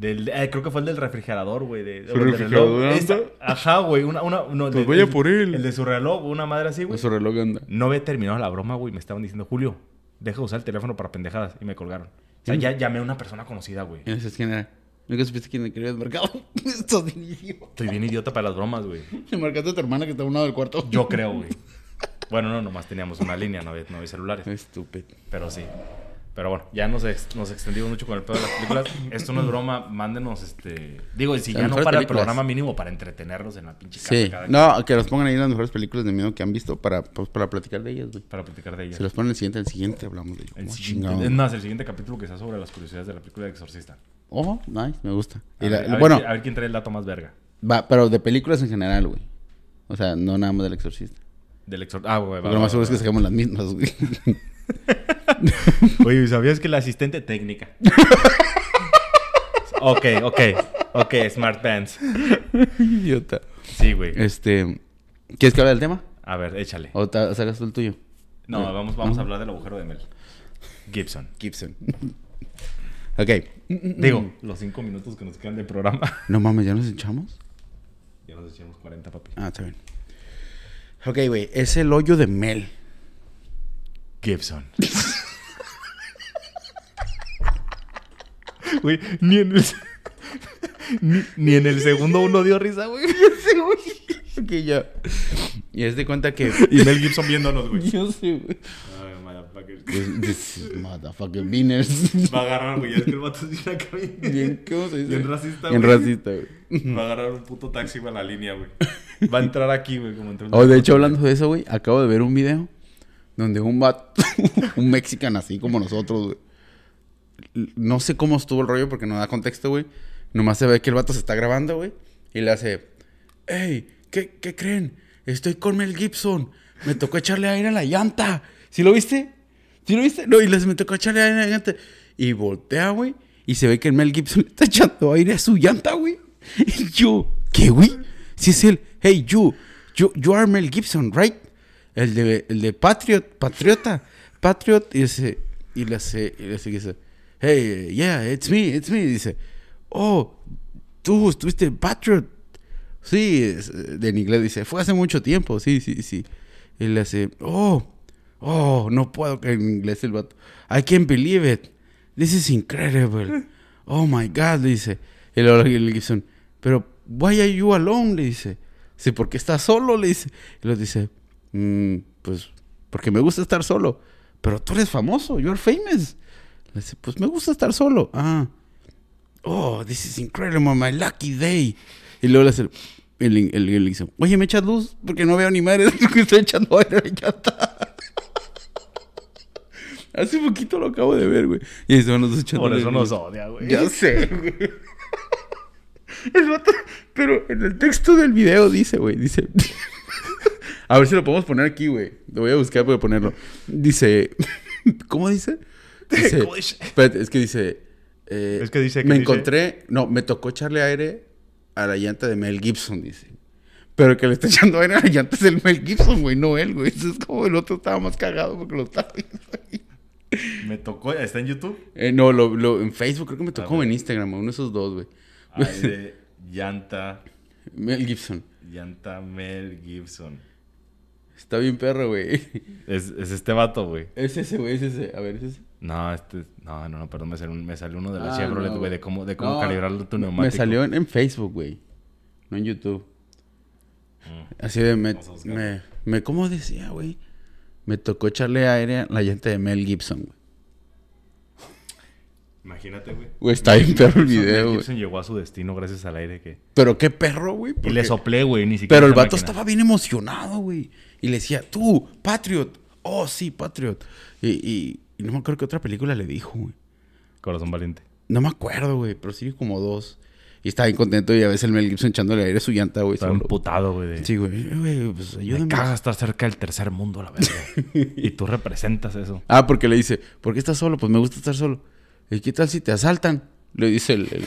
Del, 0.00 0.28
eh, 0.30 0.48
creo 0.50 0.62
que 0.62 0.70
fue 0.70 0.80
el 0.80 0.86
del 0.86 0.96
refrigerador, 0.96 1.64
güey. 1.64 1.82
De, 1.82 2.06
¿Su 2.06 2.14
el 2.14 2.18
del 2.20 2.30
refrigerador 2.32 2.80
reloj. 2.80 3.28
ajá, 3.38 3.78
güey. 3.80 4.02
Una, 4.02 4.22
una, 4.22 4.44
no, 4.50 4.68
el 4.68 4.72
Pues 4.72 4.84
de- 4.86 4.88
vaya 4.88 5.02
el- 5.02 5.08
por 5.10 5.28
él. 5.28 5.54
El 5.54 5.62
de 5.62 5.72
su 5.72 5.84
reloj, 5.84 6.24
una 6.24 6.46
madre 6.46 6.70
así, 6.70 6.84
güey. 6.84 6.98
Su 6.98 7.10
reloj 7.10 7.36
anda. 7.38 7.60
No 7.68 7.86
había 7.86 8.02
terminado 8.02 8.38
la 8.38 8.48
broma, 8.48 8.76
güey. 8.76 8.92
Me 8.94 8.98
estaban 8.98 9.22
diciendo, 9.22 9.44
Julio, 9.44 9.76
deja 10.18 10.38
de 10.38 10.44
usar 10.44 10.60
el 10.60 10.64
teléfono 10.64 10.96
para 10.96 11.12
pendejadas. 11.12 11.54
Y 11.60 11.66
me 11.66 11.74
colgaron. 11.74 12.06
O 12.06 12.46
sea, 12.46 12.54
ya 12.54 12.72
llamé 12.72 12.98
a 13.00 13.02
una 13.02 13.18
persona 13.18 13.44
conocida, 13.44 13.82
güey. 13.82 14.00
¿Y 14.06 14.16
sabes 14.16 14.36
quién 14.36 14.50
era? 14.52 14.70
¿Nunca 15.06 15.24
supiste 15.26 15.50
quién 15.50 15.64
le 15.64 15.72
querías 15.72 15.94
marcado? 15.96 16.30
Esto 16.64 17.02
bien 17.02 17.22
idiota. 17.22 17.66
Estoy 17.66 17.88
bien 17.88 18.04
idiota 18.04 18.32
para 18.32 18.48
las 18.48 18.56
bromas, 18.56 18.86
güey. 18.86 19.02
Le 19.30 19.36
marcaste 19.36 19.68
a 19.68 19.74
tu 19.74 19.80
hermana 19.80 20.06
que 20.06 20.12
está 20.12 20.22
a 20.22 20.26
un 20.26 20.32
lado 20.32 20.46
del 20.46 20.54
cuarto. 20.54 20.88
Yo 20.90 21.08
creo, 21.08 21.32
güey. 21.34 21.50
Bueno, 22.30 22.48
no, 22.48 22.62
nomás 22.62 22.86
teníamos 22.86 23.20
una 23.20 23.36
línea, 23.36 23.60
no 23.60 23.70
había, 23.70 23.84
no 23.90 23.96
había 23.96 24.06
celulares. 24.08 24.46
Estúpido. 24.46 25.04
Pero 25.30 25.50
sí. 25.50 25.62
Pero 26.40 26.48
bueno, 26.48 26.64
ya 26.72 26.88
nos, 26.88 27.04
ex- 27.04 27.36
nos 27.36 27.50
extendimos 27.50 27.90
mucho 27.90 28.06
con 28.06 28.16
el 28.16 28.22
pedo 28.24 28.36
de 28.36 28.40
las 28.40 28.50
películas. 28.52 28.84
Esto 29.10 29.34
no 29.34 29.42
es 29.42 29.46
broma, 29.46 29.80
mándenos 29.90 30.42
este. 30.42 30.98
Digo, 31.14 31.36
si 31.36 31.52
Las 31.52 31.60
ya 31.64 31.68
no 31.68 31.76
para 31.84 31.98
el 31.98 32.06
programa 32.06 32.42
mínimo, 32.42 32.74
para 32.74 32.88
entretenerlos 32.88 33.58
en 33.58 33.66
la 33.66 33.78
pinche 33.78 34.00
casa. 34.00 34.08
Sí. 34.14 34.30
cada 34.30 34.48
No, 34.48 34.82
que 34.86 34.94
los 34.96 35.06
pongan 35.06 35.26
ahí 35.26 35.36
las 35.36 35.50
mejores 35.50 35.70
películas 35.70 36.06
de 36.06 36.12
miedo 36.12 36.34
que 36.34 36.42
han 36.42 36.54
visto 36.54 36.76
para, 36.76 37.02
pues, 37.04 37.28
para 37.28 37.50
platicar 37.50 37.82
de 37.82 37.90
ellas, 37.90 38.08
güey. 38.10 38.24
Para 38.24 38.42
platicar 38.42 38.74
de 38.74 38.84
ellas. 38.84 38.96
Se 38.96 39.02
los 39.02 39.12
ponen 39.12 39.28
el 39.28 39.36
siguiente, 39.36 39.58
el 39.58 39.66
siguiente 39.66 40.06
hablamos 40.06 40.38
de 40.38 40.44
ello. 40.44 40.52
El 40.56 40.68
Oh, 40.68 40.70
siguiente- 40.72 41.08
chingado. 41.08 41.22
es 41.24 41.30
más, 41.30 41.52
el 41.52 41.60
siguiente 41.60 41.84
capítulo 41.84 42.16
que 42.16 42.26
sea 42.26 42.38
sobre 42.38 42.58
las 42.58 42.70
curiosidades 42.70 43.06
de 43.06 43.12
la 43.12 43.20
película 43.20 43.44
de 43.44 43.52
Exorcista. 43.52 43.98
Oh, 44.30 44.62
nice, 44.66 44.98
me 45.02 45.10
gusta. 45.12 45.42
A 45.58 45.66
Y 45.66 45.68
la- 45.68 45.80
ver, 45.80 45.90
a 45.90 45.98
bueno, 45.98 46.22
a 46.26 46.32
ver 46.32 46.40
quién 46.40 46.54
trae 46.54 46.68
el 46.68 46.72
dato 46.72 46.88
más 46.90 47.04
verga. 47.04 47.34
va, 47.70 47.86
pero 47.86 48.08
de 48.08 48.18
películas 48.18 48.62
en 48.62 48.70
general, 48.70 49.08
güey. 49.08 49.20
O 49.88 49.94
sea, 49.96 50.16
no 50.16 50.38
nada 50.38 50.54
más 50.54 50.64
del 50.64 50.72
exorcista. 50.72 51.20
Del 51.66 51.82
exor... 51.82 52.00
Ah, 52.06 52.16
güey. 52.16 52.40
va, 52.40 52.50
lo 52.50 52.60
más 52.60 52.70
seguro 52.70 52.84
es 52.84 52.90
que 52.90 52.96
sacamos 52.96 53.20
las 53.22 53.30
mismas, 53.30 53.66
güey. 53.74 53.92
Oye, 56.04 56.26
¿sabías 56.28 56.60
que 56.60 56.68
la 56.68 56.78
asistente 56.78 57.20
técnica? 57.20 57.70
ok, 59.80 60.06
ok. 60.22 60.40
Ok, 60.92 61.14
Smart 61.30 61.62
Pants. 61.62 61.98
Idiota. 62.78 63.40
Sí, 63.62 63.92
güey. 63.92 64.12
Este, 64.16 64.80
¿quieres 65.38 65.54
que 65.54 65.60
hable 65.60 65.70
del 65.70 65.80
tema? 65.80 66.02
A 66.22 66.36
ver, 66.36 66.56
échale. 66.56 66.90
¿O 66.92 67.06
sacas 67.06 67.58
tú 67.58 67.64
el 67.64 67.72
tuyo? 67.72 67.94
No, 68.46 68.72
vamos, 68.72 68.96
vamos 68.96 69.18
a 69.18 69.20
hablar 69.20 69.38
del 69.38 69.50
agujero 69.50 69.78
de 69.78 69.84
Mel. 69.84 69.98
Gibson. 70.92 71.28
Gibson. 71.38 71.76
ok. 73.16 73.30
Digo, 73.68 74.32
los 74.42 74.58
cinco 74.58 74.82
minutos 74.82 75.16
que 75.16 75.24
nos 75.24 75.38
quedan 75.38 75.56
de 75.56 75.64
programa. 75.64 76.00
No 76.28 76.40
mames, 76.40 76.66
¿ya 76.66 76.74
nos 76.74 76.88
echamos? 76.88 77.38
ya 78.26 78.36
nos 78.36 78.52
echamos 78.52 78.76
40, 78.76 79.10
papi. 79.10 79.30
Ah, 79.36 79.48
está 79.48 79.62
bien. 79.62 79.74
Ok, 81.04 81.18
güey, 81.28 81.50
es 81.52 81.76
el 81.76 81.92
hoyo 81.92 82.16
de 82.16 82.26
Mel. 82.26 82.68
Gibson. 84.22 84.64
Güey, 88.82 89.00
ni 89.20 89.38
en 89.38 89.56
el... 89.56 89.64
ni, 91.00 91.22
ni 91.36 91.54
en 91.54 91.66
el 91.66 91.80
segundo 91.80 92.20
uno 92.20 92.42
dio 92.42 92.58
risa, 92.58 92.86
güey. 92.86 93.04
ok, 94.40 94.50
ya. 94.64 94.86
Y 95.72 95.84
es 95.84 95.96
de 95.96 96.04
cuenta 96.06 96.34
que... 96.34 96.52
Y 96.70 96.76
Mel 96.84 96.98
Gibson 96.98 97.26
viéndonos, 97.26 97.68
güey. 97.68 97.82
Yo 97.90 98.10
sé, 98.12 98.38
güey. 98.38 98.58
Ay, 99.02 99.14
motherfucker. 99.24 99.84
This, 99.84 100.20
this 100.20 100.70
motherfucking 100.76 101.50
beaners. 101.50 102.10
Va 102.32 102.40
a 102.40 102.42
agarrar, 102.42 102.78
güey. 102.78 102.94
Es 102.94 103.02
que 103.02 103.10
el 103.10 103.18
vato 103.18 103.40
es 103.44 103.50
bien 103.50 103.76
acá, 103.76 103.96
bien- 103.96 104.18
Bien, 104.20 104.64
¿cómo 104.68 104.88
se 104.88 104.96
dice? 104.98 105.16
Bien 105.16 105.28
racista, 105.28 105.68
Bien 105.70 105.82
güey. 105.82 105.96
racista, 105.98 106.30
güey. 106.30 106.94
Va 106.94 107.02
a 107.02 107.04
agarrar 107.06 107.32
un 107.32 107.42
puto 107.44 107.70
taxi, 107.70 107.98
güey, 107.98 108.12
a 108.14 108.18
la 108.18 108.22
línea, 108.24 108.54
güey. 108.54 108.70
Va 109.32 109.38
a 109.38 109.42
entrar 109.42 109.68
aquí, 109.70 109.98
güey, 109.98 110.14
como 110.14 110.30
entró. 110.30 110.48
Oh, 110.52 110.66
de 110.66 110.78
hecho, 110.78 110.94
hablando 110.94 111.20
de 111.20 111.32
eso, 111.32 111.48
güey, 111.48 111.64
acabo 111.68 112.00
de 112.00 112.06
ver 112.08 112.22
un 112.22 112.32
video 112.32 112.68
donde 113.40 113.60
un 113.60 113.80
vato, 113.80 114.22
un 114.76 114.90
mexicano 114.90 115.38
así 115.38 115.58
como 115.58 115.80
nosotros, 115.80 116.26
güey. 116.26 116.38
No 117.74 118.00
sé 118.00 118.16
cómo 118.16 118.36
estuvo 118.36 118.60
el 118.60 118.68
rollo 118.68 118.88
porque 118.88 119.06
no 119.06 119.16
da 119.16 119.26
contexto, 119.26 119.70
güey. 119.70 119.86
Nomás 120.32 120.58
se 120.58 120.66
ve 120.66 120.80
que 120.80 120.90
el 120.90 120.94
vato 120.94 121.12
se 121.12 121.18
está 121.18 121.34
grabando, 121.34 121.76
güey. 121.76 121.92
Y 122.32 122.42
le 122.42 122.50
hace, 122.50 122.86
hey, 123.46 123.88
¿qué, 124.10 124.38
¿qué 124.40 124.54
creen? 124.54 124.94
Estoy 125.26 125.54
con 125.54 125.76
Mel 125.76 125.96
Gibson. 125.96 126.50
Me 126.86 126.94
tocó 126.94 127.18
echarle 127.18 127.48
aire 127.48 127.68
a 127.68 127.72
la 127.72 127.84
llanta. 127.84 128.42
¿Sí 128.70 128.82
lo 128.82 128.92
viste? 128.92 129.32
¿Sí 129.86 129.96
lo 129.96 130.02
viste? 130.02 130.26
No, 130.26 130.40
y 130.40 130.46
les 130.46 130.66
me 130.66 130.74
tocó 130.74 130.94
echarle 130.94 131.22
aire 131.22 131.42
a 131.42 131.46
la 131.46 131.50
llanta. 131.50 131.74
Y 132.16 132.32
voltea, 132.32 132.90
güey. 132.90 133.14
Y 133.46 133.56
se 133.56 133.66
ve 133.66 133.80
que 133.80 133.88
el 133.88 133.94
Mel 133.94 134.12
Gibson 134.12 134.42
le 134.44 134.48
está 134.48 134.64
echando 134.66 135.12
aire 135.12 135.34
a 135.34 135.38
su 135.38 135.56
llanta, 135.56 135.94
güey. 135.94 136.18
Y 136.58 136.90
yo, 136.90 137.34
¿qué, 137.52 137.70
güey? 137.70 137.98
Si 138.36 138.50
es 138.50 138.64
él. 138.64 138.80
Hey, 139.00 139.24
you. 139.26 139.54
You, 139.96 140.12
you 140.14 140.34
are 140.34 140.46
Mel 140.46 140.70
Gibson, 140.70 141.12
right? 141.12 141.34
El 141.94 142.14
de, 142.14 142.46
el 142.48 142.60
de 142.60 142.72
Patriot, 142.72 143.24
Patriota. 143.38 144.02
Patriot. 144.40 144.88
Y 144.94 145.02
dice, 145.02 145.38
y 145.74 145.84
le 145.84 145.96
hace, 145.96 146.34
y 146.38 146.42
le 146.44 146.56
dice, 146.58 146.96
hey, 147.40 147.92
yeah, 147.94 148.30
it's 148.30 148.48
me, 148.50 148.68
it's 148.68 148.90
me. 148.90 149.00
Y 149.02 149.06
dice, 149.06 149.36
oh, 149.88 150.34
tú 151.02 151.30
estuviste 151.30 151.70
Patriot. 151.70 152.24
Sí, 153.02 153.42
es- 153.42 153.70
en 153.70 154.18
inglés 154.18 154.42
dice, 154.42 154.64
fue 154.64 154.80
hace 154.82 154.92
mucho 154.92 155.22
tiempo, 155.22 155.58
sí, 155.60 155.80
sí, 155.80 156.02
sí. 156.02 156.24
Y 156.78 156.86
le 156.86 157.00
hace, 157.00 157.30
oh, 157.40 157.82
oh, 158.40 158.88
no 158.90 159.10
puedo 159.12 159.40
en 159.44 159.60
inglés 159.60 160.04
el 160.04 160.12
vato. 160.12 160.36
I 160.70 160.82
can't 160.82 161.06
believe 161.08 161.50
it. 161.50 161.70
This 162.16 162.32
is 162.34 162.50
incredible. 162.50 163.44
Oh 163.86 164.06
my 164.06 164.28
God, 164.28 164.60
dice. 164.60 164.98
Y 165.34 165.42
luego 165.42 165.62
le 165.62 165.92
Gibson, 165.92 166.24
pero 166.60 166.86
why 167.06 167.40
are 167.40 167.52
you 167.54 167.74
alone? 167.74 168.14
Le 168.14 168.24
dice. 168.24 168.58
Sí, 168.96 169.12
porque 169.12 169.36
estás 169.38 169.62
solo, 169.62 169.96
le 169.96 170.08
dice. 170.08 170.28
Y 170.62 170.68
le 170.68 170.76
dice, 170.76 171.08
"Mm, 171.52 171.96
pues 172.22 172.50
porque 172.90 173.10
me 173.10 173.20
gusta 173.20 173.42
estar 173.42 173.62
solo. 173.64 174.00
Pero 174.40 174.60
tú 174.60 174.72
eres 174.72 174.88
famoso, 174.90 175.38
you're 175.38 175.56
famous. 175.58 176.16
Le 176.72 176.80
dice, 176.80 176.96
pues 177.00 177.18
me 177.20 177.26
gusta 177.26 177.52
estar 177.52 177.72
solo. 177.72 178.10
Ah. 178.12 178.46
Oh, 179.42 179.84
this 179.86 180.04
is 180.06 180.18
incredible, 180.18 180.74
my 180.74 180.92
lucky 180.92 181.34
day. 181.34 181.76
Y 182.22 182.28
luego 182.28 182.44
le 182.44 182.50
hace 182.50 182.62
el, 182.62 182.70
el, 183.36 183.50
el- 183.54 183.68
el- 183.68 183.84
dice, 183.86 184.06
oye, 184.18 184.36
¿me 184.36 184.44
echas 184.46 184.62
luz? 184.64 184.96
Porque 185.04 185.24
no 185.26 185.36
veo 185.36 185.50
ni 185.50 185.60
madre 185.62 185.84
de 185.90 185.92
lo 185.92 186.08
que 186.08 186.20
estoy 186.20 186.40
echando 186.40 186.78
aire 186.78 186.98
a 186.98 187.00
la 187.02 187.10
llanta. 187.10 187.76
Hace 190.12 190.38
poquito 190.40 190.78
lo 190.78 190.86
acabo 190.88 191.14
de 191.14 191.26
ver, 191.28 191.46
güey. 191.46 191.60
Y 191.86 191.94
ahí 191.94 192.02
se 192.02 192.10
van 192.10 192.20
los 192.22 192.30
dos 192.30 192.40
echando 192.40 192.62
Por 192.68 192.76
eso 192.76 192.90
nos 192.90 193.12
odia, 193.12 193.48
güey. 193.48 193.68
Ya 193.68 193.88
sé, 193.88 194.26
güey. 194.26 194.54
Pero 197.14 197.44
en 197.48 197.62
el 197.62 197.78
texto 197.78 198.16
del 198.16 198.32
video 198.32 198.68
dice, 198.70 198.98
güey, 198.98 199.16
dice... 199.16 199.48
A 200.90 200.98
ver 200.98 201.06
si 201.06 201.14
lo 201.14 201.22
podemos 201.22 201.44
poner 201.44 201.66
aquí, 201.66 201.86
güey. 201.86 202.12
Lo 202.32 202.42
voy 202.42 202.50
a 202.50 202.56
buscar 202.56 202.84
para 202.84 202.98
ponerlo. 202.98 203.32
Dice. 203.68 204.30
¿Cómo 205.08 205.28
dice? 205.28 205.58
Espérate, 206.10 207.20
es 207.20 207.30
que 207.30 207.38
dice. 207.38 207.80
eh, 208.26 208.60
Es 208.62 208.70
que 208.70 208.80
dice- 208.80 209.02
que 209.02 209.08
Me 209.08 209.14
dice- 209.18 209.22
encontré. 209.22 209.84
No, 209.88 210.06
me 210.06 210.22
tocó 210.22 210.48
echarle 210.48 210.82
aire 210.82 211.24
a 211.74 211.86
la 211.86 211.96
llanta 211.96 212.26
de 212.28 212.34
Mel 212.36 212.60
Gibson, 212.60 213.02
dice. 213.02 213.28
Pero 213.94 214.12
el 214.12 214.16
que 214.16 214.26
le 214.26 214.32
está 214.32 214.46
echando 214.48 214.80
aire 214.80 214.94
a 214.94 215.00
la 215.00 215.08
llanta 215.10 215.36
es 215.36 215.42
el 215.42 215.60
Mel 215.62 215.84
Gibson, 215.86 216.22
güey, 216.22 216.34
no 216.34 216.56
él, 216.58 216.74
güey. 216.74 216.88
Es 216.88 217.24
como 217.24 217.46
el 217.46 217.54
otro 217.54 217.76
estaba 217.76 218.00
más 218.00 218.16
cagado 218.16 218.58
porque 218.58 218.74
lo 218.74 218.82
estaba 218.84 219.08
viendo 219.14 219.38
ahí. 219.70 219.82
Me 220.66 220.78
tocó, 220.78 221.12
está 221.12 221.38
en 221.40 221.46
YouTube. 221.46 221.78
Eh, 221.94 222.10
no, 222.12 222.32
lo, 222.32 222.56
lo- 222.56 222.80
en 222.82 222.92
Facebook 222.92 223.26
creo 223.28 223.38
que 223.38 223.44
me 223.44 223.52
tocó 223.52 223.82
en 223.82 223.92
Instagram, 223.92 224.32
uno 224.34 224.44
de 224.44 224.50
esos 224.50 224.72
dos, 224.72 224.94
güey. 224.94 225.06
Aire, 225.52 226.14
llanta, 226.50 227.22
Mel 227.74 228.06
Gibson. 228.06 228.42
llanta 228.68 229.20
Mel 229.20 229.80
Gibson. 229.84 230.40
Está 231.40 231.58
bien 231.58 231.78
perro, 231.78 232.08
güey. 232.08 232.40
Es, 232.86 233.10
es 233.18 233.30
este 233.30 233.52
vato, 233.52 233.88
güey. 233.88 234.06
Es 234.14 234.36
ese, 234.36 234.58
güey, 234.58 234.74
es 234.76 234.82
ese. 234.82 235.12
A 235.16 235.20
ver, 235.20 235.36
es 235.36 235.42
ese. 235.42 235.60
No, 235.80 236.12
este, 236.12 236.44
no, 236.62 236.88
no, 236.88 236.98
no, 236.98 237.08
perdón, 237.10 237.30
me 237.30 237.36
salió, 237.38 237.52
un- 237.52 237.64
me 237.64 237.76
salió 237.76 237.98
uno 237.98 238.12
de 238.12 238.20
la 238.20 238.34
Ah, 238.34 238.38
Chevrolet, 238.38 238.70
no, 238.70 238.78
güey, 238.78 238.90
de 238.90 239.00
cómo, 239.00 239.24
de 239.24 239.36
cómo 239.36 239.54
No, 239.54 239.60
calibrar 239.60 239.90
tu 240.04 240.18
neumático. 240.18 240.42
Me 240.42 240.50
salió 240.50 240.84
en, 240.84 240.92
en 240.94 241.06
Facebook, 241.06 241.52
güey. 241.54 241.80
No 242.50 242.56
en 242.58 242.64
YouTube. 242.64 243.04
Así 244.60 244.80
de 244.80 244.94
me, 244.96 245.14
Mm. 245.14 245.18
Me, 245.46 245.82
me- 246.04 246.22
¿cómo 246.22 246.48
decía, 246.48 246.90
güey? 246.90 247.18
Me 247.86 247.96
tocó 247.96 248.28
echarle 248.28 248.68
aire 248.68 248.98
a 248.98 249.06
la 249.08 249.22
llanta 249.22 249.48
de 249.48 249.58
Mel 249.58 249.84
Gibson, 249.86 250.20
güey. 250.20 250.38
Imagínate, 252.62 253.14
güey. 253.14 253.28
Güey, 253.40 253.54
está 253.54 253.74
bien 253.76 253.94
perro 253.94 254.20
el 254.20 254.26
video, 254.26 254.44
Mel 254.52 254.64
güey. 254.64 254.76
Gibson 254.76 254.96
llegó 254.96 255.18
a 255.18 255.24
su 255.24 255.34
destino 255.36 255.74
gracias 255.74 256.04
al 256.04 256.16
aire 256.16 256.42
que... 256.42 256.58
Pero 256.74 256.98
qué 256.98 257.08
perro, 257.08 257.54
güey. 257.54 257.74
Y 257.82 257.88
le 257.90 258.04
soplé, 258.04 258.42
güey, 258.42 258.66
ni 258.66 258.76
siquiera 258.76 258.96
Pero 258.98 259.06
el 259.06 259.12
vato 259.14 259.36
máquina. 259.36 259.38
estaba 259.38 259.64
bien 259.64 259.80
emocionado, 259.80 260.58
güey. 260.58 260.90
Y 261.20 261.26
le 261.28 261.34
decía, 261.34 261.62
tú, 261.68 262.08
Patriot. 262.22 262.78
Oh, 263.02 263.26
sí, 263.26 263.50
Patriot. 263.50 264.04
Y, 264.42 264.48
y, 264.50 265.00
y 265.18 265.22
no 265.22 265.32
me 265.32 265.38
acuerdo 265.38 265.58
qué 265.58 265.64
otra 265.64 265.80
película 265.80 266.14
le 266.14 266.26
dijo, 266.26 266.52
güey. 266.54 266.74
Corazón 267.40 267.70
valiente. 267.70 268.02
No 268.28 268.40
me 268.40 268.48
acuerdo, 268.48 268.96
güey, 268.96 269.14
pero 269.14 269.32
sí 269.32 269.52
como 269.52 269.80
dos. 269.80 270.18
Y 270.62 270.68
estaba 270.68 270.86
bien 270.88 270.96
contento 270.96 271.34
y 271.34 271.42
a 271.42 271.48
veces 271.48 271.64
el 271.64 271.72
Mel 271.72 271.88
Gibson 271.88 272.10
echándole 272.10 272.44
aire 272.44 272.58
a 272.58 272.60
su 272.60 272.70
llanta, 272.70 273.00
güey. 273.02 273.14
Estaba 273.14 273.32
emputado, 273.32 273.94
güey. 273.94 274.08
de- 274.08 274.24
Sí, 274.26 274.36
güey. 274.36 274.68
Güey, 274.74 275.12
pues 275.14 275.38
Me 275.38 275.66
caga 275.68 275.94
estar 275.94 276.14
cerca 276.14 276.44
del 276.46 276.58
tercer 276.58 276.90
mundo, 276.90 277.22
la 277.22 277.30
verdad. 277.30 277.48
y 277.94 278.30
tú 278.32 278.46
representas 278.46 279.16
eso. 279.16 279.42
Ah, 279.48 279.66
porque 279.66 279.88
le 279.88 279.96
dice, 279.96 280.20
¿por 280.42 280.52
qué 280.52 280.58
estás 280.58 280.76
solo? 280.76 280.98
Pues 280.98 281.10
me 281.10 281.18
gusta 281.18 281.36
estar 281.36 281.54
solo. 281.54 281.82
¿Y 282.30 282.40
qué 282.40 282.52
tal 282.52 282.68
si 282.68 282.82
te 282.82 282.92
asaltan? 282.92 283.44
Le 283.74 283.86
dice 283.88 284.12
el... 284.12 284.28
el- 284.32 284.46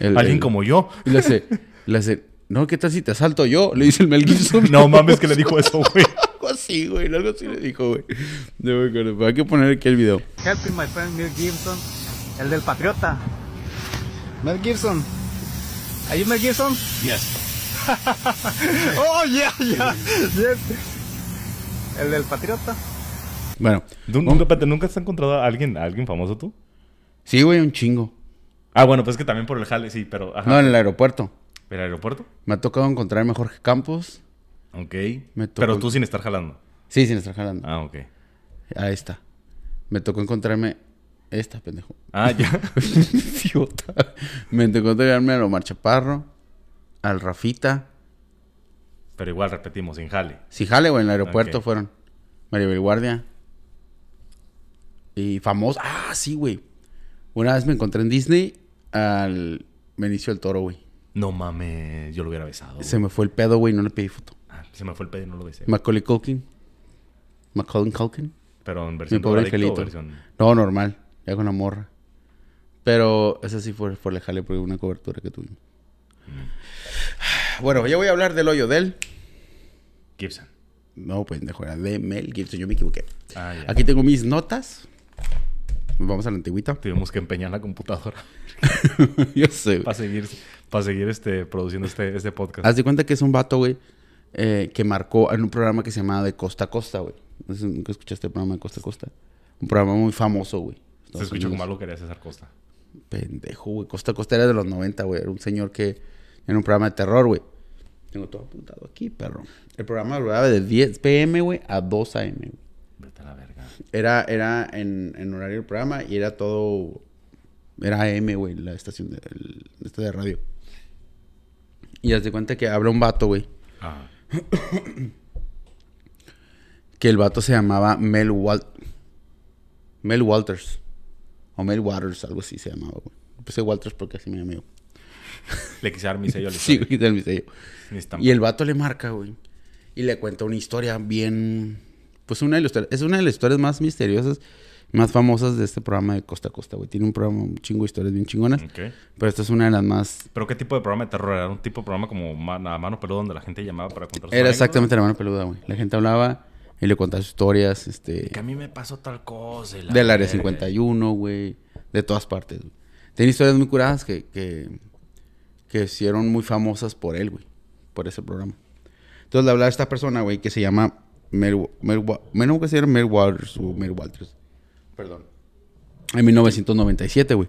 el- 0.00 0.18
Alguien 0.18 0.36
el- 0.36 0.40
como 0.40 0.62
yo. 0.62 0.90
Y 1.06 1.10
le 1.10 1.20
hace, 1.20 1.44
le 1.86 1.98
hace, 1.98 2.24
no, 2.48 2.66
¿qué 2.66 2.76
tal 2.78 2.90
si 2.90 3.02
te 3.02 3.12
asalto 3.12 3.46
yo? 3.46 3.72
Le 3.74 3.86
dice 3.86 4.02
el 4.02 4.08
Mel 4.08 4.24
Gibson. 4.24 4.64
No 4.70 4.88
mames 4.88 5.18
que 5.18 5.28
le 5.28 5.36
dijo 5.36 5.58
eso, 5.58 5.78
güey. 5.92 6.04
Algo 6.34 6.48
así, 6.48 6.86
güey. 6.88 7.06
Algo 7.14 7.30
así 7.30 7.46
le 7.46 7.58
dijo, 7.58 7.90
güey. 7.90 8.04
No 8.58 8.72
me 8.80 8.88
acuerdo. 8.88 9.26
Hay 9.26 9.34
que 9.34 9.44
poner 9.44 9.76
aquí 9.76 9.88
el 9.88 9.96
video. 9.96 10.20
Helping 10.44 10.76
my 10.76 10.86
friend 10.86 11.16
Mel 11.16 11.30
Gibson, 11.30 11.78
el 12.40 12.50
del 12.50 12.60
Patriota. 12.60 13.18
Mel 14.42 14.60
Gibson. 14.60 15.02
Are 16.10 16.18
you 16.18 16.26
Mel 16.26 16.38
Gibson? 16.38 16.72
Yes. 17.02 17.40
Oh, 18.96 19.24
yeah, 19.26 19.52
yeah. 19.58 19.94
Yes. 20.34 20.58
El 22.00 22.10
del 22.10 22.22
Patriota. 22.24 22.74
Bueno. 23.58 23.82
¿Nunca, 24.06 24.56
¿Nunca 24.66 24.86
has 24.86 24.96
encontrado 24.96 25.34
a 25.34 25.46
alguien, 25.46 25.76
a 25.76 25.84
alguien 25.84 26.06
famoso 26.06 26.36
tú? 26.36 26.54
Sí, 27.24 27.42
güey, 27.42 27.60
un 27.60 27.72
chingo. 27.72 28.12
Ah, 28.72 28.84
bueno, 28.84 29.04
pues 29.04 29.14
es 29.14 29.18
que 29.18 29.24
también 29.24 29.46
por 29.46 29.58
el 29.58 29.64
jale, 29.66 29.90
sí, 29.90 30.04
pero... 30.04 30.36
Ajá. 30.36 30.48
No, 30.48 30.58
en 30.58 30.66
el 30.66 30.74
aeropuerto. 30.74 31.30
¿El 31.74 31.80
aeropuerto? 31.80 32.24
Me 32.46 32.54
ha 32.54 32.60
tocado 32.60 32.86
encontrar 32.86 33.28
a 33.28 33.34
Jorge 33.34 33.58
Campos. 33.60 34.22
Ok. 34.72 34.94
Me 35.34 35.48
tocó- 35.48 35.54
Pero 35.60 35.78
tú 35.80 35.90
sin 35.90 36.04
estar 36.04 36.20
jalando. 36.22 36.56
Sí, 36.86 37.04
sin 37.04 37.16
estar 37.18 37.34
jalando. 37.34 37.66
Ah, 37.68 37.80
ok. 37.82 37.96
Ahí 38.76 38.92
está. 38.94 39.18
Me 39.90 40.00
tocó 40.00 40.20
encontrarme... 40.20 40.76
Esta, 41.32 41.58
pendejo. 41.58 41.96
Ah, 42.12 42.30
ya. 42.30 42.48
Idiota. 42.76 43.92
Me 44.52 44.68
tocó 44.68 44.90
encontrarme 44.92 45.32
a 45.32 45.44
Omar 45.44 45.64
Chaparro. 45.64 46.26
Al 47.02 47.18
Rafita. 47.18 47.88
pero 49.16 49.30
igual 49.32 49.50
repetimos, 49.50 49.96
sin 49.96 50.08
jale. 50.08 50.38
Sí, 50.50 50.66
jale, 50.66 50.90
güey, 50.90 51.02
en 51.02 51.08
el 51.08 51.10
aeropuerto 51.10 51.58
Ok. 51.58 51.64
fueron. 51.64 51.90
Maribel 52.52 52.78
Guardia. 52.78 53.24
Y 55.16 55.40
famoso. 55.40 55.80
Ah, 55.82 56.14
sí, 56.14 56.36
güey. 56.36 56.60
Una 57.34 57.54
vez 57.54 57.66
me 57.66 57.72
encontré 57.72 58.00
en 58.02 58.08
Disney 58.10 58.54
al 58.92 59.66
Benicio 59.96 60.32
del 60.32 60.38
Toro, 60.40 60.60
güey. 60.60 60.83
No 61.14 61.30
mames, 61.30 62.14
yo 62.14 62.24
lo 62.24 62.30
hubiera 62.30 62.44
besado. 62.44 62.82
Se 62.82 62.98
me 62.98 63.08
fue 63.08 63.24
el 63.24 63.30
pedo, 63.30 63.56
güey, 63.58 63.72
no 63.72 63.82
le 63.82 63.90
pedí 63.90 64.08
foto. 64.08 64.34
Ah, 64.48 64.64
se 64.72 64.84
me 64.84 64.94
fue 64.94 65.04
el 65.04 65.10
pedo 65.10 65.22
y 65.22 65.26
no 65.26 65.36
lo 65.36 65.44
besé. 65.44 65.64
Macaulay 65.66 66.02
Culkin. 66.02 66.44
Macaulay 67.54 67.92
Culkin. 67.92 68.32
Pero 68.64 68.88
en 68.88 68.94
Mi 68.94 68.98
versión 68.98 69.22
pobre 69.22 69.42
drogadicto 69.42 69.66
o 69.66 69.84
angelito. 69.84 69.98
versión... 70.00 70.20
No, 70.38 70.54
normal. 70.54 70.98
Ya 71.26 71.36
con 71.36 71.44
la 71.44 71.52
morra. 71.52 71.88
Pero 72.82 73.40
ese 73.42 73.60
sí 73.60 73.72
fue, 73.72 73.94
fue 73.94 74.12
le 74.12 74.20
jale 74.20 74.42
por 74.42 74.56
una 74.56 74.76
cobertura 74.76 75.20
que 75.20 75.30
tuvimos. 75.30 75.56
Bueno, 77.62 77.86
ya 77.86 77.96
voy 77.96 78.08
a 78.08 78.10
hablar 78.10 78.34
del 78.34 78.48
hoyo 78.48 78.66
de 78.66 78.76
él. 78.78 78.96
Gibson. 80.18 80.46
No, 80.96 81.24
pendejo, 81.24 81.62
era 81.64 81.76
de 81.76 81.98
Mel 81.98 82.32
Gibson. 82.34 82.58
Yo 82.58 82.66
me 82.66 82.74
equivoqué. 82.74 83.04
Ah. 83.36 83.54
Aquí 83.68 83.84
tengo 83.84 84.02
mis 84.02 84.24
notas. 84.24 84.88
Vamos 85.98 86.26
a 86.26 86.30
la 86.30 86.36
antigüita. 86.36 86.74
Tuvimos 86.74 87.12
que 87.12 87.18
empeñar 87.20 87.50
la 87.52 87.60
computadora 87.60 88.16
Yo 89.34 89.46
sé, 89.46 89.74
güey. 89.76 89.84
para 89.84 89.94
seguir, 89.94 90.28
para 90.70 90.84
seguir 90.84 91.08
este, 91.08 91.46
produciendo 91.46 91.86
este, 91.86 92.16
este 92.16 92.32
podcast. 92.32 92.66
Haz 92.66 92.76
de 92.76 92.84
cuenta 92.84 93.04
que 93.04 93.14
es 93.14 93.22
un 93.22 93.32
vato, 93.32 93.58
güey, 93.58 93.76
eh, 94.32 94.70
que 94.74 94.84
marcó 94.84 95.32
en 95.32 95.42
un 95.42 95.50
programa 95.50 95.82
que 95.82 95.90
se 95.90 96.00
llamaba 96.00 96.22
De 96.22 96.34
Costa 96.34 96.64
a 96.64 96.70
Costa, 96.70 97.00
güey. 97.00 97.14
Nunca 97.46 97.92
escuchaste 97.92 98.26
el 98.26 98.32
programa 98.32 98.54
de 98.54 98.60
Costa 98.60 98.80
a 98.80 98.82
Costa. 98.82 99.08
Un 99.60 99.68
programa 99.68 99.94
muy 99.94 100.12
famoso, 100.12 100.58
güey. 100.60 100.76
Se 101.12 101.22
escuchó 101.22 101.48
como 101.48 101.62
algo 101.62 101.78
que 101.78 101.86
quería 101.86 101.96
César 101.96 102.18
Costa. 102.18 102.48
Pendejo, 103.08 103.70
güey. 103.70 103.88
Costa 103.88 104.12
a 104.12 104.14
Costa 104.14 104.34
era 104.34 104.46
de 104.46 104.54
los 104.54 104.66
90, 104.66 105.04
güey. 105.04 105.20
Era 105.20 105.30
un 105.30 105.38
señor 105.38 105.70
que... 105.70 106.00
Era 106.46 106.58
un 106.58 106.64
programa 106.64 106.90
de 106.90 106.96
terror, 106.96 107.26
güey. 107.26 107.40
Tengo 108.10 108.28
todo 108.28 108.42
apuntado 108.42 108.86
aquí, 108.90 109.10
perro. 109.10 109.42
El 109.76 109.84
programa 109.84 110.20
duraba 110.20 110.48
de 110.48 110.60
10 110.60 110.98
pm, 110.98 111.40
güey, 111.40 111.60
a 111.66 111.80
2 111.80 112.16
am, 112.16 112.34
güey. 112.36 112.52
Vete 112.98 113.22
a 113.22 113.24
la 113.24 113.34
verga. 113.34 113.66
Era, 113.92 114.24
era 114.28 114.68
en, 114.72 115.14
en 115.16 115.34
horario 115.34 115.56
del 115.56 115.64
programa 115.64 116.02
y 116.04 116.16
era 116.16 116.36
todo... 116.36 117.02
Era 117.80 118.02
AM, 118.02 118.34
güey, 118.34 118.54
la 118.54 118.72
estación 118.72 119.10
de, 119.10 119.20
el- 119.30 119.70
esta 119.84 120.02
de 120.02 120.12
radio. 120.12 120.38
Y 122.02 122.12
haz 122.12 122.22
de 122.22 122.30
cuenta 122.32 122.56
que 122.56 122.68
habla 122.68 122.90
un 122.90 123.00
vato, 123.00 123.26
güey. 123.26 123.46
Ah. 123.80 124.08
Que 126.98 127.08
el 127.08 127.16
vato 127.16 127.42
se 127.42 127.52
llamaba 127.52 127.96
Mel 127.96 128.30
Wal... 128.30 128.64
Mel 130.02 130.22
Walters. 130.22 130.78
O 131.56 131.64
Mel 131.64 131.80
Waters, 131.80 132.24
algo 132.24 132.40
así 132.40 132.58
se 132.58 132.70
llamaba, 132.70 132.98
güey. 133.04 133.16
Puse 133.44 133.60
Walters 133.60 133.94
porque 133.94 134.16
así 134.16 134.30
me 134.30 134.38
llamé. 134.38 134.62
Le 135.82 135.92
quise 135.92 136.06
dar 136.06 136.18
mi 136.18 136.30
sello 136.30 136.50
Sí, 136.52 136.78
güey, 136.78 136.96
del 136.96 137.12
misterio. 137.12 137.44
Ni 137.90 137.98
estampa. 137.98 138.24
Y 138.24 138.30
el 138.30 138.40
vato 138.40 138.64
le 138.64 138.74
marca, 138.74 139.10
güey. 139.10 139.34
Y 139.94 140.02
le 140.04 140.18
cuenta 140.18 140.44
una 140.44 140.56
historia 140.56 140.96
bien... 140.98 141.78
Pues 142.26 142.40
una 142.42 142.56
de 142.56 142.62
las 142.62 142.70
historias... 142.70 142.92
Es 142.92 143.02
una 143.02 143.18
de 143.18 143.22
las 143.22 143.34
historias 143.34 143.60
más 143.60 143.80
misteriosas, 143.82 144.40
más 144.94 145.12
famosas 145.12 145.56
de 145.56 145.64
este 145.64 145.80
programa 145.80 146.14
de 146.14 146.22
Costa 146.22 146.48
a 146.48 146.52
Costa, 146.52 146.76
güey. 146.76 146.88
Tiene 146.88 147.04
un 147.06 147.12
programa, 147.12 147.42
un 147.42 147.56
chingo 147.56 147.80
de 147.80 147.86
historias 147.86 148.12
bien 148.12 148.24
chingonas. 148.26 148.62
Pero 148.72 149.28
esta 149.28 149.42
es 149.42 149.50
una 149.50 149.64
de 149.66 149.70
las 149.72 149.82
más... 149.82 150.30
¿Pero 150.32 150.46
qué 150.46 150.54
tipo 150.54 150.74
de 150.76 150.80
programa 150.80 151.04
de 151.04 151.10
terror 151.10 151.34
era? 151.34 151.48
¿Un 151.48 151.58
tipo 151.58 151.80
de 151.80 151.84
programa 151.84 152.08
como 152.08 152.34
man- 152.34 152.66
a 152.66 152.78
mano 152.78 152.98
peluda 153.00 153.18
donde 153.18 153.34
la 153.34 153.40
gente 153.40 153.64
llamaba 153.64 153.88
para 153.90 154.06
contar 154.06 154.30
sus 154.30 154.32
Era 154.38 154.48
exactamente 154.50 154.94
la 154.96 155.02
mano 155.02 155.14
peluda, 155.14 155.44
güey. 155.44 155.58
La 155.66 155.74
gente 155.76 155.96
hablaba 155.96 156.46
y 156.80 156.86
le 156.86 156.96
contaba 156.96 157.22
sus 157.22 157.30
historias, 157.30 157.86
este... 157.88 158.28
Que 158.30 158.38
a 158.38 158.42
mí 158.42 158.54
me 158.54 158.68
pasó 158.68 158.98
tal 158.98 159.24
cosa. 159.24 159.76
la 159.82 159.92
Del 159.92 160.10
área 160.10 160.26
verga. 160.26 160.38
51, 160.38 161.10
güey. 161.12 161.56
De 161.92 162.02
todas 162.02 162.26
partes, 162.26 162.60
güey. 162.60 162.72
Tiene 163.14 163.30
historias 163.30 163.56
muy 163.56 163.66
curadas 163.66 164.04
que, 164.04 164.24
que, 164.26 164.78
que 165.68 165.84
hicieron 165.84 166.28
muy 166.30 166.42
famosas 166.42 166.94
por 166.94 167.16
él, 167.16 167.30
güey. 167.30 167.44
Por 167.94 168.08
ese 168.08 168.22
programa. 168.22 168.54
Entonces 169.24 169.44
le 169.44 169.50
hablaba 169.50 169.66
a 169.66 169.70
esta 169.70 169.88
persona, 169.88 170.20
güey, 170.22 170.38
que 170.38 170.50
se 170.50 170.60
llama 170.60 170.98
Mel... 171.30 171.68
Mel, 171.80 172.04
Mel, 172.32 172.60
que 172.60 172.68
se 172.68 172.76
llama 172.80 172.92
Mel 172.92 173.04
Waters 173.06 173.56
o 173.56 173.72
Mel 173.72 173.90
Walters. 173.92 174.36
Perdón. 174.96 175.22
En 176.14 176.24
1997, 176.24 177.34
güey. 177.34 177.48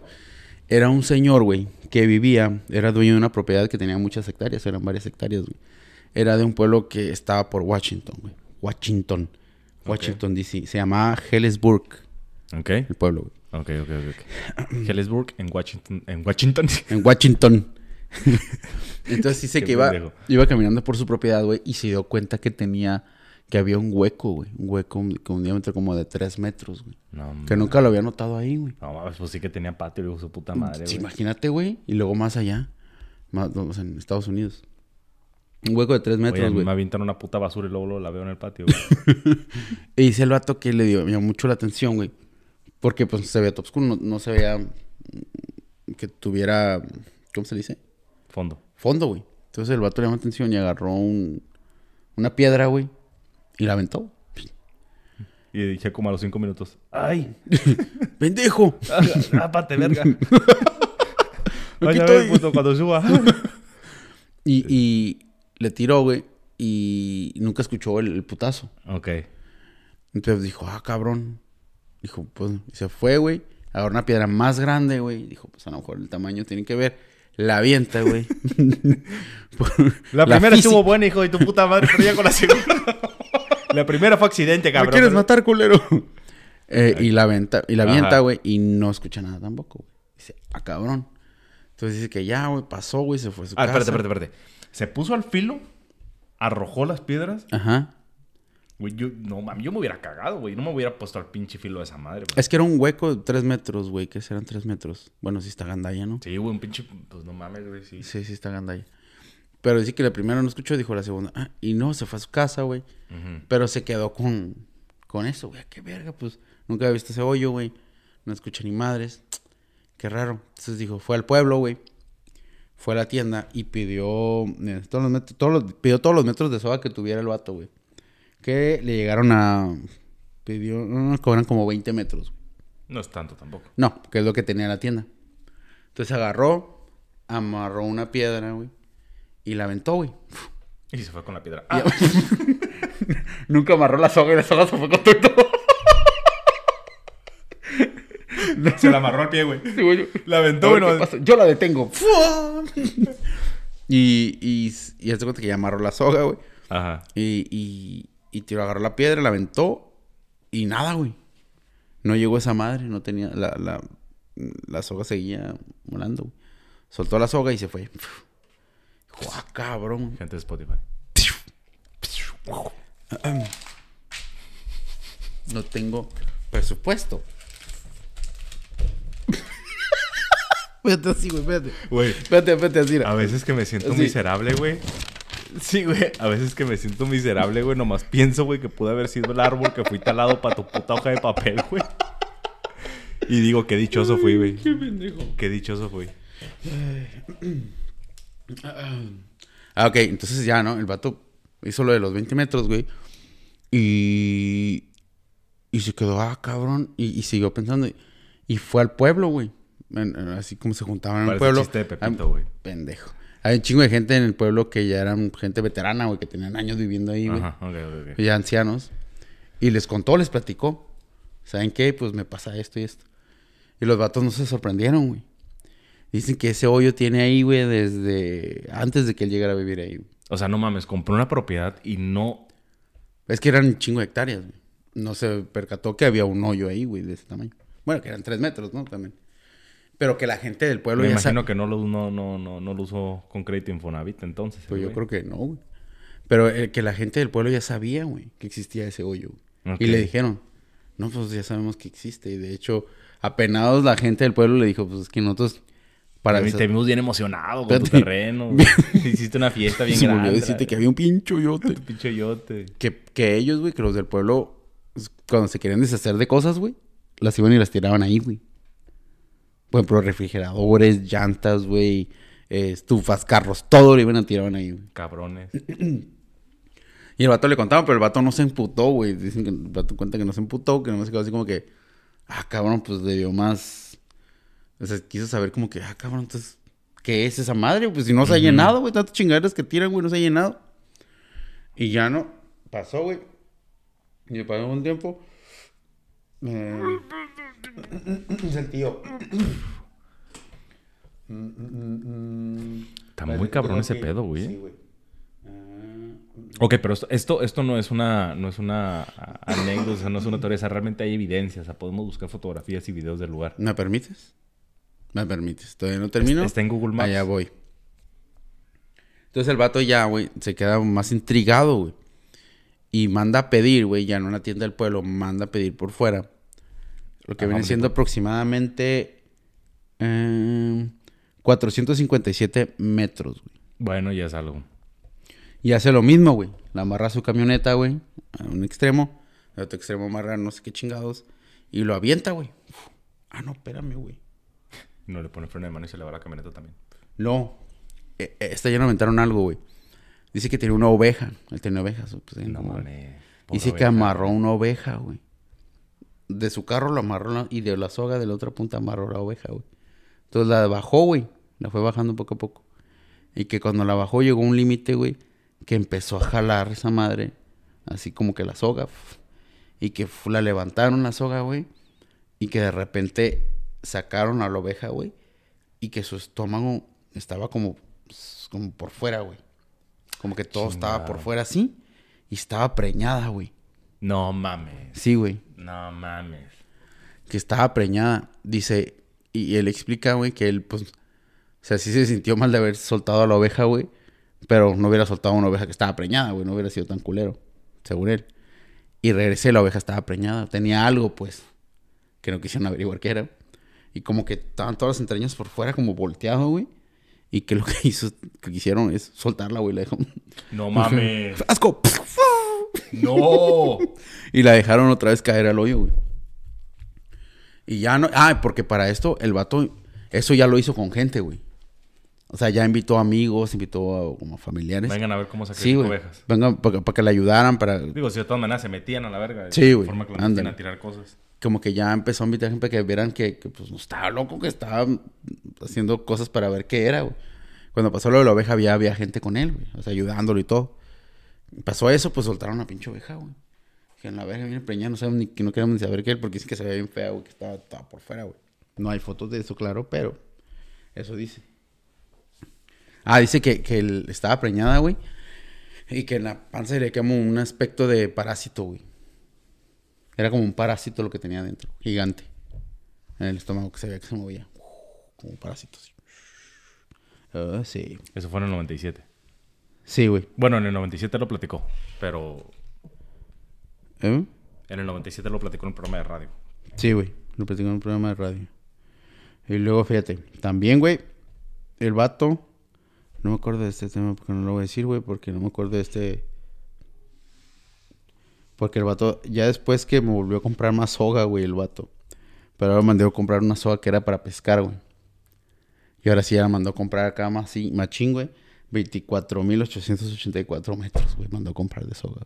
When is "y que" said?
363.35-363.59, 369.79-370.07, 372.39-372.59, 375.79-376.03, 407.31-407.55, 455.89-456.15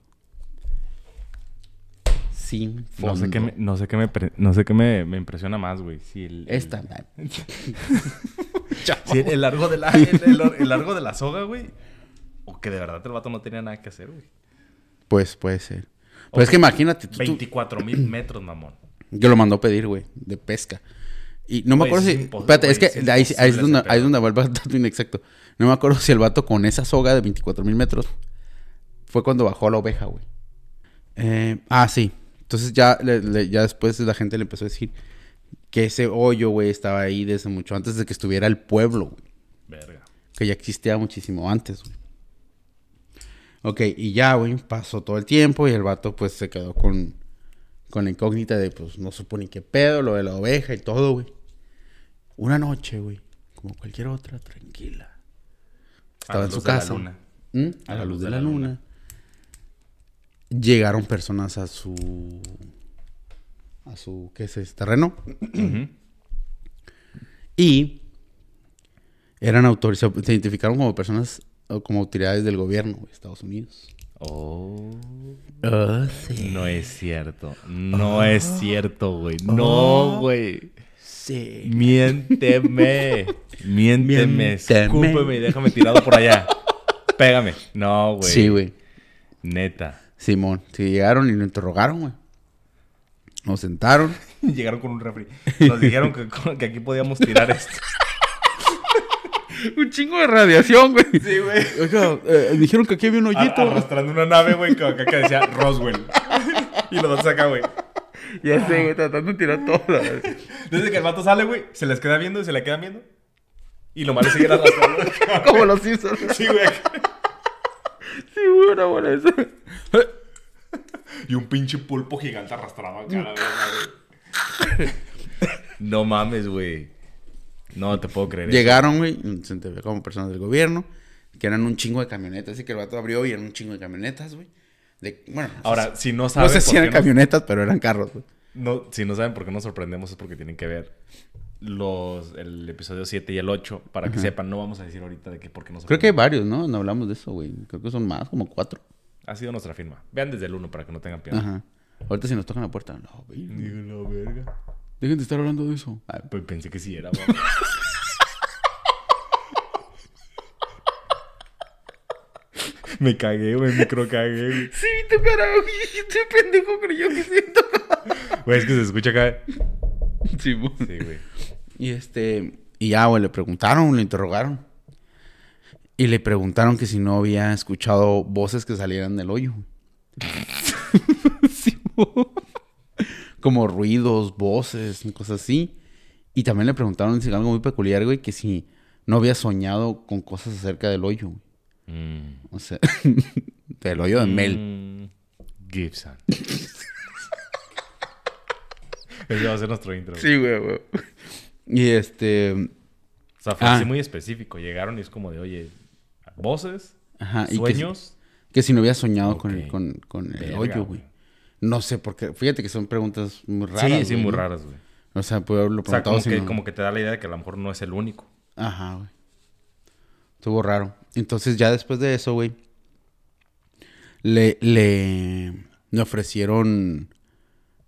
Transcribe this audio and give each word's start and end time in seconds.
Sin 2.32 2.86
No 3.00 3.16
sé 3.16 3.22
fondo. 3.22 3.30
qué 3.30 3.40
me, 3.40 3.54
no 3.58 3.78
sé 3.78 3.88
qué 3.88 3.98
me, 3.98 4.08
pre- 4.08 4.32
no 4.38 4.54
sé 4.54 4.66
qué 4.66 4.74
me, 4.74 5.06
me 5.06 5.18
impresiona 5.18 5.58
más, 5.58 5.82
güey. 5.82 6.00
Si 6.00 6.26
el, 6.26 6.48
el- 6.48 6.56
Esta, 6.56 6.82
si 9.06 9.20
el, 9.20 9.28
el 9.30 9.42
largo 9.42 9.68
de 9.68 9.78
la, 9.78 9.90
el, 9.92 10.22
el- 10.24 10.42
el 10.60 10.70
largo 10.70 10.96
de 10.96 11.02
la 11.02 11.14
soga, 11.14 11.44
güey. 11.44 11.70
O 12.46 12.60
que 12.60 12.70
de 12.72 12.80
verdad 12.80 13.02
el 13.06 13.12
vato 13.12 13.30
no 13.30 13.42
tenía 13.42 13.62
nada 13.62 13.82
que 13.82 13.90
hacer, 13.90 14.08
güey. 14.08 14.24
Pues 15.08 15.36
puede 15.36 15.60
ser. 15.60 15.88
Pues 16.32 16.46
es 16.46 16.50
que 16.50 16.56
imagínate, 16.58 17.08
tú, 17.08 17.14
tú- 17.14 17.20
24 17.20 17.84
mil 17.84 17.98
metros, 18.08 18.42
mamón. 18.44 18.74
yo 19.12 19.30
lo 19.30 19.36
mandó 19.36 19.56
a 19.56 19.62
pedir, 19.62 19.88
güey, 19.88 20.06
de 20.16 20.38
pesca. 20.38 20.82
Y 21.48 21.64
no 21.66 21.76
me 21.78 21.86
acuerdo 21.86 22.08
es 22.08 22.16
si. 22.18 22.24
Espérate, 22.24 22.70
es 22.70 22.78
que 22.78 22.86
es 22.86 22.96
ahí, 23.10 23.26
ahí 23.40 23.50
es 23.50 23.58
donde, 23.58 23.82
ahí 23.88 23.98
es 23.98 24.04
donde 24.04 24.20
vuelve 24.20 24.42
el 24.44 24.54
dato 24.54 24.78
inexacto. 24.78 25.22
No 25.58 25.66
me 25.68 25.74
acuerdo 25.74 26.00
si 26.00 26.12
el 26.12 26.20
vato 26.20 26.46
con 26.46 26.64
esa 26.66 26.86
soga 26.86 27.16
de 27.16 27.22
24 27.22 27.64
mil 27.66 27.76
metros 27.76 28.06
fue 29.06 29.24
cuando 29.24 29.46
bajó 29.46 29.68
a 29.68 29.72
la 29.72 29.78
oveja, 29.78 30.06
güey. 30.06 30.24
Eh, 31.16 31.58
ah, 31.70 31.88
sí. 31.88 32.12
Entonces 32.42 32.72
ya, 32.74 32.98
le- 33.04 33.22
le- 33.22 33.50
ya 33.50 33.64
después 33.64 34.00
la 34.00 34.14
gente 34.14 34.38
le 34.38 34.44
empezó 34.44 34.66
a 34.66 34.70
decir 34.70 34.92
que 35.72 35.86
ese 35.86 36.08
hoyo, 36.08 36.50
güey, 36.50 36.70
estaba 36.70 37.02
ahí 37.02 37.26
desde 37.26 37.50
mucho 37.50 37.76
antes 37.76 37.96
de 37.96 38.06
que 38.06 38.14
estuviera 38.14 38.48
el 38.48 38.58
pueblo, 38.60 39.06
güey. 39.08 39.24
Verga. 39.68 40.04
Que 40.38 40.46
ya 40.48 40.54
existía 40.54 40.98
muchísimo 40.98 41.50
antes, 41.50 41.84
güey. 41.84 41.96
Ok, 43.62 43.82
y 43.98 44.14
ya, 44.14 44.36
güey, 44.36 44.56
pasó 44.56 45.02
todo 45.02 45.18
el 45.18 45.26
tiempo 45.26 45.68
y 45.68 45.72
el 45.72 45.84
vato, 45.84 46.16
pues, 46.16 46.34
se 46.34 46.50
quedó 46.50 46.74
con, 46.74 47.16
con 47.90 48.06
la 48.06 48.12
incógnita 48.12 48.58
de, 48.58 48.72
pues, 48.72 48.98
no 48.98 49.12
supo 49.12 49.38
ni 49.38 49.48
qué 49.48 49.62
pedo, 49.62 50.02
lo 50.02 50.16
de 50.16 50.24
la 50.24 50.36
oveja 50.36 50.74
y 50.74 50.80
todo, 50.80 51.12
güey. 51.12 51.26
Una 52.38 52.58
noche, 52.58 53.00
güey, 53.00 53.20
como 53.56 53.76
cualquier 53.76 54.08
otra, 54.08 54.40
tranquila. 54.40 55.18
Estaba 56.22 56.40
la 56.40 56.46
en 56.46 56.52
su 56.52 56.58
la 56.60 56.64
casa. 56.64 56.94
luna. 56.94 57.18
¿Mm? 57.52 57.70
A 57.88 57.96
la 57.96 58.06
luz 58.06 58.22
de 58.22 58.30
la 58.30 58.40
luna. 58.40 58.82
Llegaron 60.50 61.06
personas 61.06 61.58
a 61.58 61.68
su... 61.68 62.42
A 63.86 63.98
su, 63.98 64.32
¿qué 64.36 64.46
es 64.46 64.56
ese? 64.56 64.74
Terreno. 64.74 65.16
Y 67.58 68.04
eran 69.42 69.66
autorizados, 69.66 70.24
se 70.24 70.32
identificaron 70.32 70.78
como 70.78 70.96
personas 70.96 71.42
como 71.84 72.00
autoridades 72.00 72.44
del 72.44 72.58
gobierno 72.58 72.98
de 73.06 73.12
Estados 73.12 73.44
Unidos. 73.44 73.88
Oh. 74.20 74.92
Ah, 75.64 76.08
No 76.52 76.68
es 76.68 76.88
cierto. 76.88 77.56
No 77.68 78.24
es 78.24 78.44
cierto, 78.60 79.20
güey. 79.20 79.38
No, 79.44 80.20
güey. 80.20 80.72
Sí. 81.00 81.70
Miénteme. 81.74 83.28
Miénteme. 83.64 84.28
Miénteme. 84.28 84.54
Escúpeme 84.54 85.36
y 85.36 85.40
déjame 85.40 85.70
tirado 85.72 86.04
por 86.04 86.16
allá. 86.16 86.48
Pégame. 87.18 87.54
No, 87.74 88.16
güey. 88.16 88.32
Sí, 88.32 88.48
güey. 88.48 88.74
Neta. 89.42 90.02
Simón. 90.18 90.62
Sí, 90.74 90.90
llegaron 90.90 91.30
y 91.30 91.34
lo 91.34 91.44
interrogaron, 91.44 92.00
güey. 92.02 92.14
Nos 93.46 93.62
sentaron. 93.62 94.14
Llegaron 94.42 94.80
con 94.80 94.92
un 94.92 95.00
refri. 95.00 95.28
Nos 95.60 95.80
dijeron 95.80 96.12
que, 96.14 96.28
que 96.58 96.66
aquí 96.66 96.80
podíamos 96.80 97.20
tirar 97.20 97.50
esto. 97.52 97.72
Un 99.78 99.90
chingo 99.90 100.18
de 100.20 100.28
radiación, 100.28 100.94
güey. 100.94 101.06
Sí, 101.24 101.40
güey. 101.40 101.66
Oiga, 101.82 102.20
eh, 102.26 102.56
dijeron 102.58 102.86
que 102.86 102.94
aquí 102.96 103.08
había 103.08 103.20
un 103.20 103.28
hoyito. 103.28 103.62
Arrastrando 103.62 104.12
una 104.12 104.26
nave, 104.26 104.54
güey, 104.54 104.76
que 104.76 104.86
acá 104.86 105.06
que 105.06 105.16
decía 105.18 105.42
Roswell. 105.48 106.06
y 106.92 106.96
lo 107.02 107.08
dos 107.08 107.26
acá, 107.26 107.46
güey. 107.48 107.62
Ya 108.44 108.66
sé, 108.68 108.84
güey, 108.84 108.96
tratando 108.96 109.32
de 109.32 109.38
tirar 109.38 109.66
todo. 109.66 109.82
la- 109.88 110.00
Desde 110.70 110.92
que 110.92 110.98
el 110.98 111.04
vato 111.04 111.24
sale, 111.24 111.44
güey, 111.46 111.66
se 111.74 111.86
les 111.86 112.00
queda 112.00 112.18
viendo 112.18 112.40
y 112.42 112.46
se 112.46 112.52
le 112.52 112.64
quedan 112.64 112.82
viendo. 112.82 113.02
Y 113.96 114.06
lo 114.06 114.14
malo 114.14 114.28
es 114.28 114.34
seguir 114.34 114.52
arrastrando. 114.52 115.04
Como 115.48 115.66
los 115.66 115.86
hizo. 115.86 116.16
sí, 116.34 116.46
güey. 116.48 116.68
Sí, 118.34 118.42
güey, 118.54 118.70
una 118.72 118.86
buena 118.86 119.14
esa. 119.14 119.30
Y 121.28 121.36
un 121.36 121.46
pinche 121.48 121.78
pulpo 121.80 122.18
gigante 122.18 122.54
arrastrado 122.54 123.00
acá, 123.00 123.16
la 123.16 123.30
verga, 123.30 123.68
güey. 124.78 124.90
No 125.80 126.06
mames, 126.06 126.48
güey. 126.48 126.90
No 127.76 128.00
te 128.00 128.08
puedo 128.08 128.28
creer. 128.30 128.50
Llegaron, 128.52 128.98
güey, 128.98 129.20
como 129.84 130.02
personas 130.04 130.30
del 130.30 130.40
gobierno. 130.40 130.84
que 131.38 131.48
eran 131.48 131.62
un 131.64 131.76
chingo 131.78 132.00
de 132.02 132.08
camionetas. 132.08 132.54
Así 132.56 132.64
que 132.66 132.74
el 132.74 132.80
vato 132.80 132.98
abrió 132.98 133.26
y 133.26 133.32
eran 133.32 133.46
un 133.46 133.54
chingo 133.54 133.72
de 133.74 133.80
camionetas, 133.80 134.36
güey. 134.36 134.48
De, 135.00 135.24
bueno, 135.28 135.50
no 135.56 135.62
Ahora, 135.64 135.96
si 135.96 136.12
no 136.12 136.28
saben 136.28 136.48
no 136.48 136.54
sé 136.54 136.60
si 136.60 136.76
eran 136.76 136.90
qué 136.90 136.94
camionetas, 136.98 137.44
pero 137.44 137.64
eran 137.64 137.80
carros, 137.80 138.12
güey. 138.12 138.26
no- 138.54 138.86
si 138.92 139.06
no 139.06 139.16
saben 139.16 139.34
por 139.34 139.46
qué 139.46 139.52
nos 139.52 139.64
sorprendemos 139.64 140.10
es 140.10 140.16
porque 140.18 140.36
tienen 140.36 140.58
que 140.58 140.68
ver 140.68 140.92
los 141.62 142.34
el 142.36 142.68
episodio 142.70 143.06
7 143.06 143.32
y 143.34 143.38
el 143.38 143.48
8 143.50 143.82
para 143.92 144.12
que 144.12 144.20
sepan. 144.20 144.50
No 144.50 144.58
vamos 144.58 144.80
a 144.80 144.86
decir 144.86 145.02
ahorita 145.02 145.30
de 145.32 145.40
que 145.40 145.50
por 145.50 145.64
qué 145.64 145.72
nos 145.74 145.86
Creo 145.86 146.00
que 146.00 146.08
hay 146.08 146.14
varios, 146.14 146.46
¿no? 146.46 146.68
No 146.68 146.78
hablamos 146.78 147.08
de 147.08 147.14
eso, 147.14 147.32
güey. 147.32 147.52
Creo 147.68 147.82
que 147.82 147.92
son 147.92 148.08
más, 148.08 148.28
como 148.30 148.50
cuatro. 148.50 148.82
Ha 149.26 149.36
sido 149.36 149.52
nuestra 149.52 149.74
firma. 149.74 150.04
Vean 150.12 150.32
desde 150.32 150.46
el 150.48 150.56
1 150.56 150.72
para 150.72 150.86
que 150.86 150.92
no 150.92 151.00
tengan 151.00 151.22
piedad. 151.22 151.40
Ajá. 151.40 151.64
Ahorita 152.10 152.28
si 152.28 152.36
nos 152.36 152.46
tocan 152.46 152.64
la 152.64 152.72
puerta, 152.72 152.98
no, 153.02 153.24
güey. 153.28 153.46
Digo, 153.48 154.04
la 154.04 154.10
verga. 154.10 154.56
Dejen 155.02 155.18
de 155.18 155.24
estar 155.24 155.40
hablando 155.40 155.66
de 155.66 155.76
eso. 155.76 156.02
Ah, 156.08 156.22
pues 156.30 156.44
pensé 156.44 156.70
que 156.70 156.80
sí 156.80 156.96
era, 156.96 157.10
güey. 157.14 157.26
Me 163.00 163.16
cagué, 163.16 163.56
güey, 163.56 163.74
micro 163.76 164.08
cagué, 164.10 164.48
güey. 164.50 164.70
Sí, 164.74 164.88
tu 165.10 165.22
cara, 165.24 165.46
güey. 165.56 165.76
Este 166.00 166.20
pendejo 166.30 166.80
creyó 166.82 167.08
que 167.10 167.24
siento. 167.24 167.62
Güey, 168.46 168.60
es 168.60 168.66
que 168.66 168.74
se 168.74 168.82
escucha 168.82 169.12
acá. 169.12 169.38
Sí, 170.40 170.54
güey. 170.54 170.72
Sí, 170.80 170.98
güey. 171.06 171.18
Y 171.78 171.90
este, 171.92 172.60
y 172.78 172.90
ya, 172.90 173.06
güey, 173.06 173.22
le 173.22 173.30
preguntaron, 173.30 173.96
le 173.96 174.02
interrogaron. 174.02 174.66
Y 175.96 176.08
le 176.08 176.20
preguntaron 176.20 176.78
que 176.78 176.86
si 176.88 177.00
no 177.00 177.18
había 177.18 177.54
escuchado 177.54 178.24
voces 178.26 178.66
que 178.66 178.76
salieran 178.76 179.16
del 179.16 179.30
hoyo. 179.32 179.54
Sí, 181.50 181.78
güey. 181.96 182.26
Como 183.42 183.68
ruidos, 183.68 184.36
voces, 184.38 185.04
cosas 185.14 185.42
así. 185.42 185.76
Y 186.34 186.44
también 186.44 186.68
le 186.68 186.74
preguntaron 186.74 187.16
dice, 187.20 187.34
algo 187.34 187.50
muy 187.52 187.60
peculiar, 187.60 188.06
güey, 188.06 188.20
que 188.22 188.32
si 188.32 188.68
no 189.06 189.18
había 189.18 189.36
soñado 189.36 190.06
con 190.06 190.22
cosas 190.22 190.54
acerca 190.58 190.90
del 190.90 191.04
hoyo, 191.06 191.30
güey. 191.30 191.42
Mm. 192.00 192.36
O 192.52 192.60
sea, 192.60 192.80
del 193.82 194.00
hoyo 194.02 194.20
de 194.20 194.26
Mel. 194.28 194.58
Mm, 194.58 195.10
Gibson. 195.72 196.14
Ese 199.28 199.46
va 199.48 199.54
a 199.54 199.58
ser 199.58 199.68
nuestro 199.70 199.94
intro. 199.96 200.14
güey. 200.14 200.22
Sí, 200.22 200.38
güey, 200.38 200.60
güey. 200.60 200.80
Y 201.68 201.90
este, 201.90 202.54
O 202.54 203.42
sea, 203.42 203.56
fue 203.56 203.68
Ah. 203.68 203.76
así 203.76 203.86
muy 203.86 204.00
específico. 204.00 204.58
Llegaron 204.58 204.98
y 204.98 205.02
es 205.02 205.10
como 205.10 205.32
de, 205.32 205.40
oye, 205.40 205.70
voces, 206.36 206.96
Ajá, 207.20 207.44
y 207.46 207.50
que- 207.52 207.56
sueños. 207.58 208.16
que 208.52 208.64
si 208.64 208.74
no 208.74 208.80
había 208.80 208.94
soñado 208.94 209.38
con 209.38 209.52
el, 209.52 209.68
con, 209.68 209.94
con 210.08 210.28
el 210.34 210.40
Verga, 210.40 210.58
hoyo, 210.60 210.74
güey. 210.86 211.00
güey. 211.02 211.02
No 211.62 211.82
sé 211.82 211.98
por 211.98 212.16
qué. 212.16 212.34
Fíjate 212.34 212.64
que 212.64 212.70
son 212.70 212.88
preguntas 212.88 213.42
muy 213.48 213.68
raras. 213.68 213.82
sí, 213.82 214.06
sí, 214.06 214.14
güey, 214.14 214.24
muy 214.24 214.32
¿no? 214.32 214.38
raras, 214.38 214.64
güey. 214.64 214.78
O 215.14 215.24
sea, 215.24 215.42
puedo 215.42 215.62
haberlo 215.62 215.82
O 215.82 215.86
sea, 215.86 216.04
preguntado 216.04 216.24
como 216.24 216.36
que, 216.42 216.46
como 216.46 216.64
que 216.64 216.72
te 216.72 216.82
da 216.82 216.92
la 216.92 217.00
idea 217.00 217.12
de 217.12 217.20
que 217.20 217.28
a 217.28 217.30
lo 217.30 217.38
mejor 217.38 217.58
no 217.58 217.72
es 217.72 217.82
el 217.82 217.94
único. 217.94 218.28
Ajá, 218.56 218.96
güey. 218.96 219.10
Estuvo 220.36 220.62
raro. 220.62 220.96
Entonces, 221.16 221.58
ya 221.58 221.72
después 221.72 222.00
de 222.00 222.14
eso, 222.14 222.34
güey, 222.34 222.54
le, 224.22 224.58
le, 224.62 225.54
le 225.92 226.02
ofrecieron 226.02 227.14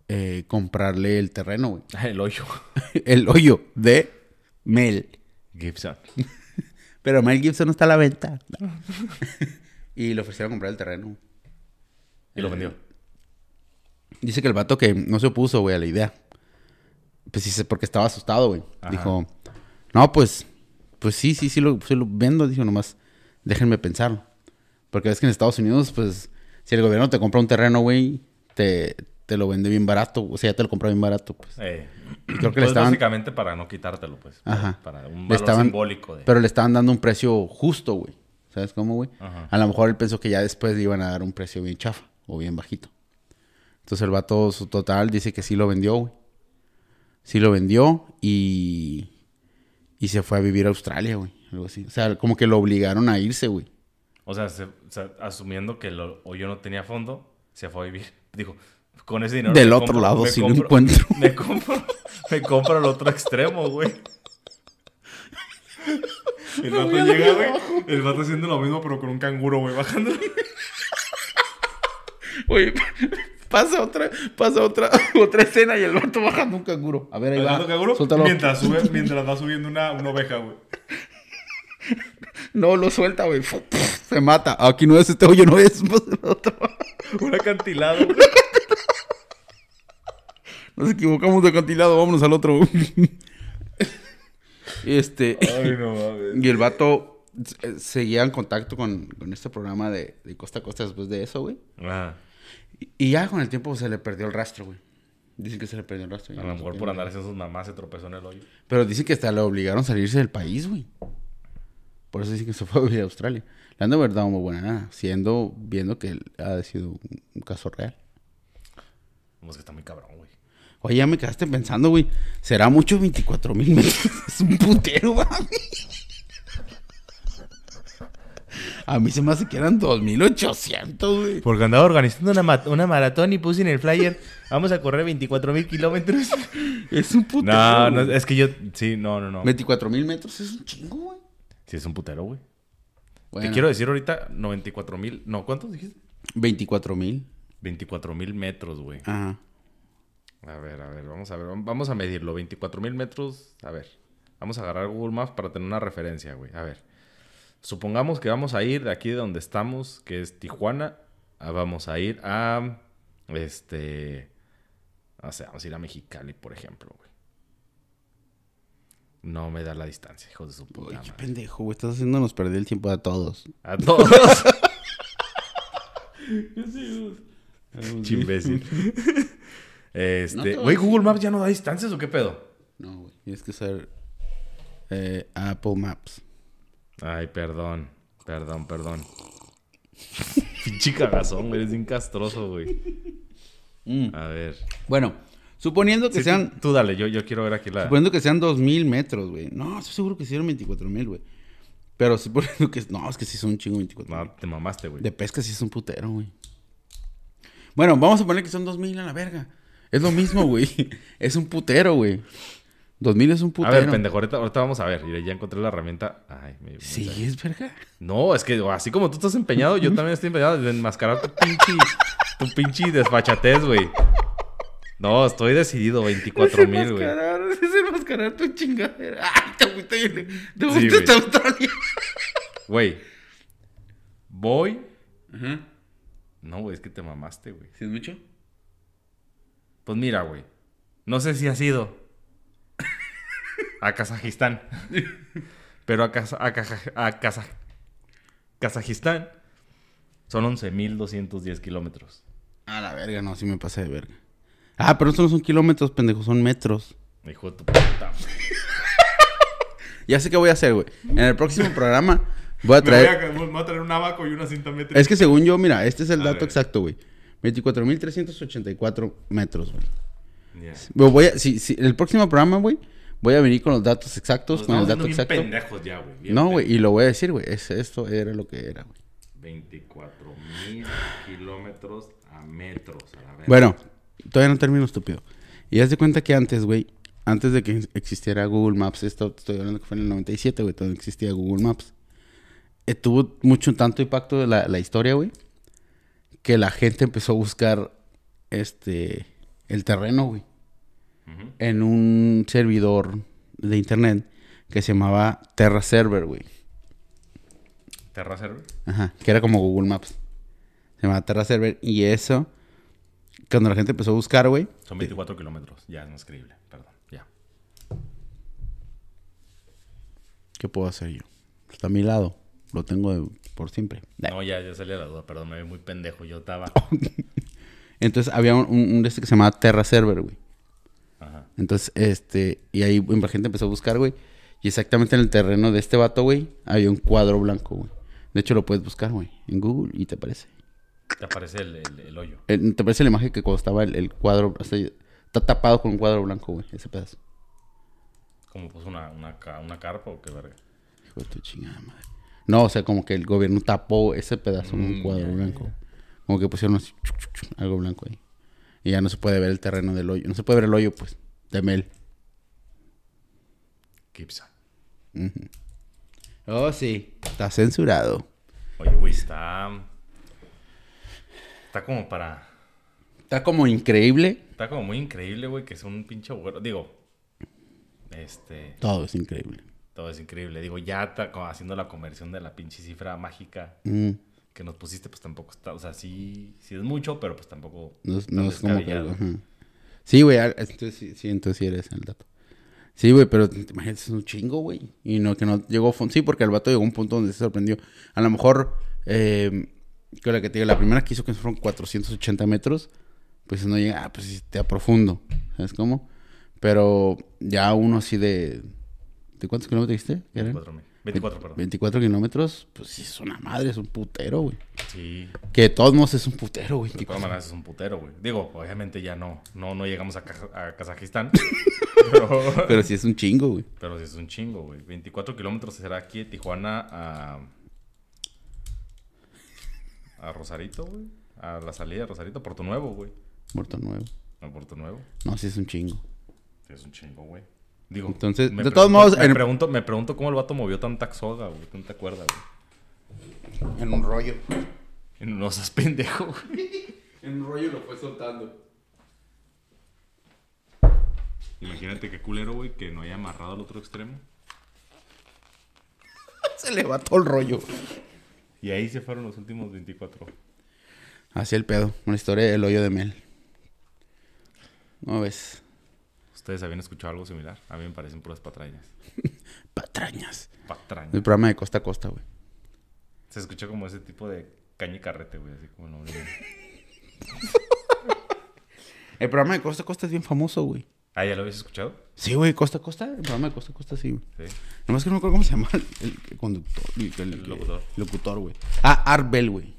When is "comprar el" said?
10.51-10.77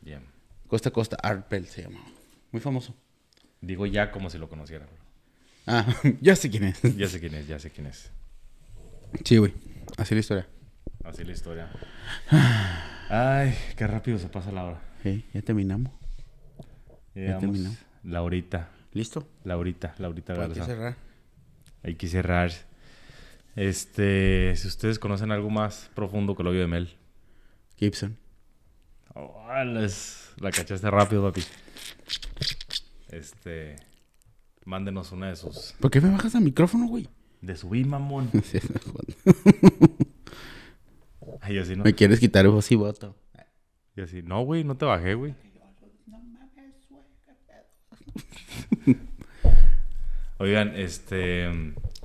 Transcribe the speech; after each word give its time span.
Bien. 0.00 0.24
Costa 0.68 0.90
a 0.90 0.92
costa, 0.92 1.16
Art 1.20 1.50
Bell 1.50 1.66
se 1.66 1.82
llama. 1.82 1.98
Muy 2.52 2.60
famoso. 2.60 2.94
Digo 3.60 3.84
ya 3.86 4.12
como 4.12 4.30
si 4.30 4.38
lo 4.38 4.48
conociera, 4.48 4.86
bro. 4.86 5.05
Ah, 5.66 5.86
ya 6.20 6.36
sé 6.36 6.50
quién 6.50 6.64
es. 6.64 6.80
Ya 6.96 7.08
sé 7.08 7.20
quién 7.20 7.34
es, 7.34 7.46
ya 7.46 7.58
sé 7.58 7.70
quién 7.70 7.86
es. 7.88 8.10
Sí, 9.24 9.36
güey. 9.38 9.52
Así 9.96 10.14
la 10.14 10.20
historia. 10.20 10.46
Así 11.04 11.24
la 11.24 11.32
historia. 11.32 11.70
Ay, 13.08 13.54
qué 13.76 13.86
rápido 13.86 14.18
se 14.18 14.28
pasa 14.28 14.50
la 14.52 14.64
hora. 14.64 14.80
Sí, 15.02 15.24
ya 15.32 15.42
terminamos. 15.42 15.92
Ya 17.14 17.38
terminó. 17.38 17.74
Laurita, 18.04 18.70
¿Listo? 18.92 19.26
Laurita, 19.44 19.94
Laurita 19.98 20.32
Hay 20.34 20.38
que 20.40 20.46
Garza. 20.48 20.66
cerrar. 20.66 20.96
Hay 21.82 21.94
que 21.94 22.08
cerrar. 22.08 22.50
Este, 23.54 24.54
si 24.56 24.68
ustedes 24.68 24.98
conocen 24.98 25.30
algo 25.32 25.48
más 25.50 25.90
profundo 25.94 26.34
que 26.36 26.42
el 26.42 26.48
hoyo 26.48 26.60
de 26.60 26.66
Mel. 26.66 26.96
Gibson. 27.76 28.16
Oh, 29.14 29.48
les- 29.64 30.30
la 30.40 30.50
cachaste 30.50 30.90
rápido, 30.90 31.22
papi. 31.22 31.42
Este, 33.10 33.76
mándenos 34.66 35.12
una 35.12 35.28
de 35.28 35.36
sus. 35.36 35.74
¿Por 35.80 35.90
qué 35.90 36.00
me 36.00 36.10
bajas 36.10 36.34
al 36.34 36.42
micrófono, 36.42 36.86
güey? 36.86 37.08
De 37.40 37.56
su 37.56 37.68
mamón. 37.70 38.30
Sí, 38.44 38.58
me 38.72 38.80
jodas. 38.80 39.16
Ay, 41.40 41.58
así 41.58 41.76
no. 41.76 41.84
me 41.84 41.94
quieres 41.94 42.20
quitar 42.20 42.46
voz 42.48 42.70
y 42.72 42.76
voto. 42.76 43.16
Y 43.96 44.00
así, 44.02 44.22
no, 44.22 44.42
güey, 44.44 44.64
no 44.64 44.76
te 44.76 44.84
bajé, 44.84 45.14
güey. 45.14 45.34
Oigan, 50.38 50.74
este. 50.76 51.48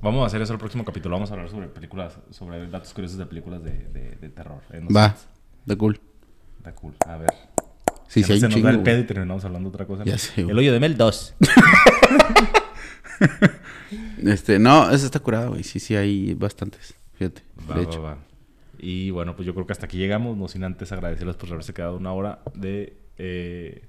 Vamos 0.00 0.22
a 0.24 0.26
hacer 0.26 0.40
eso 0.42 0.52
el 0.54 0.58
próximo 0.58 0.84
capítulo. 0.84 1.14
Vamos 1.16 1.30
a 1.30 1.34
hablar 1.34 1.48
sobre 1.50 1.68
películas, 1.68 2.18
sobre 2.30 2.66
datos 2.68 2.92
curiosos 2.94 3.18
de 3.18 3.26
películas 3.26 3.62
de, 3.62 3.72
de- 3.88 4.16
de 4.16 4.28
terror. 4.30 4.62
Eh, 4.72 4.80
no 4.80 4.88
Va, 4.94 5.14
de 5.66 5.76
cool. 5.76 6.00
Está 6.58 6.74
cool. 6.74 6.94
A 7.06 7.16
ver. 7.18 7.30
Sí, 8.12 8.22
hay 8.28 8.40
se 8.40 8.46
nos 8.46 8.54
chingo, 8.54 8.68
da 8.68 8.74
el 8.74 8.82
pedo 8.82 9.00
y 9.00 9.04
terminamos 9.04 9.42
hablando 9.44 9.70
de 9.70 9.74
otra 9.74 9.86
cosa. 9.86 10.04
Ya 10.04 10.12
¿no? 10.12 10.18
sé, 10.18 10.42
güey. 10.42 10.50
El 10.52 10.58
hoyo 10.58 10.72
de 10.72 10.80
Mel 10.80 10.96
2. 10.96 11.34
Este, 14.24 14.58
no, 14.58 14.90
esa 14.90 15.06
está 15.06 15.18
curada, 15.20 15.46
güey. 15.48 15.62
Sí, 15.64 15.80
sí, 15.80 15.96
hay 15.96 16.34
bastantes. 16.34 16.94
Fíjate. 17.14 17.42
Va, 17.68 17.74
de 17.74 17.84
va, 17.84 17.90
hecho. 17.90 18.02
va. 18.02 18.18
Y 18.78 19.10
bueno, 19.10 19.34
pues 19.36 19.46
yo 19.46 19.54
creo 19.54 19.66
que 19.66 19.72
hasta 19.72 19.86
aquí 19.86 19.96
llegamos. 19.96 20.36
No 20.36 20.48
sin 20.48 20.64
antes 20.64 20.92
agradecerles 20.92 21.36
por 21.36 21.48
haberse 21.50 21.72
quedado 21.72 21.96
una 21.96 22.12
hora 22.12 22.40
de. 22.54 22.96
eh, 23.18 23.84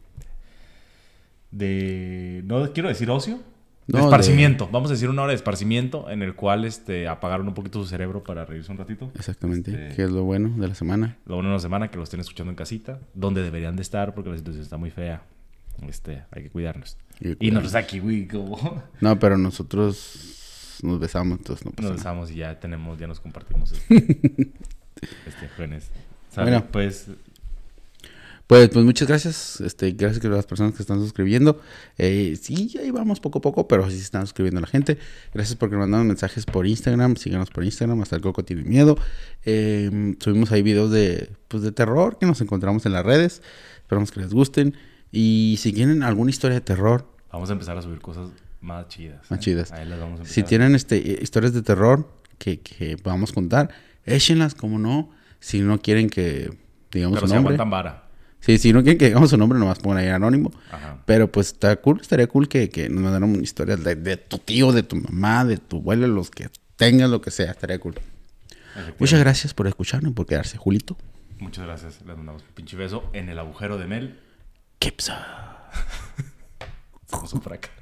de. 1.51 2.41
No 2.45 2.71
quiero 2.73 2.89
decir 2.89 3.09
ocio. 3.09 3.39
De 3.87 3.97
No, 3.99 4.05
esparcimiento. 4.05 4.69
Vamos 4.71 4.89
a 4.91 4.93
decir 4.93 5.09
una 5.09 5.23
hora 5.23 5.31
de 5.31 5.35
esparcimiento 5.35 6.09
en 6.09 6.21
el 6.21 6.35
cual 6.35 6.63
este, 6.65 7.07
apagaron 7.07 7.47
un 7.47 7.53
poquito 7.53 7.79
su 7.83 7.89
cerebro 7.89 8.23
para 8.23 8.45
reírse 8.45 8.71
un 8.71 8.77
ratito. 8.77 9.11
Exactamente. 9.15 9.71
Este- 9.71 9.95
Que 9.95 10.03
es 10.03 10.09
lo 10.11 10.23
bueno 10.23 10.49
de 10.57 10.67
la 10.67 10.75
semana. 10.75 11.17
Lo 11.25 11.35
bueno 11.35 11.49
de 11.49 11.55
la 11.55 11.59
semana 11.61 11.89
que 11.91 11.97
lo 11.97 12.03
estén 12.03 12.19
escuchando 12.21 12.49
en 12.51 12.55
casita, 12.55 12.99
donde 13.13 13.41
deberían 13.43 13.75
de 13.75 13.81
estar 13.81 14.13
porque 14.13 14.29
la 14.29 14.37
situación 14.37 14.63
está 14.63 14.77
muy 14.77 14.89
fea. 14.89 15.23
Este, 15.87 16.23
hay 16.31 16.43
que 16.43 16.49
cuidarnos. 16.49 16.97
Y 17.19 17.35
cuidarnos. 17.35 17.63
nos 17.63 17.75
aquí, 17.75 17.99
güey, 17.99 18.27
como 18.27 18.83
No, 19.01 19.19
pero 19.19 19.37
nosotros 19.37 20.79
nos 20.83 20.99
besamos, 20.99 21.39
entonces 21.39 21.65
no 21.65 21.71
pasa 21.71 21.81
nos 21.89 21.91
nada. 21.91 21.97
besamos 22.13 22.31
y 22.31 22.35
ya 22.35 22.59
tenemos, 22.59 22.97
ya 22.99 23.07
nos 23.07 23.19
compartimos 23.19 23.71
este, 23.71 23.95
este 25.27 25.47
jóvenes. 25.55 25.89
Bueno. 26.35 26.65
pues 26.71 27.07
Pues, 28.53 28.69
pues 28.69 28.85
muchas 28.85 29.07
gracias. 29.07 29.61
Este, 29.61 29.93
gracias 29.93 30.23
a 30.23 30.29
las 30.29 30.45
personas 30.45 30.75
que 30.75 30.83
están 30.83 30.99
suscribiendo. 30.99 31.59
Eh, 31.97 32.37
sí, 32.39 32.71
ahí 32.79 32.91
vamos 32.91 33.19
poco 33.19 33.39
a 33.39 33.41
poco, 33.41 33.67
pero 33.67 33.89
sí 33.89 33.97
se 33.97 34.03
están 34.03 34.27
suscribiendo 34.27 34.61
la 34.61 34.67
gente. 34.67 34.99
Gracias 35.33 35.57
porque 35.57 35.75
nos 35.75 35.85
mandaron 35.85 36.05
mensajes 36.05 36.45
por 36.45 36.67
Instagram. 36.67 37.15
Síganos 37.15 37.49
por 37.49 37.63
Instagram, 37.63 37.99
hasta 38.03 38.15
el 38.15 38.21
coco 38.21 38.45
tiene 38.45 38.61
miedo. 38.61 38.95
Eh, 39.43 40.15
subimos 40.19 40.51
ahí 40.51 40.61
videos 40.61 40.91
de, 40.91 41.31
pues, 41.47 41.63
de 41.63 41.71
terror 41.71 42.19
que 42.19 42.27
nos 42.27 42.41
encontramos 42.41 42.85
en 42.85 42.93
las 42.93 43.03
redes. 43.03 43.41
Esperamos 43.77 44.11
que 44.11 44.19
les 44.19 44.31
gusten. 44.31 44.75
Y 45.11 45.55
si 45.57 45.73
tienen 45.73 46.03
alguna 46.03 46.29
historia 46.29 46.53
de 46.53 46.61
terror, 46.61 47.07
vamos 47.31 47.49
a 47.49 47.53
empezar 47.53 47.75
a 47.75 47.81
subir 47.81 48.01
cosas 48.01 48.29
más 48.61 48.87
chidas. 48.87 49.31
Más 49.31 49.39
¿eh? 49.39 49.41
chidas. 49.41 49.71
Ahí 49.71 49.87
las 49.87 49.99
vamos 49.99 50.19
a 50.19 50.21
empezar. 50.21 50.35
si 50.35 50.43
tienen 50.43 50.75
este, 50.75 50.97
eh, 50.97 51.19
historias 51.23 51.53
de 51.53 51.63
terror 51.63 52.07
que, 52.37 52.59
que 52.59 52.97
podamos 52.97 53.31
contar, 53.31 53.71
échenlas, 54.05 54.53
como 54.53 54.77
no. 54.77 55.09
Si 55.39 55.61
no 55.61 55.81
quieren 55.81 56.07
que 56.07 56.55
digamos 56.91 57.17
Pero 57.17 57.27
su 57.27 57.33
nombre. 57.33 57.57
vara. 57.57 58.02
Sí, 58.43 58.57
si 58.57 58.73
no 58.73 58.83
quieren 58.83 58.97
que 58.97 59.05
digamos 59.05 59.29
su 59.29 59.37
nombre, 59.37 59.57
nomás 59.57 59.79
pongan 59.79 59.99
ahí 59.99 60.09
anónimo. 60.09 60.51
Ajá. 60.69 61.01
Pero 61.05 61.31
pues 61.31 61.47
está 61.53 61.77
cool, 61.77 62.01
estaría 62.01 62.27
cool 62.27 62.49
que, 62.49 62.67
que 62.67 62.89
nos 62.89 63.01
mandaran 63.01 63.41
historias 63.41 63.81
de, 63.81 63.95
de 63.95 64.17
tu 64.17 64.37
tío, 64.37 64.73
de 64.73 64.83
tu 64.83 64.97
mamá, 64.97 65.45
de 65.45 65.55
tu 65.55 65.77
abuelo, 65.77 66.07
los 66.07 66.29
que 66.29 66.49
tengan, 66.75 67.09
lo 67.09 67.21
que 67.21 67.31
sea, 67.31 67.51
estaría 67.51 67.79
cool. 67.79 67.95
Muchas 68.99 69.21
gracias 69.21 69.53
por 69.53 69.67
escucharnos 69.67 70.11
y 70.11 70.13
por 70.13 70.25
quedarse, 70.25 70.57
Julito. 70.57 70.97
Muchas 71.39 71.65
gracias. 71.65 72.01
Les 72.05 72.17
mandamos 72.17 72.41
un 72.41 72.49
pinche 72.53 72.75
beso 72.75 73.09
en 73.13 73.29
el 73.29 73.39
agujero 73.39 73.77
de 73.77 73.87
Mel. 73.87 74.19
Kipsa. 74.77 75.69
Somos 77.09 77.31
un 77.31 77.41
fracaso. 77.41 77.73